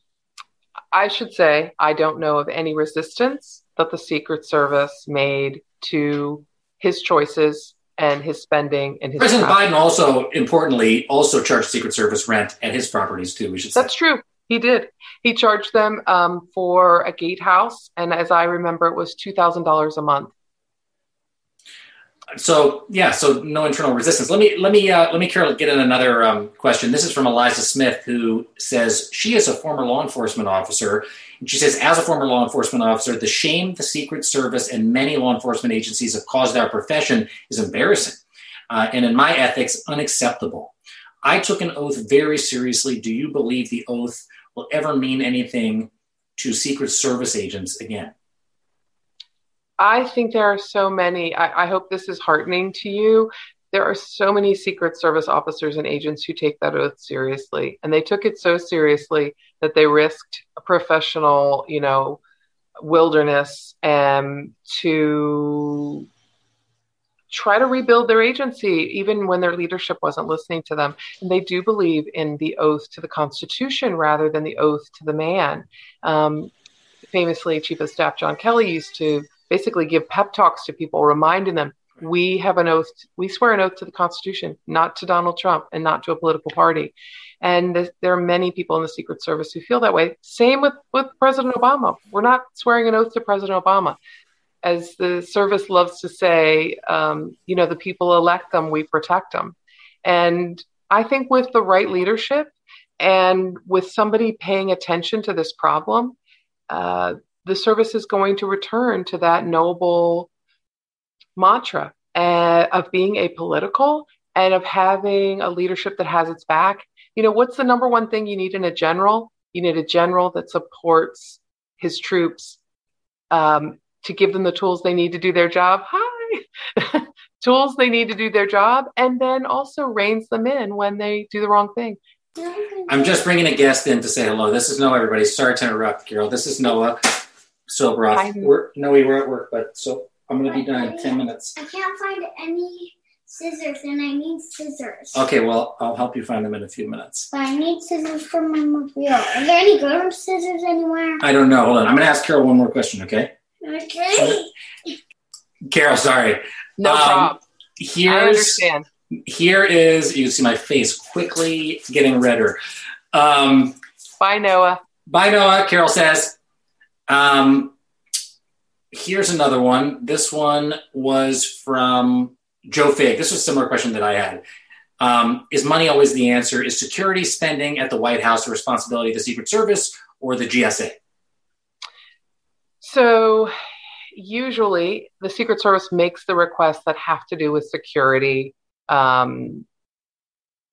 I 0.92 1.10
should 1.10 1.34
say, 1.34 1.74
I 1.78 1.94
don't 1.94 2.20
know 2.20 2.38
of 2.38 2.48
any 2.48 2.76
resistance 2.76 3.64
that 3.78 3.92
the 3.92 3.98
Secret 3.98 4.46
Service 4.46 5.06
made 5.08 5.62
to 5.82 6.46
his 6.78 7.02
choices 7.02 7.76
and 7.98 8.24
his 8.24 8.42
spending 8.42 9.00
and 9.02 9.12
his. 9.12 9.20
President 9.20 9.50
Biden 9.50 9.74
also, 9.74 10.30
importantly, 10.30 11.06
also 11.08 11.44
charged 11.44 11.68
Secret 11.68 11.94
Service 11.94 12.28
rent 12.28 12.56
at 12.62 12.74
his 12.74 12.88
properties 12.88 13.34
too. 13.34 13.52
We 13.52 13.60
should. 13.60 13.74
Say. 13.74 13.82
That's 13.82 13.94
true. 13.94 14.22
He 14.48 14.58
did. 14.58 14.90
He 15.22 15.34
charged 15.34 15.74
them 15.74 16.02
um, 16.08 16.48
for 16.56 17.04
a 17.04 17.12
gatehouse, 17.12 17.92
and 17.98 18.14
as 18.14 18.32
I 18.32 18.46
remember, 18.46 18.88
it 18.88 18.96
was 18.96 19.16
two 19.16 19.34
thousand 19.34 19.64
dollars 19.64 19.98
a 19.98 20.02
month 20.02 20.30
so 22.38 22.86
yeah, 22.90 23.12
so 23.12 23.42
no 23.44 23.66
internal 23.66 23.94
resistance. 23.94 24.30
Let 24.30 24.40
me 24.40 24.58
let 24.58 24.72
me 24.72 24.92
uh, 24.92 25.12
let 25.12 25.20
me 25.20 25.28
Carol 25.28 25.54
get 25.56 25.70
in 25.70 25.80
another 25.80 26.24
um, 26.24 26.50
question. 26.58 26.92
This 26.92 27.04
is 27.04 27.12
from 27.12 27.28
Eliza 27.28 27.62
Smith, 27.62 28.04
who 28.06 28.48
says 28.58 29.10
she 29.12 29.36
is 29.36 29.48
a 29.48 29.54
former 29.54 29.86
law 29.86 30.04
enforcement 30.04 30.48
officer, 30.48 31.06
and 31.40 31.50
she 31.50 31.58
says, 31.58 31.78
as 31.82 31.98
a 31.98 32.02
former 32.02 32.28
law 32.28 32.44
enforcement 32.44 32.84
officer, 32.84 33.18
the 33.18 33.28
shame 33.28 33.74
the 33.74 33.84
Secret 33.84 34.26
Service 34.26 34.70
and 34.70 34.94
many 34.94 35.18
law 35.18 35.34
enforcement 35.34 35.74
agencies 35.74 36.14
have 36.14 36.26
caused 36.26 36.56
our 36.56 36.70
profession 36.70 37.28
is 37.50 37.60
embarrassing, 37.60 38.20
uh, 38.70 38.90
and 38.94 39.06
in 39.06 39.16
my 39.16 39.36
ethics, 39.36 39.82
unacceptable. 39.88 40.74
I 41.24 41.40
took 41.40 41.62
an 41.62 41.72
oath 41.76 42.10
very 42.10 42.38
seriously. 42.38 43.00
Do 43.00 43.14
you 43.14 43.30
believe 43.32 43.70
the 43.70 43.86
oath 43.88 44.26
will 44.56 44.68
ever 44.72 44.96
mean 44.96 45.22
anything 45.22 45.92
to 46.38 46.54
Secret 46.54 46.90
Service 46.90 47.36
agents 47.36 47.82
again? 47.82 48.14
I 49.80 50.04
think 50.04 50.34
there 50.34 50.46
are 50.46 50.58
so 50.58 50.90
many. 50.90 51.34
I, 51.34 51.64
I, 51.64 51.68
hope 51.68 51.90
this 51.90 52.10
is 52.10 52.20
heartening 52.20 52.74
to 52.74 52.90
you. 52.90 53.32
There 53.72 53.86
are 53.86 53.96
so 53.96 54.34
many 54.34 54.54
Secret 54.54 55.00
Service 55.00 55.30
officers 55.30 55.78
and 55.78 55.88
agents 55.88 56.24
who 56.24 56.34
take 56.34 56.60
that 56.60 56.76
oath 56.76 57.00
seriously, 57.00 57.80
and 57.82 57.94
they 57.94 58.02
took 58.02 58.26
it 58.26 58.38
so 58.38 58.58
seriously 58.58 59.36
that 59.62 59.76
they 59.76 59.86
risked 59.86 60.44
a 60.58 60.62
professional, 60.62 61.66
you 61.70 61.80
know, 61.80 62.20
wilderness 62.82 63.76
and 63.82 64.54
to 64.82 66.06
try 67.32 67.60
to 67.60 67.66
rebuild 67.66 68.10
their 68.10 68.22
agency, 68.22 68.92
even 68.96 69.28
when 69.28 69.40
their 69.40 69.56
leadership 69.56 69.98
wasn't 70.02 70.28
listening 70.28 70.64
to 70.64 70.76
them. 70.76 70.96
And 71.22 71.30
they 71.30 71.40
do 71.40 71.64
believe 71.64 72.06
in 72.14 72.38
the 72.38 72.58
oath 72.58 72.90
to 72.92 73.02
the 73.02 73.08
Constitution 73.08 73.96
rather 73.96 74.30
than 74.30 74.44
the 74.44 74.58
oath 74.58 74.92
to 74.98 75.06
the 75.06 75.14
man. 75.14 75.66
Um, 76.04 76.52
famously, 77.10 77.62
Chief 77.62 77.80
of 77.80 77.90
Staff 77.90 78.18
John 78.18 78.36
Kelly 78.36 78.72
used 78.72 78.96
to 78.98 79.24
basically 79.50 79.86
give 79.86 80.08
pep 80.10 80.34
talks 80.34 80.66
to 80.66 80.74
people, 80.74 81.04
reminding 81.04 81.56
them 81.56 81.74
we 82.02 82.38
have 82.38 82.58
an 82.58 82.68
oath, 82.68 82.88
we 83.18 83.28
swear 83.28 83.54
an 83.54 83.60
oath 83.60 83.76
to 83.76 83.86
the 83.86 83.92
Constitution, 83.92 84.58
not 84.68 84.96
to 84.98 85.06
Donald 85.06 85.38
Trump 85.38 85.66
and 85.72 85.84
not 85.84 86.04
to 86.04 86.12
a 86.12 86.16
political 86.16 86.52
party. 86.52 86.94
And 87.42 87.76
th- 87.76 87.92
there 88.02 88.14
are 88.14 88.22
many 88.22 88.52
people 88.52 88.76
in 88.78 88.84
the 88.84 88.90
Secret 88.90 89.24
Service 89.24 89.52
who 89.52 89.62
feel 89.62 89.82
that 89.82 89.94
way. 89.94 90.18
Same 90.22 90.62
with, 90.62 90.74
with 90.94 91.08
President 91.20 91.56
Obama. 91.56 91.96
We're 92.12 92.22
not 92.22 92.44
swearing 92.54 92.88
an 92.88 92.96
oath 92.96 93.14
to 93.14 93.22
President 93.22 93.64
Obama. 93.64 93.96
As 94.62 94.96
the 94.98 95.22
service 95.22 95.70
loves 95.70 96.02
to 96.02 96.10
say, 96.10 96.78
um, 96.88 97.38
you 97.46 97.56
know, 97.56 97.66
the 97.66 97.76
people 97.76 98.18
elect 98.18 98.52
them, 98.52 98.70
we 98.70 98.84
protect 98.84 99.32
them. 99.32 99.56
And 100.04 100.62
I 100.90 101.04
think 101.04 101.30
with 101.30 101.52
the 101.54 101.62
right 101.62 101.90
leadership 101.90 102.50
and 103.00 103.58
with 103.66 103.92
somebody 103.92 104.34
paying 104.34 104.72
attention 104.72 105.22
to 105.24 105.34
this 105.34 105.54
problem, 105.54 106.18
uh, 106.70 107.16
the 107.50 107.56
service 107.56 107.96
is 107.96 108.06
going 108.06 108.38
to 108.38 108.46
return 108.46 109.04
to 109.06 109.18
that 109.18 109.46
noble 109.46 110.30
mantra 111.36 111.92
uh, 112.16 112.68
of 112.72 112.92
being 112.92 113.16
apolitical 113.16 114.06
and 114.36 114.54
of 114.54 114.64
having 114.64 115.42
a 115.42 115.50
leadership 115.50 115.98
that 115.98 116.08
has 116.08 116.30
its 116.30 116.46
back. 116.46 116.86
You 117.16 117.24
know, 117.24 117.32
what's 117.32 117.58
the 117.58 117.64
number 117.64 117.90
one 117.90 118.10
thing 118.10 118.28
you 118.28 118.38
need 118.38 118.54
in 118.54 118.64
a 118.64 118.74
general? 118.74 119.32
You 119.52 119.64
need 119.64 119.78
a 119.78 119.84
general 119.84 120.30
that 120.32 120.50
supports 120.50 121.40
his 121.78 122.00
troops 122.00 122.60
um, 123.32 123.80
to 124.06 124.14
give 124.14 124.32
them 124.32 124.44
the 124.44 124.52
tools 124.52 124.82
they 124.82 124.94
need 124.94 125.14
to 125.14 125.20
do 125.20 125.34
their 125.34 125.50
job. 125.50 125.82
Hi! 125.86 127.06
tools 127.44 127.76
they 127.78 127.90
need 127.90 128.10
to 128.10 128.16
do 128.16 128.30
their 128.30 128.48
job, 128.48 128.86
and 128.96 129.20
then 129.20 129.46
also 129.46 129.84
reins 129.84 130.30
them 130.30 130.46
in 130.46 130.76
when 130.76 130.98
they 130.98 131.28
do 131.32 131.42
the 131.42 131.50
wrong 131.50 131.74
thing. 131.74 131.98
I'm 132.90 133.04
just 133.04 133.24
bringing 133.24 133.48
a 133.48 133.56
guest 133.56 133.88
in 133.88 134.02
to 134.02 134.08
say 134.08 134.26
hello. 134.26 134.52
This 134.52 134.70
is 134.70 134.80
Noah, 134.80 134.98
everybody. 134.98 135.26
Sorry 135.26 135.56
to 135.56 135.66
interrupt, 135.66 136.06
Carol. 136.06 136.30
This 136.30 136.46
is 136.46 136.60
Noah 136.60 137.00
sober 137.70 138.06
off. 138.08 138.36
We're, 138.36 138.70
no, 138.76 138.92
we 138.92 139.04
were 139.04 139.18
at 139.18 139.30
work, 139.30 139.50
but 139.52 139.78
so 139.78 140.08
I'm 140.30 140.42
going 140.44 140.52
to 140.52 140.60
be 140.60 140.66
done 140.66 140.84
in 140.84 140.98
10 141.02 141.18
minutes. 141.18 141.54
I 141.58 141.64
can't 141.66 141.98
find 142.00 142.24
any 142.42 142.94
scissors 143.26 143.78
and 143.84 144.02
I 144.02 144.14
need 144.14 144.42
scissors. 144.42 145.14
Okay, 145.16 145.40
well, 145.40 145.78
I'll 145.80 145.96
help 145.96 146.16
you 146.16 146.24
find 146.26 146.44
them 146.44 146.56
in 146.56 146.64
a 146.64 146.68
few 146.68 146.90
minutes. 146.90 147.30
But 147.32 147.42
I 147.42 147.56
need 147.56 147.82
scissors 147.82 148.26
for 148.26 148.42
my 148.42 148.60
mobile. 148.60 149.08
Are 149.08 149.46
there 149.46 149.60
any 149.60 149.80
good 149.80 150.12
scissors 150.14 150.64
anywhere? 150.68 151.18
I 151.22 151.32
don't 151.32 151.50
know. 151.50 151.66
Hold 151.66 151.78
on. 151.78 151.88
I'm 151.88 151.96
going 151.96 152.06
to 152.06 152.10
ask 152.10 152.26
Carol 152.26 152.46
one 152.46 152.58
more 152.58 152.70
question, 152.72 153.04
okay? 153.04 153.34
Okay. 153.66 154.46
Carol, 155.72 155.98
sorry. 155.98 156.40
No 156.78 156.92
Um, 156.92 156.98
problem. 156.98 157.38
I 157.44 157.46
Here's 157.82 158.28
understand. 158.28 158.86
here 159.26 159.64
is 159.64 160.18
you 160.18 160.30
see 160.32 160.44
my 160.44 160.56
face 160.56 160.98
quickly 160.98 161.82
getting 161.92 162.20
redder. 162.20 162.58
Um, 163.14 163.76
Bye, 164.20 164.38
Noah. 164.40 164.82
Bye, 165.08 165.30
Noah. 165.30 165.66
Carol 165.70 165.88
says. 165.88 166.39
Um, 167.10 167.74
here's 168.92 169.32
another 169.32 169.60
one. 169.60 170.06
This 170.06 170.32
one 170.32 170.76
was 170.94 171.46
from 171.46 172.38
Joe 172.70 172.92
Fig. 172.92 173.18
This 173.18 173.32
was 173.32 173.42
a 173.42 173.44
similar 173.44 173.68
question 173.68 173.94
that 173.94 174.04
I 174.04 174.14
had. 174.14 174.44
Um, 175.00 175.48
is 175.52 175.64
money 175.64 175.88
always 175.88 176.14
the 176.14 176.30
answer? 176.30 176.62
Is 176.62 176.80
security 176.80 177.24
spending 177.24 177.80
at 177.80 177.90
the 177.90 177.98
White 177.98 178.22
House 178.22 178.46
the 178.46 178.52
responsibility 178.52 179.12
of 179.12 179.18
the 179.18 179.24
Secret 179.24 179.48
Service 179.48 179.98
or 180.20 180.36
the 180.36 180.46
GSA? 180.46 180.92
So 182.80 183.50
usually 184.14 185.10
the 185.22 185.30
Secret 185.30 185.62
Service 185.62 185.90
makes 185.92 186.26
the 186.26 186.36
requests 186.36 186.84
that 186.86 186.98
have 186.98 187.26
to 187.28 187.36
do 187.36 187.52
with 187.52 187.70
security 187.70 188.56
um, 188.90 189.66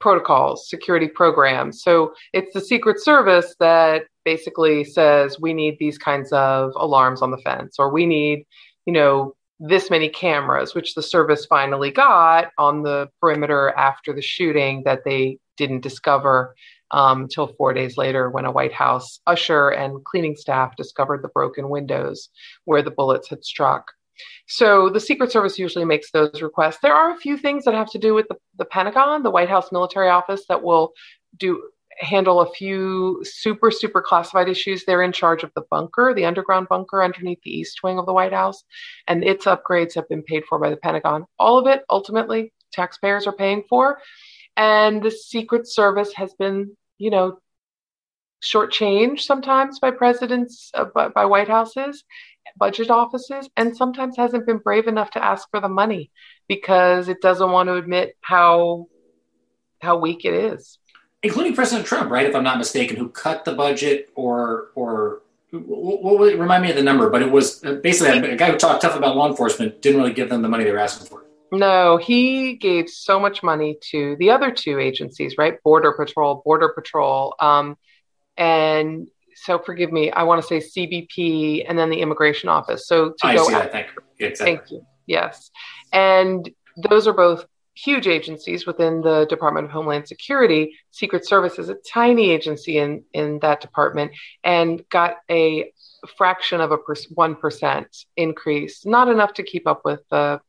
protocols, 0.01 0.68
security 0.68 1.09
programs. 1.09 1.82
So 1.82 2.14
it's 2.32 2.53
the 2.53 2.61
Secret 2.61 3.01
Service 3.03 3.55
that 3.61 4.05
basically 4.27 4.85
says 4.85 5.41
we 5.41 5.55
need 5.55 5.79
these 5.79 5.97
kinds 5.97 6.31
of 6.33 6.72
alarms 6.77 7.22
on 7.22 7.31
the 7.31 7.39
fence, 7.39 7.77
or 7.79 7.91
we 7.91 8.05
need, 8.05 8.45
you 8.85 8.93
know, 8.93 9.35
this 9.59 9.89
many 9.89 10.09
cameras, 10.11 10.74
which 10.74 10.95
the 10.95 11.03
service 11.03 11.47
finally 11.47 11.91
got 11.91 12.49
on 12.59 12.83
the 12.83 13.09
perimeter 13.20 13.70
after 13.70 14.12
the 14.12 14.20
shooting 14.20 14.83
that 14.85 15.05
they 15.05 15.39
didn't 15.57 15.81
discover 15.81 16.55
um, 16.91 17.22
until 17.22 17.47
four 17.47 17.72
days 17.72 17.97
later 17.97 18.29
when 18.29 18.45
a 18.45 18.53
White 18.53 18.72
House 18.72 19.20
usher 19.27 19.70
and 19.70 20.05
cleaning 20.05 20.37
staff 20.37 20.77
discovered 20.77 21.22
the 21.22 21.29
broken 21.29 21.70
windows 21.70 22.29
where 22.64 22.83
the 22.83 22.91
bullets 22.91 23.29
had 23.31 23.45
struck. 23.45 23.93
So 24.47 24.91
the 24.91 25.01
Secret 25.01 25.31
Service 25.31 25.59
usually 25.59 25.85
makes 25.85 26.11
those 26.11 26.43
requests. 26.43 26.79
There 26.83 26.95
are 26.95 27.12
a 27.12 27.16
few 27.16 27.37
things 27.39 27.64
that 27.64 27.74
have 27.74 27.91
to 27.91 27.99
do 27.99 28.12
with 28.12 28.27
the, 28.29 28.37
the 28.59 28.64
Pentagon, 28.64 29.22
the 29.22 29.31
White 29.31 29.49
House 29.49 29.70
military 29.72 30.09
office, 30.09 30.43
that 30.49 30.62
will 30.62 30.93
do 31.39 31.62
handle 31.99 32.40
a 32.40 32.53
few 32.53 33.22
super 33.24 33.70
super 33.70 34.03
classified 34.03 34.49
issues. 34.49 34.84
They're 34.84 35.03
in 35.03 35.12
charge 35.12 35.42
of 35.42 35.53
the 35.55 35.64
bunker, 35.70 36.12
the 36.14 36.26
underground 36.26 36.68
bunker 36.68 37.03
underneath 37.03 37.40
the 37.42 37.57
east 37.57 37.82
wing 37.82 37.99
of 37.99 38.07
the 38.07 38.12
White 38.12 38.32
House, 38.32 38.62
and 39.07 39.24
its 39.24 39.47
upgrades 39.47 39.94
have 39.94 40.09
been 40.09 40.22
paid 40.22 40.44
for 40.49 40.59
by 40.59 40.70
the 40.70 40.76
Pentagon. 40.76 41.24
All 41.38 41.59
of 41.59 41.66
it 41.66 41.82
ultimately 41.90 42.53
taxpayers 42.72 43.26
are 43.26 43.32
paying 43.32 43.64
for, 43.68 43.99
and 44.57 45.03
the 45.03 45.11
Secret 45.11 45.66
Service 45.66 46.12
has 46.14 46.34
been, 46.34 46.76
you 46.99 47.11
know, 47.11 47.38
shortchanged 48.42 49.20
sometimes 49.20 49.78
by 49.78 49.90
presidents, 49.90 50.70
uh, 50.74 50.84
by, 50.94 51.09
by 51.09 51.24
White 51.24 51.49
Houses, 51.49 52.05
budget 52.57 52.90
offices, 52.90 53.49
and 53.57 53.76
sometimes 53.76 54.16
hasn't 54.16 54.47
been 54.47 54.59
brave 54.59 54.86
enough 54.86 55.11
to 55.12 55.24
ask 55.24 55.49
for 55.51 55.61
the 55.61 55.68
money 55.68 56.11
because 56.49 57.09
it 57.09 57.20
doesn't 57.20 57.51
want 57.51 57.68
to 57.68 57.74
admit 57.74 58.16
how 58.20 58.86
how 59.80 59.99
weak 59.99 60.24
it 60.24 60.32
is. 60.32 60.78
Including 61.27 61.55
President 61.55 61.87
Trump, 61.87 62.11
right? 62.11 62.27
If 62.27 62.35
I'm 62.35 62.45
not 62.45 62.59
mistaken, 62.59 62.97
who 62.97 63.09
cut 63.09 63.45
the 63.45 63.53
budget 63.53 64.11
or 64.14 64.68
or 64.74 65.22
what, 65.51 66.18
what, 66.18 66.39
remind 66.39 66.62
me 66.62 66.70
of 66.70 66.77
the 66.77 66.83
number? 66.83 67.11
But 67.11 67.22
it 67.22 67.31
was 67.31 67.64
uh, 67.64 67.74
basically 67.74 68.31
a 68.31 68.37
guy 68.37 68.51
who 68.51 68.57
talked 68.57 68.83
tough 68.83 68.97
about 68.97 69.16
law 69.16 69.29
enforcement 69.29 69.83
didn't 69.83 70.01
really 70.01 70.12
give 70.12 70.29
them 70.29 70.43
the 70.43 70.49
money 70.49 70.64
they 70.64 70.72
were 70.72 70.79
asking 70.79 71.09
for. 71.09 71.24
No, 71.53 71.97
he 71.97 72.55
gave 72.55 72.89
so 72.89 73.20
much 73.20 73.43
money 73.43 73.79
to 73.91 74.16
the 74.18 74.31
other 74.31 74.51
two 74.51 74.79
agencies, 74.79 75.37
right? 75.39 75.62
Border 75.62 75.93
Patrol, 75.93 76.43
Border 76.45 76.70
Patrol, 76.70 77.35
um, 77.41 77.77
and 78.37 79.09
so 79.35 79.59
forgive 79.59 79.93
me, 79.93 80.11
I 80.11 80.24
want 80.24 80.43
to 80.43 80.47
say 80.47 80.59
CBP, 80.59 81.64
and 81.68 81.79
then 81.79 81.91
the 81.91 82.01
Immigration 82.01 82.49
Office. 82.49 82.89
So 82.89 83.11
to 83.11 83.27
I 83.27 83.37
go 83.37 83.47
see 83.47 83.55
out- 83.55 83.62
that. 83.64 83.72
Thank 83.72 83.89
you. 83.89 84.27
Exactly. 84.27 84.57
Thank 84.57 84.70
you. 84.70 84.87
Yes. 85.07 85.51
And 85.93 86.51
those 86.77 87.07
are 87.07 87.12
both 87.12 87.47
huge 87.77 88.07
agencies 88.07 88.66
within 88.66 89.03
the 89.03 89.27
Department 89.29 89.66
of 89.66 89.70
Homeland 89.70 90.09
Security. 90.09 90.77
Secret 90.91 91.27
Service 91.27 91.59
is 91.59 91.68
a 91.68 91.74
tiny 91.74 92.31
agency 92.31 92.79
in, 92.79 93.05
in 93.12 93.39
that 93.41 93.61
department 93.61 94.12
and 94.43 94.83
got 94.89 95.18
a 95.31 95.72
fraction 96.16 96.61
of 96.61 96.72
a 96.72 96.79
per, 96.79 96.95
1% 96.95 98.05
increase, 98.16 98.87
not 98.87 99.09
enough 99.09 99.35
to 99.35 99.43
keep 99.43 99.66
up 99.66 99.83
with 99.85 100.01
the 100.11 100.41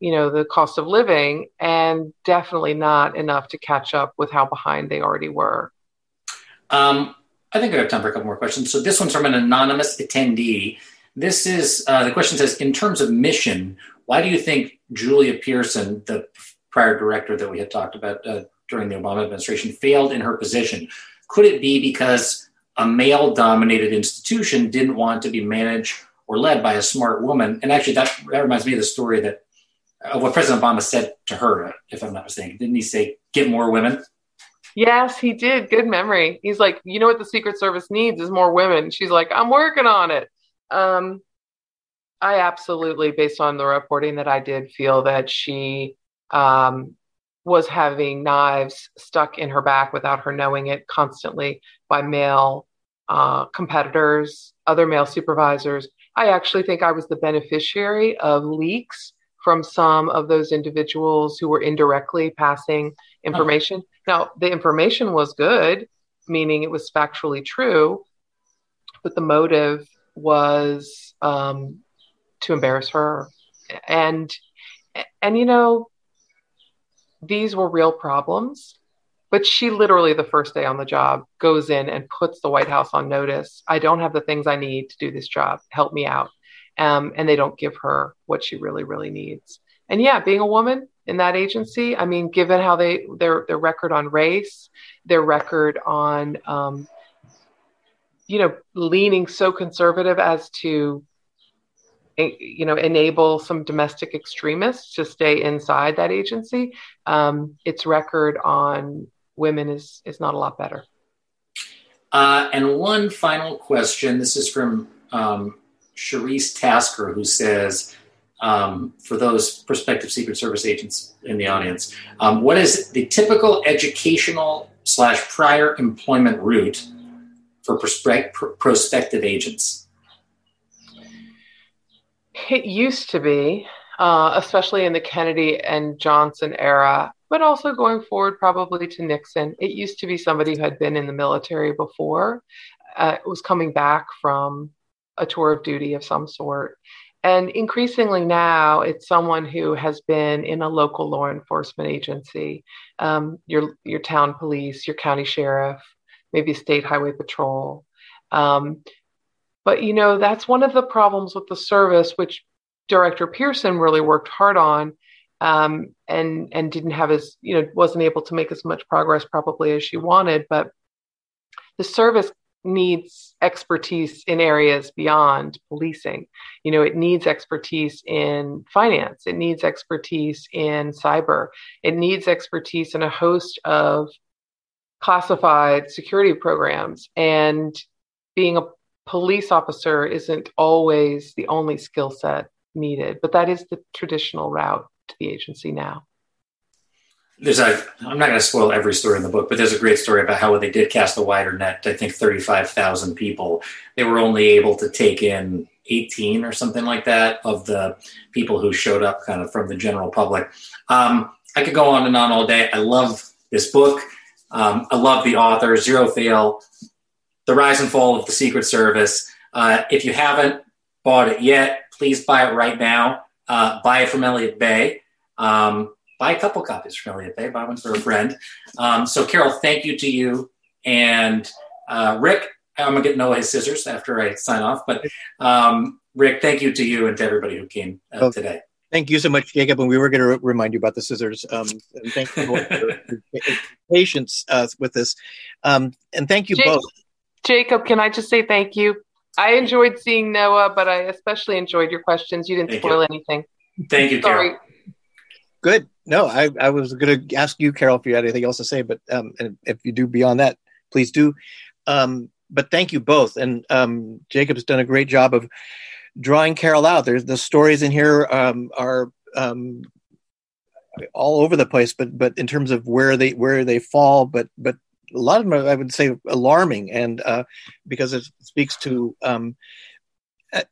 you 0.00 0.12
know 0.12 0.30
the 0.30 0.46
cost 0.46 0.78
of 0.78 0.86
living 0.86 1.48
and 1.58 2.14
definitely 2.24 2.72
not 2.72 3.18
enough 3.18 3.48
to 3.48 3.58
catch 3.58 3.92
up 3.92 4.14
with 4.16 4.30
how 4.30 4.46
behind 4.46 4.90
they 4.90 5.02
already 5.02 5.28
were. 5.28 5.70
Um, 6.70 7.14
I 7.52 7.60
think 7.60 7.74
I 7.74 7.76
have 7.76 7.88
time 7.88 8.00
for 8.00 8.08
a 8.08 8.12
couple 8.12 8.24
more 8.24 8.38
questions. 8.38 8.72
So 8.72 8.80
this 8.80 8.98
one's 8.98 9.12
from 9.12 9.26
an 9.26 9.34
anonymous 9.34 10.00
attendee. 10.00 10.78
This 11.14 11.46
is 11.46 11.84
uh, 11.86 12.04
the 12.04 12.12
question 12.12 12.38
says, 12.38 12.56
in 12.56 12.72
terms 12.72 13.02
of 13.02 13.10
mission, 13.10 13.76
why 14.06 14.22
do 14.22 14.28
you 14.28 14.38
think 14.38 14.78
Julia 14.92 15.34
Pierson, 15.34 16.02
the 16.06 16.26
prior 16.70 16.98
director 16.98 17.36
that 17.36 17.50
we 17.50 17.58
had 17.58 17.70
talked 17.70 17.96
about 17.96 18.26
uh, 18.26 18.44
during 18.68 18.88
the 18.88 18.94
Obama 18.94 19.24
administration, 19.24 19.72
failed 19.72 20.12
in 20.12 20.20
her 20.20 20.36
position? 20.36 20.88
Could 21.28 21.44
it 21.44 21.60
be 21.60 21.80
because 21.80 22.48
a 22.76 22.86
male-dominated 22.86 23.92
institution 23.92 24.70
didn't 24.70 24.96
want 24.96 25.22
to 25.22 25.30
be 25.30 25.44
managed 25.44 25.96
or 26.26 26.38
led 26.38 26.62
by 26.62 26.74
a 26.74 26.82
smart 26.82 27.22
woman? 27.22 27.60
And 27.62 27.72
actually, 27.72 27.94
that, 27.94 28.10
that 28.30 28.42
reminds 28.42 28.66
me 28.66 28.72
of 28.72 28.78
the 28.78 28.84
story 28.84 29.20
that 29.20 29.42
of 30.02 30.22
what 30.22 30.32
President 30.32 30.62
Obama 30.62 30.80
said 30.80 31.14
to 31.26 31.36
her, 31.36 31.74
if 31.90 32.02
I'm 32.02 32.14
not 32.14 32.24
mistaken. 32.24 32.56
Didn't 32.56 32.74
he 32.74 32.80
say, 32.82 33.18
"Get 33.34 33.50
more 33.50 33.70
women"? 33.70 34.02
Yes, 34.74 35.18
he 35.18 35.32
did. 35.34 35.68
Good 35.68 35.86
memory. 35.86 36.40
He's 36.42 36.58
like, 36.58 36.80
you 36.84 37.00
know 37.00 37.06
what 37.06 37.18
the 37.18 37.24
Secret 37.24 37.58
Service 37.58 37.90
needs 37.90 38.20
is 38.20 38.30
more 38.30 38.52
women. 38.52 38.90
She's 38.90 39.10
like, 39.10 39.30
I'm 39.34 39.50
working 39.50 39.86
on 39.86 40.10
it. 40.10 40.28
Um, 40.70 41.20
I 42.20 42.40
absolutely, 42.40 43.10
based 43.10 43.40
on 43.40 43.56
the 43.56 43.66
reporting 43.66 44.16
that 44.16 44.28
I 44.28 44.40
did, 44.40 44.70
feel 44.70 45.02
that 45.02 45.28
she 45.28 45.96
um, 46.32 46.94
was 47.44 47.66
having 47.66 48.22
knives 48.22 48.90
stuck 48.98 49.38
in 49.38 49.48
her 49.48 49.62
back 49.62 49.92
without 49.92 50.20
her 50.20 50.32
knowing 50.32 50.68
it 50.68 50.86
constantly 50.86 51.60
by 51.88 52.02
male 52.02 52.66
uh, 53.08 53.46
competitors, 53.46 54.52
other 54.66 54.86
male 54.86 55.06
supervisors. 55.06 55.88
I 56.16 56.28
actually 56.28 56.62
think 56.62 56.82
I 56.82 56.92
was 56.92 57.08
the 57.08 57.16
beneficiary 57.16 58.16
of 58.18 58.44
leaks 58.44 59.12
from 59.42 59.64
some 59.64 60.08
of 60.10 60.28
those 60.28 60.52
individuals 60.52 61.38
who 61.38 61.48
were 61.48 61.62
indirectly 61.62 62.30
passing 62.30 62.92
information. 63.24 63.82
Now, 64.06 64.30
the 64.38 64.50
information 64.50 65.12
was 65.12 65.32
good, 65.32 65.88
meaning 66.28 66.62
it 66.62 66.70
was 66.70 66.90
factually 66.90 67.44
true, 67.44 68.04
but 69.02 69.14
the 69.14 69.20
motive 69.20 69.88
was 70.14 71.14
um, 71.22 71.80
to 72.40 72.52
embarrass 72.52 72.90
her. 72.90 73.28
And 73.88 74.34
and 75.22 75.38
you 75.38 75.46
know, 75.46 75.89
these 77.22 77.54
were 77.54 77.68
real 77.68 77.92
problems. 77.92 78.76
But 79.30 79.46
she 79.46 79.70
literally, 79.70 80.12
the 80.12 80.24
first 80.24 80.54
day 80.54 80.64
on 80.64 80.76
the 80.76 80.84
job, 80.84 81.24
goes 81.38 81.70
in 81.70 81.88
and 81.88 82.08
puts 82.08 82.40
the 82.40 82.50
White 82.50 82.68
House 82.68 82.90
on 82.92 83.08
notice. 83.08 83.62
I 83.68 83.78
don't 83.78 84.00
have 84.00 84.12
the 84.12 84.20
things 84.20 84.48
I 84.48 84.56
need 84.56 84.90
to 84.90 84.96
do 84.98 85.12
this 85.12 85.28
job. 85.28 85.60
Help 85.70 85.92
me 85.92 86.04
out. 86.04 86.30
Um, 86.76 87.12
and 87.14 87.28
they 87.28 87.36
don't 87.36 87.58
give 87.58 87.76
her 87.82 88.16
what 88.26 88.42
she 88.42 88.56
really, 88.56 88.82
really 88.82 89.10
needs. 89.10 89.60
And 89.88 90.02
yeah, 90.02 90.20
being 90.20 90.40
a 90.40 90.46
woman 90.46 90.88
in 91.06 91.18
that 91.18 91.36
agency, 91.36 91.96
I 91.96 92.06
mean, 92.06 92.30
given 92.30 92.60
how 92.60 92.76
they 92.76 93.06
their 93.18 93.44
their 93.46 93.58
record 93.58 93.92
on 93.92 94.08
race, 94.08 94.70
their 95.04 95.20
record 95.20 95.78
on 95.84 96.38
um, 96.46 96.88
you 98.28 98.38
know 98.38 98.56
leaning 98.74 99.26
so 99.26 99.50
conservative 99.50 100.20
as 100.20 100.48
to 100.50 101.04
you 102.38 102.64
know 102.66 102.76
enable 102.76 103.38
some 103.38 103.64
domestic 103.64 104.14
extremists 104.14 104.94
to 104.94 105.04
stay 105.04 105.42
inside 105.42 105.96
that 105.96 106.10
agency, 106.10 106.72
um, 107.06 107.56
its 107.64 107.86
record 107.86 108.38
on 108.44 109.06
women 109.36 109.68
is 109.68 110.02
is 110.04 110.20
not 110.20 110.34
a 110.34 110.38
lot 110.38 110.58
better. 110.58 110.84
Uh, 112.12 112.50
and 112.52 112.76
one 112.76 113.08
final 113.08 113.56
question. 113.56 114.18
This 114.18 114.36
is 114.36 114.48
from 114.48 114.88
um, 115.12 115.58
Charisse 115.96 116.58
Tasker, 116.58 117.12
who 117.12 117.24
says, 117.24 117.96
um, 118.40 118.94
for 118.98 119.16
those 119.16 119.62
prospective 119.62 120.10
Secret 120.10 120.36
Service 120.36 120.64
agents 120.64 121.14
in 121.24 121.36
the 121.38 121.46
audience, 121.46 121.94
um, 122.18 122.42
what 122.42 122.56
is 122.56 122.90
the 122.90 123.06
typical 123.06 123.62
educational 123.66 124.70
slash 124.84 125.20
prior 125.28 125.76
employment 125.78 126.40
route 126.40 126.86
for 127.62 127.78
prospective 127.78 129.24
agents? 129.24 129.86
It 132.48 132.64
used 132.64 133.10
to 133.10 133.20
be, 133.20 133.66
uh, 133.98 134.32
especially 134.34 134.84
in 134.84 134.92
the 134.92 135.00
Kennedy 135.00 135.60
and 135.60 135.98
Johnson 135.98 136.54
era, 136.58 137.12
but 137.28 137.42
also 137.42 137.74
going 137.74 138.02
forward 138.02 138.38
probably 138.38 138.86
to 138.88 139.04
Nixon. 139.04 139.54
It 139.58 139.70
used 139.70 139.98
to 140.00 140.06
be 140.06 140.16
somebody 140.16 140.56
who 140.56 140.62
had 140.62 140.78
been 140.78 140.96
in 140.96 141.06
the 141.06 141.12
military 141.12 141.72
before, 141.72 142.42
uh, 142.96 143.18
was 143.26 143.40
coming 143.40 143.72
back 143.72 144.06
from 144.20 144.70
a 145.16 145.26
tour 145.26 145.52
of 145.52 145.62
duty 145.62 145.94
of 145.94 146.04
some 146.04 146.26
sort. 146.26 146.76
And 147.22 147.50
increasingly 147.50 148.24
now, 148.24 148.80
it's 148.80 149.06
someone 149.06 149.44
who 149.44 149.74
has 149.74 150.00
been 150.00 150.44
in 150.44 150.62
a 150.62 150.68
local 150.68 151.10
law 151.10 151.30
enforcement 151.30 151.90
agency, 151.90 152.64
um, 152.98 153.38
your 153.46 153.74
your 153.84 154.00
town 154.00 154.34
police, 154.34 154.86
your 154.86 154.96
county 154.96 155.24
sheriff, 155.24 155.82
maybe 156.32 156.54
state 156.54 156.84
highway 156.84 157.12
patrol. 157.12 157.84
Um, 158.32 158.82
but 159.64 159.82
you 159.82 159.92
know 159.92 160.18
that's 160.18 160.48
one 160.48 160.62
of 160.62 160.72
the 160.72 160.82
problems 160.82 161.34
with 161.34 161.46
the 161.48 161.56
service, 161.56 162.12
which 162.16 162.44
Director 162.88 163.26
Pierson 163.26 163.78
really 163.78 164.00
worked 164.00 164.28
hard 164.28 164.56
on, 164.56 164.94
um, 165.40 165.94
and 166.08 166.48
and 166.52 166.72
didn't 166.72 166.92
have 166.92 167.10
as 167.10 167.36
you 167.40 167.54
know 167.54 167.68
wasn't 167.74 168.04
able 168.04 168.22
to 168.22 168.34
make 168.34 168.52
as 168.52 168.64
much 168.64 168.86
progress 168.88 169.24
probably 169.24 169.72
as 169.72 169.84
she 169.84 169.96
wanted. 169.96 170.46
But 170.48 170.70
the 171.78 171.84
service 171.84 172.30
needs 172.62 173.34
expertise 173.40 174.22
in 174.26 174.40
areas 174.40 174.90
beyond 174.90 175.58
policing. 175.68 176.26
You 176.62 176.72
know, 176.72 176.82
it 176.82 176.96
needs 176.96 177.26
expertise 177.26 178.02
in 178.06 178.64
finance, 178.72 179.22
it 179.26 179.36
needs 179.36 179.64
expertise 179.64 180.46
in 180.52 180.92
cyber, 180.92 181.48
it 181.82 181.96
needs 181.96 182.28
expertise 182.28 182.94
in 182.94 183.02
a 183.02 183.08
host 183.08 183.58
of 183.64 184.08
classified 185.00 185.90
security 185.90 186.34
programs. 186.34 187.08
And 187.16 187.74
being 188.36 188.56
a 188.56 188.62
police 189.06 189.50
officer 189.50 190.06
isn't 190.06 190.50
always 190.56 191.34
the 191.34 191.48
only 191.48 191.78
skill 191.78 192.10
set 192.10 192.50
needed, 192.74 193.18
but 193.20 193.32
that 193.32 193.48
is 193.48 193.66
the 193.70 193.80
traditional 193.94 194.50
route 194.50 194.86
to 195.08 195.14
the 195.18 195.28
agency 195.28 195.72
now. 195.72 196.06
There's 197.42 197.58
a 197.58 197.82
i'm 198.00 198.18
not 198.18 198.26
going 198.26 198.38
to 198.38 198.44
spoil 198.44 198.70
every 198.70 198.92
story 198.92 199.16
in 199.16 199.22
the 199.22 199.30
book 199.30 199.48
but 199.48 199.56
there's 199.56 199.72
a 199.72 199.78
great 199.78 199.98
story 199.98 200.20
about 200.20 200.36
how 200.36 200.58
they 200.58 200.70
did 200.70 200.90
cast 200.90 201.16
a 201.16 201.22
wider 201.22 201.56
net 201.56 201.82
i 201.86 201.94
think 201.94 202.12
35000 202.12 203.14
people 203.14 203.62
they 203.96 204.04
were 204.04 204.18
only 204.18 204.44
able 204.48 204.76
to 204.76 204.90
take 204.90 205.22
in 205.22 205.66
18 205.90 206.44
or 206.44 206.52
something 206.52 206.84
like 206.84 207.04
that 207.04 207.40
of 207.44 207.66
the 207.66 207.96
people 208.32 208.60
who 208.60 208.72
showed 208.72 209.02
up 209.02 209.22
kind 209.22 209.42
of 209.42 209.52
from 209.52 209.68
the 209.68 209.76
general 209.76 210.10
public. 210.10 210.50
Um, 210.88 211.32
i 211.56 211.64
could 211.64 211.74
go 211.74 211.90
on 211.90 212.06
and 212.06 212.16
on 212.16 212.30
all 212.32 212.46
day. 212.46 212.70
I 212.72 212.78
love 212.78 213.28
this 213.50 213.70
book. 213.70 214.00
Um, 214.52 214.86
i 214.90 214.96
love 214.96 215.24
the 215.24 215.36
author 215.36 215.76
zero 215.76 216.08
fail 216.08 216.60
the 217.50 217.56
rise 217.56 217.80
and 217.80 217.88
fall 217.88 218.16
of 218.16 218.26
the 218.26 218.32
secret 218.32 218.64
service 218.64 219.30
uh, 219.52 219.82
if 219.90 220.04
you 220.04 220.12
haven't 220.12 220.62
bought 221.02 221.28
it 221.28 221.42
yet 221.42 221.82
please 221.98 222.24
buy 222.24 222.48
it 222.48 222.54
right 222.54 222.78
now 222.78 223.22
uh, 223.48 223.80
buy 223.82 224.02
it 224.02 224.08
from 224.08 224.22
elliott 224.22 224.58
bay 224.58 225.02
um, 225.38 225.90
buy 226.20 226.32
a 226.32 226.38
couple 226.38 226.62
copies 226.62 226.94
from 226.94 227.14
Elliott 227.14 227.34
Bay, 227.34 227.48
buy 227.48 227.64
one 227.64 227.78
for 227.78 227.92
a 227.92 227.98
friend. 227.98 228.36
Um, 228.78 229.06
so, 229.06 229.24
Carol, 229.24 229.50
thank 229.50 229.84
you 229.84 229.98
to 229.98 230.08
you. 230.08 230.50
And 230.84 231.50
uh, 231.88 232.18
Rick, 232.20 232.46
I'm 232.76 232.92
going 232.92 233.02
to 233.02 233.08
get 233.08 233.18
Noah 233.18 233.36
his 233.36 233.50
scissors 233.50 233.86
after 233.86 234.20
I 234.20 234.34
sign 234.34 234.62
off. 234.62 234.82
But 234.86 235.04
um, 235.40 235.98
Rick, 236.14 236.42
thank 236.42 236.62
you 236.62 236.72
to 236.72 236.84
you 236.84 237.08
and 237.08 237.16
to 237.16 237.24
everybody 237.24 237.56
who 237.56 237.66
came 237.66 238.00
uh, 238.12 238.18
oh, 238.20 238.30
today. 238.30 238.60
Thank 238.92 239.08
you 239.08 239.18
so 239.18 239.28
much, 239.28 239.54
Jacob. 239.54 239.80
And 239.80 239.88
we 239.88 239.98
were 239.98 240.10
going 240.10 240.20
to 240.20 240.26
re- 240.26 240.38
remind 240.42 240.74
you 240.74 240.78
about 240.78 240.94
the 240.94 241.02
scissors. 241.02 241.46
Um, 241.50 241.68
and 241.94 242.12
thank 242.12 242.36
you 242.36 242.46
for 242.46 242.74
your 242.74 243.56
patience 243.90 244.44
uh, 244.48 244.66
with 244.78 244.92
this. 244.92 245.16
Um, 245.62 245.92
and 246.12 246.28
thank 246.28 246.50
you 246.50 246.56
Jacob, 246.56 246.74
both. 246.74 246.82
Jacob, 247.44 247.86
can 247.86 248.00
I 248.00 248.10
just 248.10 248.28
say 248.28 248.44
thank 248.44 248.76
you? 248.76 249.02
I 249.38 249.52
enjoyed 249.52 249.98
seeing 249.98 250.32
Noah, 250.32 250.72
but 250.74 250.88
I 250.88 251.02
especially 251.02 251.56
enjoyed 251.56 251.90
your 251.90 252.02
questions. 252.02 252.48
You 252.48 252.56
didn't 252.56 252.70
thank 252.70 252.82
spoil 252.82 253.00
you. 253.00 253.06
anything. 253.10 253.44
Thank 253.88 254.12
you, 254.12 254.22
Sorry. 254.22 254.50
Carol. 254.50 254.60
Good. 255.62 255.88
No, 256.06 256.26
I, 256.26 256.50
I 256.60 256.70
was 256.70 256.92
going 256.94 257.28
to 257.28 257.36
ask 257.36 257.56
you, 257.60 257.72
Carol, 257.72 257.96
if 257.96 258.06
you 258.06 258.14
had 258.14 258.24
anything 258.24 258.44
else 258.44 258.56
to 258.56 258.64
say, 258.64 258.82
but 258.82 259.00
um, 259.10 259.32
and 259.38 259.56
if 259.64 259.78
you 259.84 259.92
do 259.92 260.06
beyond 260.06 260.40
that, 260.40 260.58
please 260.90 261.12
do. 261.12 261.34
Um, 261.86 262.30
but 262.50 262.70
thank 262.70 262.92
you 262.92 263.00
both. 263.00 263.36
And 263.36 263.64
um, 263.70 264.20
Jacob's 264.28 264.64
done 264.64 264.80
a 264.80 264.84
great 264.84 265.08
job 265.08 265.34
of 265.34 265.48
drawing 266.18 266.54
Carol 266.54 266.86
out. 266.86 267.04
There's 267.04 267.24
the 267.24 267.36
stories 267.36 267.82
in 267.82 267.92
here 267.92 268.26
um, 268.30 268.70
are 268.76 269.12
um, 269.36 269.82
all 271.14 271.40
over 271.40 271.56
the 271.56 271.66
place, 271.66 271.94
but 271.94 272.16
but 272.16 272.36
in 272.36 272.46
terms 272.46 272.70
of 272.70 272.86
where 272.86 273.16
they 273.16 273.30
where 273.30 273.64
they 273.64 273.78
fall, 273.78 274.26
but 274.26 274.48
but 274.58 274.76
a 275.14 275.18
lot 275.18 275.40
of 275.40 275.44
them 275.44 275.54
are, 275.54 275.68
I 275.68 275.74
would 275.74 275.92
say 275.92 276.16
alarming, 276.28 276.90
and 276.92 277.20
uh, 277.20 277.44
because 277.86 278.12
it 278.12 278.24
speaks 278.40 278.76
to 278.78 279.16
um, 279.22 279.56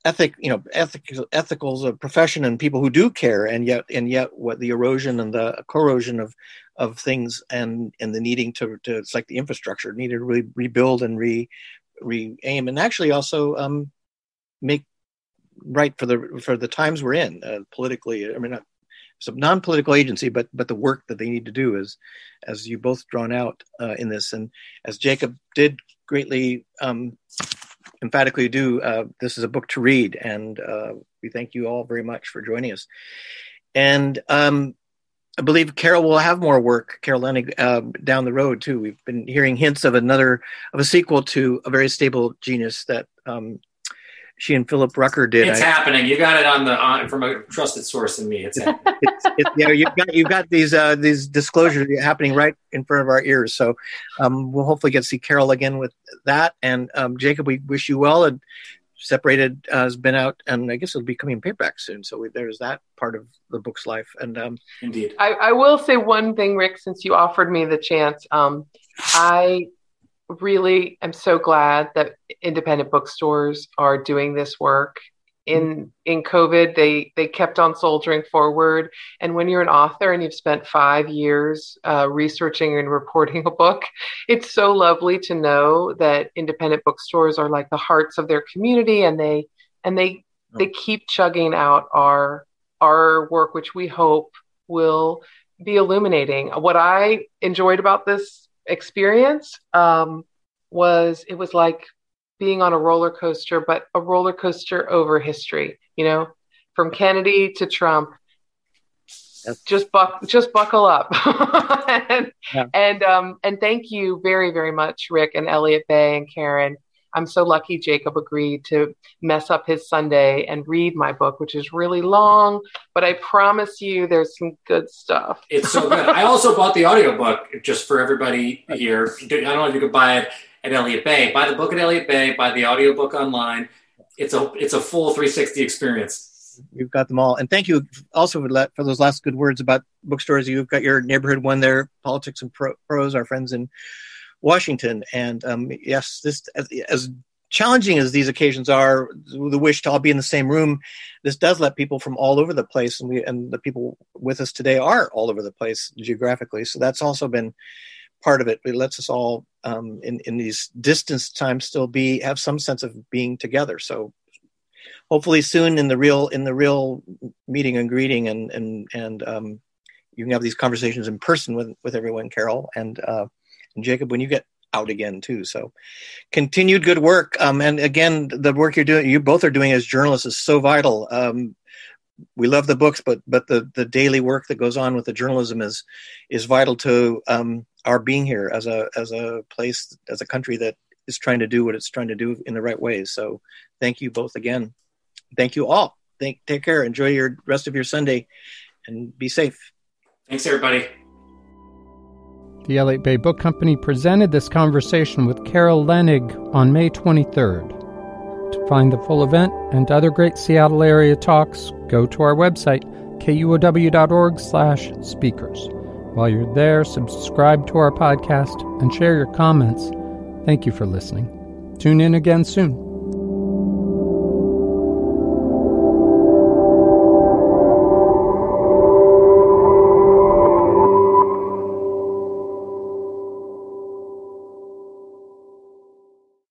ethic 0.04 0.34
you 0.38 0.50
know 0.50 0.62
ethical 0.72 1.26
ethicals 1.26 1.84
of 1.84 2.00
profession 2.00 2.44
and 2.44 2.58
people 2.58 2.80
who 2.80 2.90
do 2.90 3.10
care 3.10 3.46
and 3.46 3.64
yet 3.66 3.84
and 3.90 4.08
yet 4.08 4.36
what 4.36 4.58
the 4.58 4.70
erosion 4.70 5.20
and 5.20 5.32
the 5.32 5.62
corrosion 5.68 6.18
of 6.18 6.34
of 6.76 6.98
things 6.98 7.42
and 7.50 7.94
and 8.00 8.14
the 8.14 8.20
needing 8.20 8.52
to 8.52 8.76
to 8.82 8.96
it's 8.96 9.14
like 9.14 9.26
the 9.28 9.36
infrastructure 9.36 9.92
needed 9.92 10.18
to 10.18 10.50
rebuild 10.54 11.02
and 11.02 11.18
re 11.18 11.48
re 12.00 12.36
aim 12.42 12.66
and 12.66 12.78
actually 12.78 13.12
also 13.12 13.54
um 13.56 13.90
make 14.60 14.84
right 15.64 15.94
for 15.96 16.06
the 16.06 16.40
for 16.42 16.56
the 16.56 16.68
times 16.68 17.02
we're 17.02 17.14
in 17.14 17.42
uh, 17.44 17.60
politically 17.72 18.34
i 18.34 18.38
mean 18.38 18.52
not 18.52 18.64
a 19.26 19.32
non-political 19.32 19.94
agency 19.94 20.28
but 20.28 20.46
but 20.52 20.68
the 20.68 20.74
work 20.74 21.02
that 21.08 21.18
they 21.18 21.28
need 21.28 21.46
to 21.46 21.52
do 21.52 21.76
is 21.76 21.96
as 22.46 22.68
you 22.68 22.78
both 22.78 23.06
drawn 23.08 23.32
out 23.32 23.64
uh, 23.80 23.94
in 23.98 24.08
this 24.08 24.32
and 24.32 24.50
as 24.84 24.98
jacob 24.98 25.36
did 25.54 25.80
greatly 26.06 26.64
um 26.80 27.16
emphatically 28.02 28.48
do. 28.48 28.80
Uh, 28.80 29.04
this 29.20 29.38
is 29.38 29.44
a 29.44 29.48
book 29.48 29.66
to 29.68 29.80
read, 29.80 30.16
and 30.16 30.60
uh, 30.60 30.92
we 31.22 31.30
thank 31.30 31.54
you 31.54 31.66
all 31.66 31.84
very 31.84 32.02
much 32.02 32.28
for 32.28 32.42
joining 32.42 32.72
us. 32.72 32.86
And 33.74 34.18
um, 34.28 34.74
I 35.38 35.42
believe 35.42 35.74
Carol 35.74 36.02
will 36.02 36.18
have 36.18 36.40
more 36.40 36.60
work, 36.60 36.98
Carol 37.02 37.22
Leonnig, 37.22 37.54
uh, 37.58 37.82
down 38.02 38.24
the 38.24 38.32
road 38.32 38.60
too. 38.60 38.80
We've 38.80 39.04
been 39.04 39.26
hearing 39.26 39.56
hints 39.56 39.84
of 39.84 39.94
another 39.94 40.40
of 40.72 40.80
a 40.80 40.84
sequel 40.84 41.22
to 41.24 41.60
a 41.64 41.70
very 41.70 41.88
stable 41.88 42.34
genius 42.40 42.84
that 42.84 43.06
um, 43.26 43.60
she 44.38 44.54
and 44.54 44.68
Philip 44.68 44.96
Rucker 44.96 45.26
did. 45.26 45.48
It's 45.48 45.60
I, 45.60 45.64
happening. 45.64 46.06
You 46.06 46.16
got 46.16 46.38
it 46.38 46.46
on 46.46 46.64
the 46.64 46.76
on, 46.76 47.08
from 47.08 47.24
a 47.24 47.42
trusted 47.42 47.84
source 47.84 48.18
in 48.18 48.28
me. 48.28 48.44
It's 48.44 48.58
happening. 48.58 48.94
it's, 49.02 49.24
it's, 49.38 49.50
yeah, 49.56 49.68
you've 49.70 49.94
got 49.96 50.14
you've 50.14 50.28
got 50.28 50.48
these 50.48 50.72
uh, 50.72 50.94
these 50.94 51.26
disclosures 51.26 51.86
happening 52.00 52.34
right 52.34 52.54
in 52.72 52.84
front 52.84 53.02
of 53.02 53.08
our 53.08 53.22
ears. 53.22 53.54
So 53.54 53.74
um, 54.20 54.52
we'll 54.52 54.64
hopefully 54.64 54.92
get 54.92 55.02
to 55.02 55.08
see 55.08 55.18
Carol 55.18 55.50
again 55.50 55.78
with 55.78 55.92
that. 56.24 56.54
And 56.62 56.90
um, 56.94 57.18
Jacob, 57.18 57.46
we 57.46 57.58
wish 57.58 57.88
you 57.88 57.98
well. 57.98 58.24
And 58.24 58.40
separated 58.98 59.66
uh, 59.70 59.84
has 59.84 59.96
been 59.96 60.14
out, 60.14 60.42
and 60.46 60.70
I 60.70 60.76
guess 60.76 60.94
it'll 60.94 61.04
be 61.04 61.14
coming 61.14 61.34
in 61.34 61.40
paperback 61.40 61.80
soon. 61.80 62.04
So 62.04 62.18
we, 62.18 62.28
there's 62.28 62.58
that 62.58 62.80
part 62.96 63.14
of 63.14 63.26
the 63.50 63.58
book's 63.58 63.86
life. 63.86 64.08
And 64.20 64.38
um, 64.38 64.58
indeed, 64.82 65.14
I, 65.18 65.32
I, 65.32 65.52
will 65.52 65.78
say 65.78 65.96
one 65.96 66.34
thing, 66.34 66.56
Rick, 66.56 66.78
since 66.78 67.04
you 67.04 67.14
offered 67.14 67.50
me 67.50 67.64
the 67.64 67.78
chance. 67.78 68.26
Um, 68.30 68.66
I 68.98 69.68
really 70.28 70.98
am 71.02 71.12
so 71.12 71.38
glad 71.38 71.90
that 71.94 72.14
independent 72.42 72.90
bookstores 72.90 73.68
are 73.78 74.02
doing 74.02 74.34
this 74.34 74.60
work. 74.60 74.98
In 75.46 75.92
in 76.04 76.22
covid 76.22 76.76
they 76.76 77.10
they 77.16 77.26
kept 77.26 77.58
on 77.58 77.74
soldiering 77.74 78.22
forward. 78.30 78.90
And 79.18 79.34
when 79.34 79.48
you're 79.48 79.62
an 79.62 79.68
author 79.68 80.12
and 80.12 80.22
you've 80.22 80.34
spent 80.34 80.66
five 80.66 81.08
years 81.08 81.78
uh, 81.86 82.06
researching 82.10 82.78
and 82.78 82.90
reporting 82.90 83.44
a 83.46 83.50
book 83.50 83.84
it's 84.28 84.52
so 84.52 84.72
lovely 84.72 85.18
to 85.20 85.34
know 85.34 85.94
that 85.94 86.30
independent 86.36 86.84
bookstores 86.84 87.38
are 87.38 87.48
like 87.48 87.70
the 87.70 87.78
hearts 87.78 88.18
of 88.18 88.28
their 88.28 88.44
community 88.52 89.04
and 89.04 89.18
they 89.18 89.46
and 89.84 89.96
they 89.96 90.22
they 90.58 90.66
keep 90.66 91.08
chugging 91.08 91.54
out 91.54 91.86
our 91.94 92.44
our 92.82 93.26
work 93.30 93.54
which 93.54 93.74
we 93.74 93.86
hope 93.86 94.32
will 94.66 95.22
be 95.64 95.76
illuminating. 95.76 96.48
What 96.48 96.76
i 96.76 97.20
enjoyed 97.40 97.80
about 97.80 98.04
this 98.04 98.47
experience 98.68 99.58
um, 99.74 100.24
was 100.70 101.24
it 101.28 101.34
was 101.34 101.54
like 101.54 101.86
being 102.38 102.62
on 102.62 102.72
a 102.72 102.78
roller 102.78 103.10
coaster, 103.10 103.60
but 103.60 103.86
a 103.94 104.00
roller 104.00 104.32
coaster 104.32 104.88
over 104.90 105.18
history. 105.18 105.78
You 105.96 106.04
know, 106.04 106.28
from 106.74 106.90
Kennedy 106.90 107.52
to 107.54 107.66
Trump. 107.66 108.10
Just 109.66 109.90
buck, 109.92 110.20
just 110.26 110.52
buckle 110.52 110.84
up, 110.84 111.08
and 112.10 112.32
yeah. 112.52 112.66
and 112.74 113.02
um 113.02 113.38
and 113.42 113.58
thank 113.60 113.90
you 113.90 114.20
very 114.22 114.50
very 114.50 114.72
much, 114.72 115.06
Rick 115.10 115.30
and 115.34 115.48
Elliott 115.48 115.84
Bay 115.88 116.18
and 116.18 116.28
Karen 116.32 116.76
I'm 117.14 117.26
so 117.26 117.44
lucky 117.44 117.78
Jacob 117.78 118.16
agreed 118.16 118.64
to 118.66 118.94
mess 119.22 119.50
up 119.50 119.66
his 119.66 119.88
Sunday 119.88 120.44
and 120.46 120.66
read 120.66 120.94
my 120.94 121.12
book, 121.12 121.40
which 121.40 121.54
is 121.54 121.72
really 121.72 122.02
long, 122.02 122.60
but 122.94 123.04
I 123.04 123.14
promise 123.14 123.80
you 123.80 124.06
there's 124.06 124.36
some 124.38 124.56
good 124.66 124.90
stuff. 124.90 125.40
It's 125.50 125.72
so 125.72 125.88
good. 125.88 126.08
I 126.08 126.24
also 126.24 126.56
bought 126.56 126.74
the 126.74 126.86
audiobook 126.86 127.62
just 127.62 127.88
for 127.88 128.00
everybody 128.00 128.64
here. 128.68 129.16
I 129.22 129.26
don't 129.26 129.42
know 129.42 129.66
if 129.66 129.74
you 129.74 129.80
could 129.80 129.92
buy 129.92 130.18
it 130.18 130.28
at 130.64 130.72
Elliott 130.72 131.04
Bay. 131.04 131.32
Buy 131.32 131.48
the 131.48 131.56
book 131.56 131.72
at 131.72 131.78
Elliott 131.78 132.08
Bay, 132.08 132.34
buy 132.34 132.52
the 132.52 132.66
audiobook 132.66 133.14
online. 133.14 133.68
It's 134.16 134.34
a 134.34 134.52
it's 134.54 134.74
a 134.74 134.80
full 134.80 135.10
360 135.14 135.62
experience. 135.62 136.28
You've 136.74 136.90
got 136.90 137.08
them 137.08 137.18
all. 137.18 137.36
And 137.36 137.48
thank 137.48 137.68
you 137.68 137.86
also 138.12 138.40
for, 138.40 138.68
for 138.74 138.84
those 138.84 138.98
last 138.98 139.22
good 139.22 139.34
words 139.34 139.60
about 139.60 139.82
bookstores. 140.02 140.48
You've 140.48 140.68
got 140.68 140.82
your 140.82 141.00
neighborhood 141.00 141.38
one 141.38 141.60
there, 141.60 141.88
Politics 142.02 142.42
and 142.42 142.52
Pro- 142.52 142.74
Prose, 142.88 143.14
our 143.14 143.24
friends 143.24 143.52
in 143.52 143.68
Washington. 144.40 145.04
And 145.12 145.44
um, 145.44 145.70
yes, 145.82 146.20
this 146.22 146.42
as, 146.54 146.68
as, 146.88 147.10
challenging 147.50 147.98
as 147.98 148.12
these 148.12 148.28
occasions 148.28 148.68
are, 148.68 149.08
the 149.24 149.58
wish 149.58 149.82
to 149.82 149.90
all 149.90 149.98
be 149.98 150.10
in 150.10 150.16
the 150.16 150.22
same 150.22 150.48
room, 150.48 150.80
this 151.24 151.36
does 151.36 151.60
let 151.60 151.76
people 151.76 151.98
from 151.98 152.16
all 152.16 152.38
over 152.38 152.52
the 152.52 152.64
place, 152.64 153.00
and 153.00 153.08
we 153.08 153.24
and 153.24 153.50
the 153.50 153.58
people 153.58 153.96
with 154.14 154.40
us 154.40 154.52
today 154.52 154.76
are 154.76 155.10
all 155.12 155.30
over 155.30 155.42
the 155.42 155.52
place 155.52 155.90
geographically. 155.96 156.64
So 156.64 156.78
that's 156.78 157.00
also 157.00 157.26
been 157.26 157.54
part 158.22 158.40
of 158.40 158.48
it. 158.48 158.60
It 158.64 158.74
lets 158.74 158.98
us 158.98 159.08
all 159.08 159.46
um, 159.64 160.00
in 160.02 160.20
in 160.26 160.36
these 160.36 160.70
distance 160.78 161.30
times 161.30 161.64
still 161.64 161.86
be 161.86 162.20
have 162.20 162.38
some 162.38 162.58
sense 162.58 162.82
of 162.82 163.08
being 163.10 163.38
together. 163.38 163.78
So 163.78 164.12
hopefully 165.10 165.42
soon 165.42 165.78
in 165.78 165.88
the 165.88 165.96
real 165.96 166.28
in 166.28 166.44
the 166.44 166.54
real 166.54 167.02
meeting 167.46 167.76
and 167.76 167.88
greeting 167.88 168.28
and 168.28 168.50
and 168.50 168.88
and 168.92 169.22
um, 169.22 169.60
you 170.14 170.24
can 170.24 170.32
have 170.32 170.42
these 170.42 170.54
conversations 170.54 171.08
in 171.08 171.18
person 171.18 171.54
with 171.54 171.74
with 171.82 171.94
everyone, 171.94 172.28
Carol, 172.28 172.68
and 172.76 172.98
uh, 173.00 173.26
and 173.74 173.84
Jacob 173.84 174.10
when 174.10 174.20
you 174.20 174.26
get 174.26 174.44
out 174.74 174.90
again 174.90 175.20
too. 175.20 175.44
So 175.44 175.72
continued 176.32 176.84
good 176.84 176.98
work. 176.98 177.36
Um, 177.40 177.60
and 177.60 177.80
again, 177.80 178.28
the 178.28 178.52
work 178.52 178.76
you're 178.76 178.84
doing, 178.84 179.08
you 179.08 179.20
both 179.20 179.44
are 179.44 179.50
doing 179.50 179.72
as 179.72 179.84
journalists 179.84 180.26
is 180.26 180.38
so 180.38 180.60
vital. 180.60 181.08
Um, 181.10 181.56
we 182.36 182.48
love 182.48 182.66
the 182.66 182.76
books, 182.76 183.00
but 183.04 183.20
but 183.26 183.46
the 183.46 183.70
the 183.74 183.84
daily 183.84 184.20
work 184.20 184.46
that 184.48 184.56
goes 184.56 184.76
on 184.76 184.94
with 184.94 185.04
the 185.04 185.12
journalism 185.12 185.62
is 185.62 185.84
is 186.28 186.46
vital 186.46 186.76
to 186.76 187.22
um, 187.28 187.64
our 187.84 187.98
being 187.98 188.26
here 188.26 188.50
as 188.52 188.66
a 188.66 188.88
as 188.96 189.12
a 189.12 189.44
place 189.50 189.96
as 190.08 190.20
a 190.20 190.26
country 190.26 190.56
that 190.58 190.76
is 191.06 191.18
trying 191.18 191.38
to 191.38 191.46
do 191.46 191.64
what 191.64 191.74
it's 191.74 191.88
trying 191.88 192.08
to 192.08 192.16
do 192.16 192.40
in 192.44 192.54
the 192.54 192.62
right 192.62 192.80
ways. 192.80 193.12
So 193.12 193.40
thank 193.80 194.00
you 194.00 194.10
both 194.10 194.34
again. 194.34 194.74
Thank 195.36 195.56
you 195.56 195.68
all. 195.68 195.96
Thank, 196.20 196.40
take 196.46 196.64
care. 196.64 196.82
Enjoy 196.82 197.06
your 197.06 197.36
rest 197.46 197.68
of 197.68 197.74
your 197.74 197.84
Sunday, 197.84 198.26
and 198.86 199.16
be 199.16 199.28
safe. 199.28 199.72
Thanks, 200.28 200.46
everybody. 200.46 200.88
The 202.68 202.76
Elliott 202.76 203.02
Bay 203.02 203.16
Book 203.16 203.38
Company 203.38 203.76
presented 203.76 204.30
this 204.30 204.46
conversation 204.46 205.24
with 205.24 205.46
Carol 205.46 205.86
Leonnig 205.86 206.54
on 206.54 206.70
May 206.70 206.90
23rd. 206.90 207.70
To 208.52 208.66
find 208.68 208.92
the 208.92 208.98
full 208.98 209.24
event 209.24 209.54
and 209.72 209.90
other 209.90 210.10
great 210.10 210.36
Seattle 210.36 210.82
area 210.82 211.16
talks, 211.16 211.72
go 211.88 212.04
to 212.04 212.22
our 212.22 212.34
website, 212.34 212.84
kuow.org 213.22 214.38
slash 214.38 214.92
speakers. 215.00 215.68
While 216.12 216.28
you're 216.28 216.54
there, 216.54 216.84
subscribe 216.84 217.66
to 217.68 217.78
our 217.78 217.90
podcast 217.90 218.60
and 218.82 218.92
share 218.92 219.16
your 219.16 219.32
comments. 219.32 219.90
Thank 220.44 220.66
you 220.66 220.72
for 220.72 220.84
listening. 220.84 221.74
Tune 221.78 222.02
in 222.02 222.14
again 222.14 222.44
soon. 222.44 222.87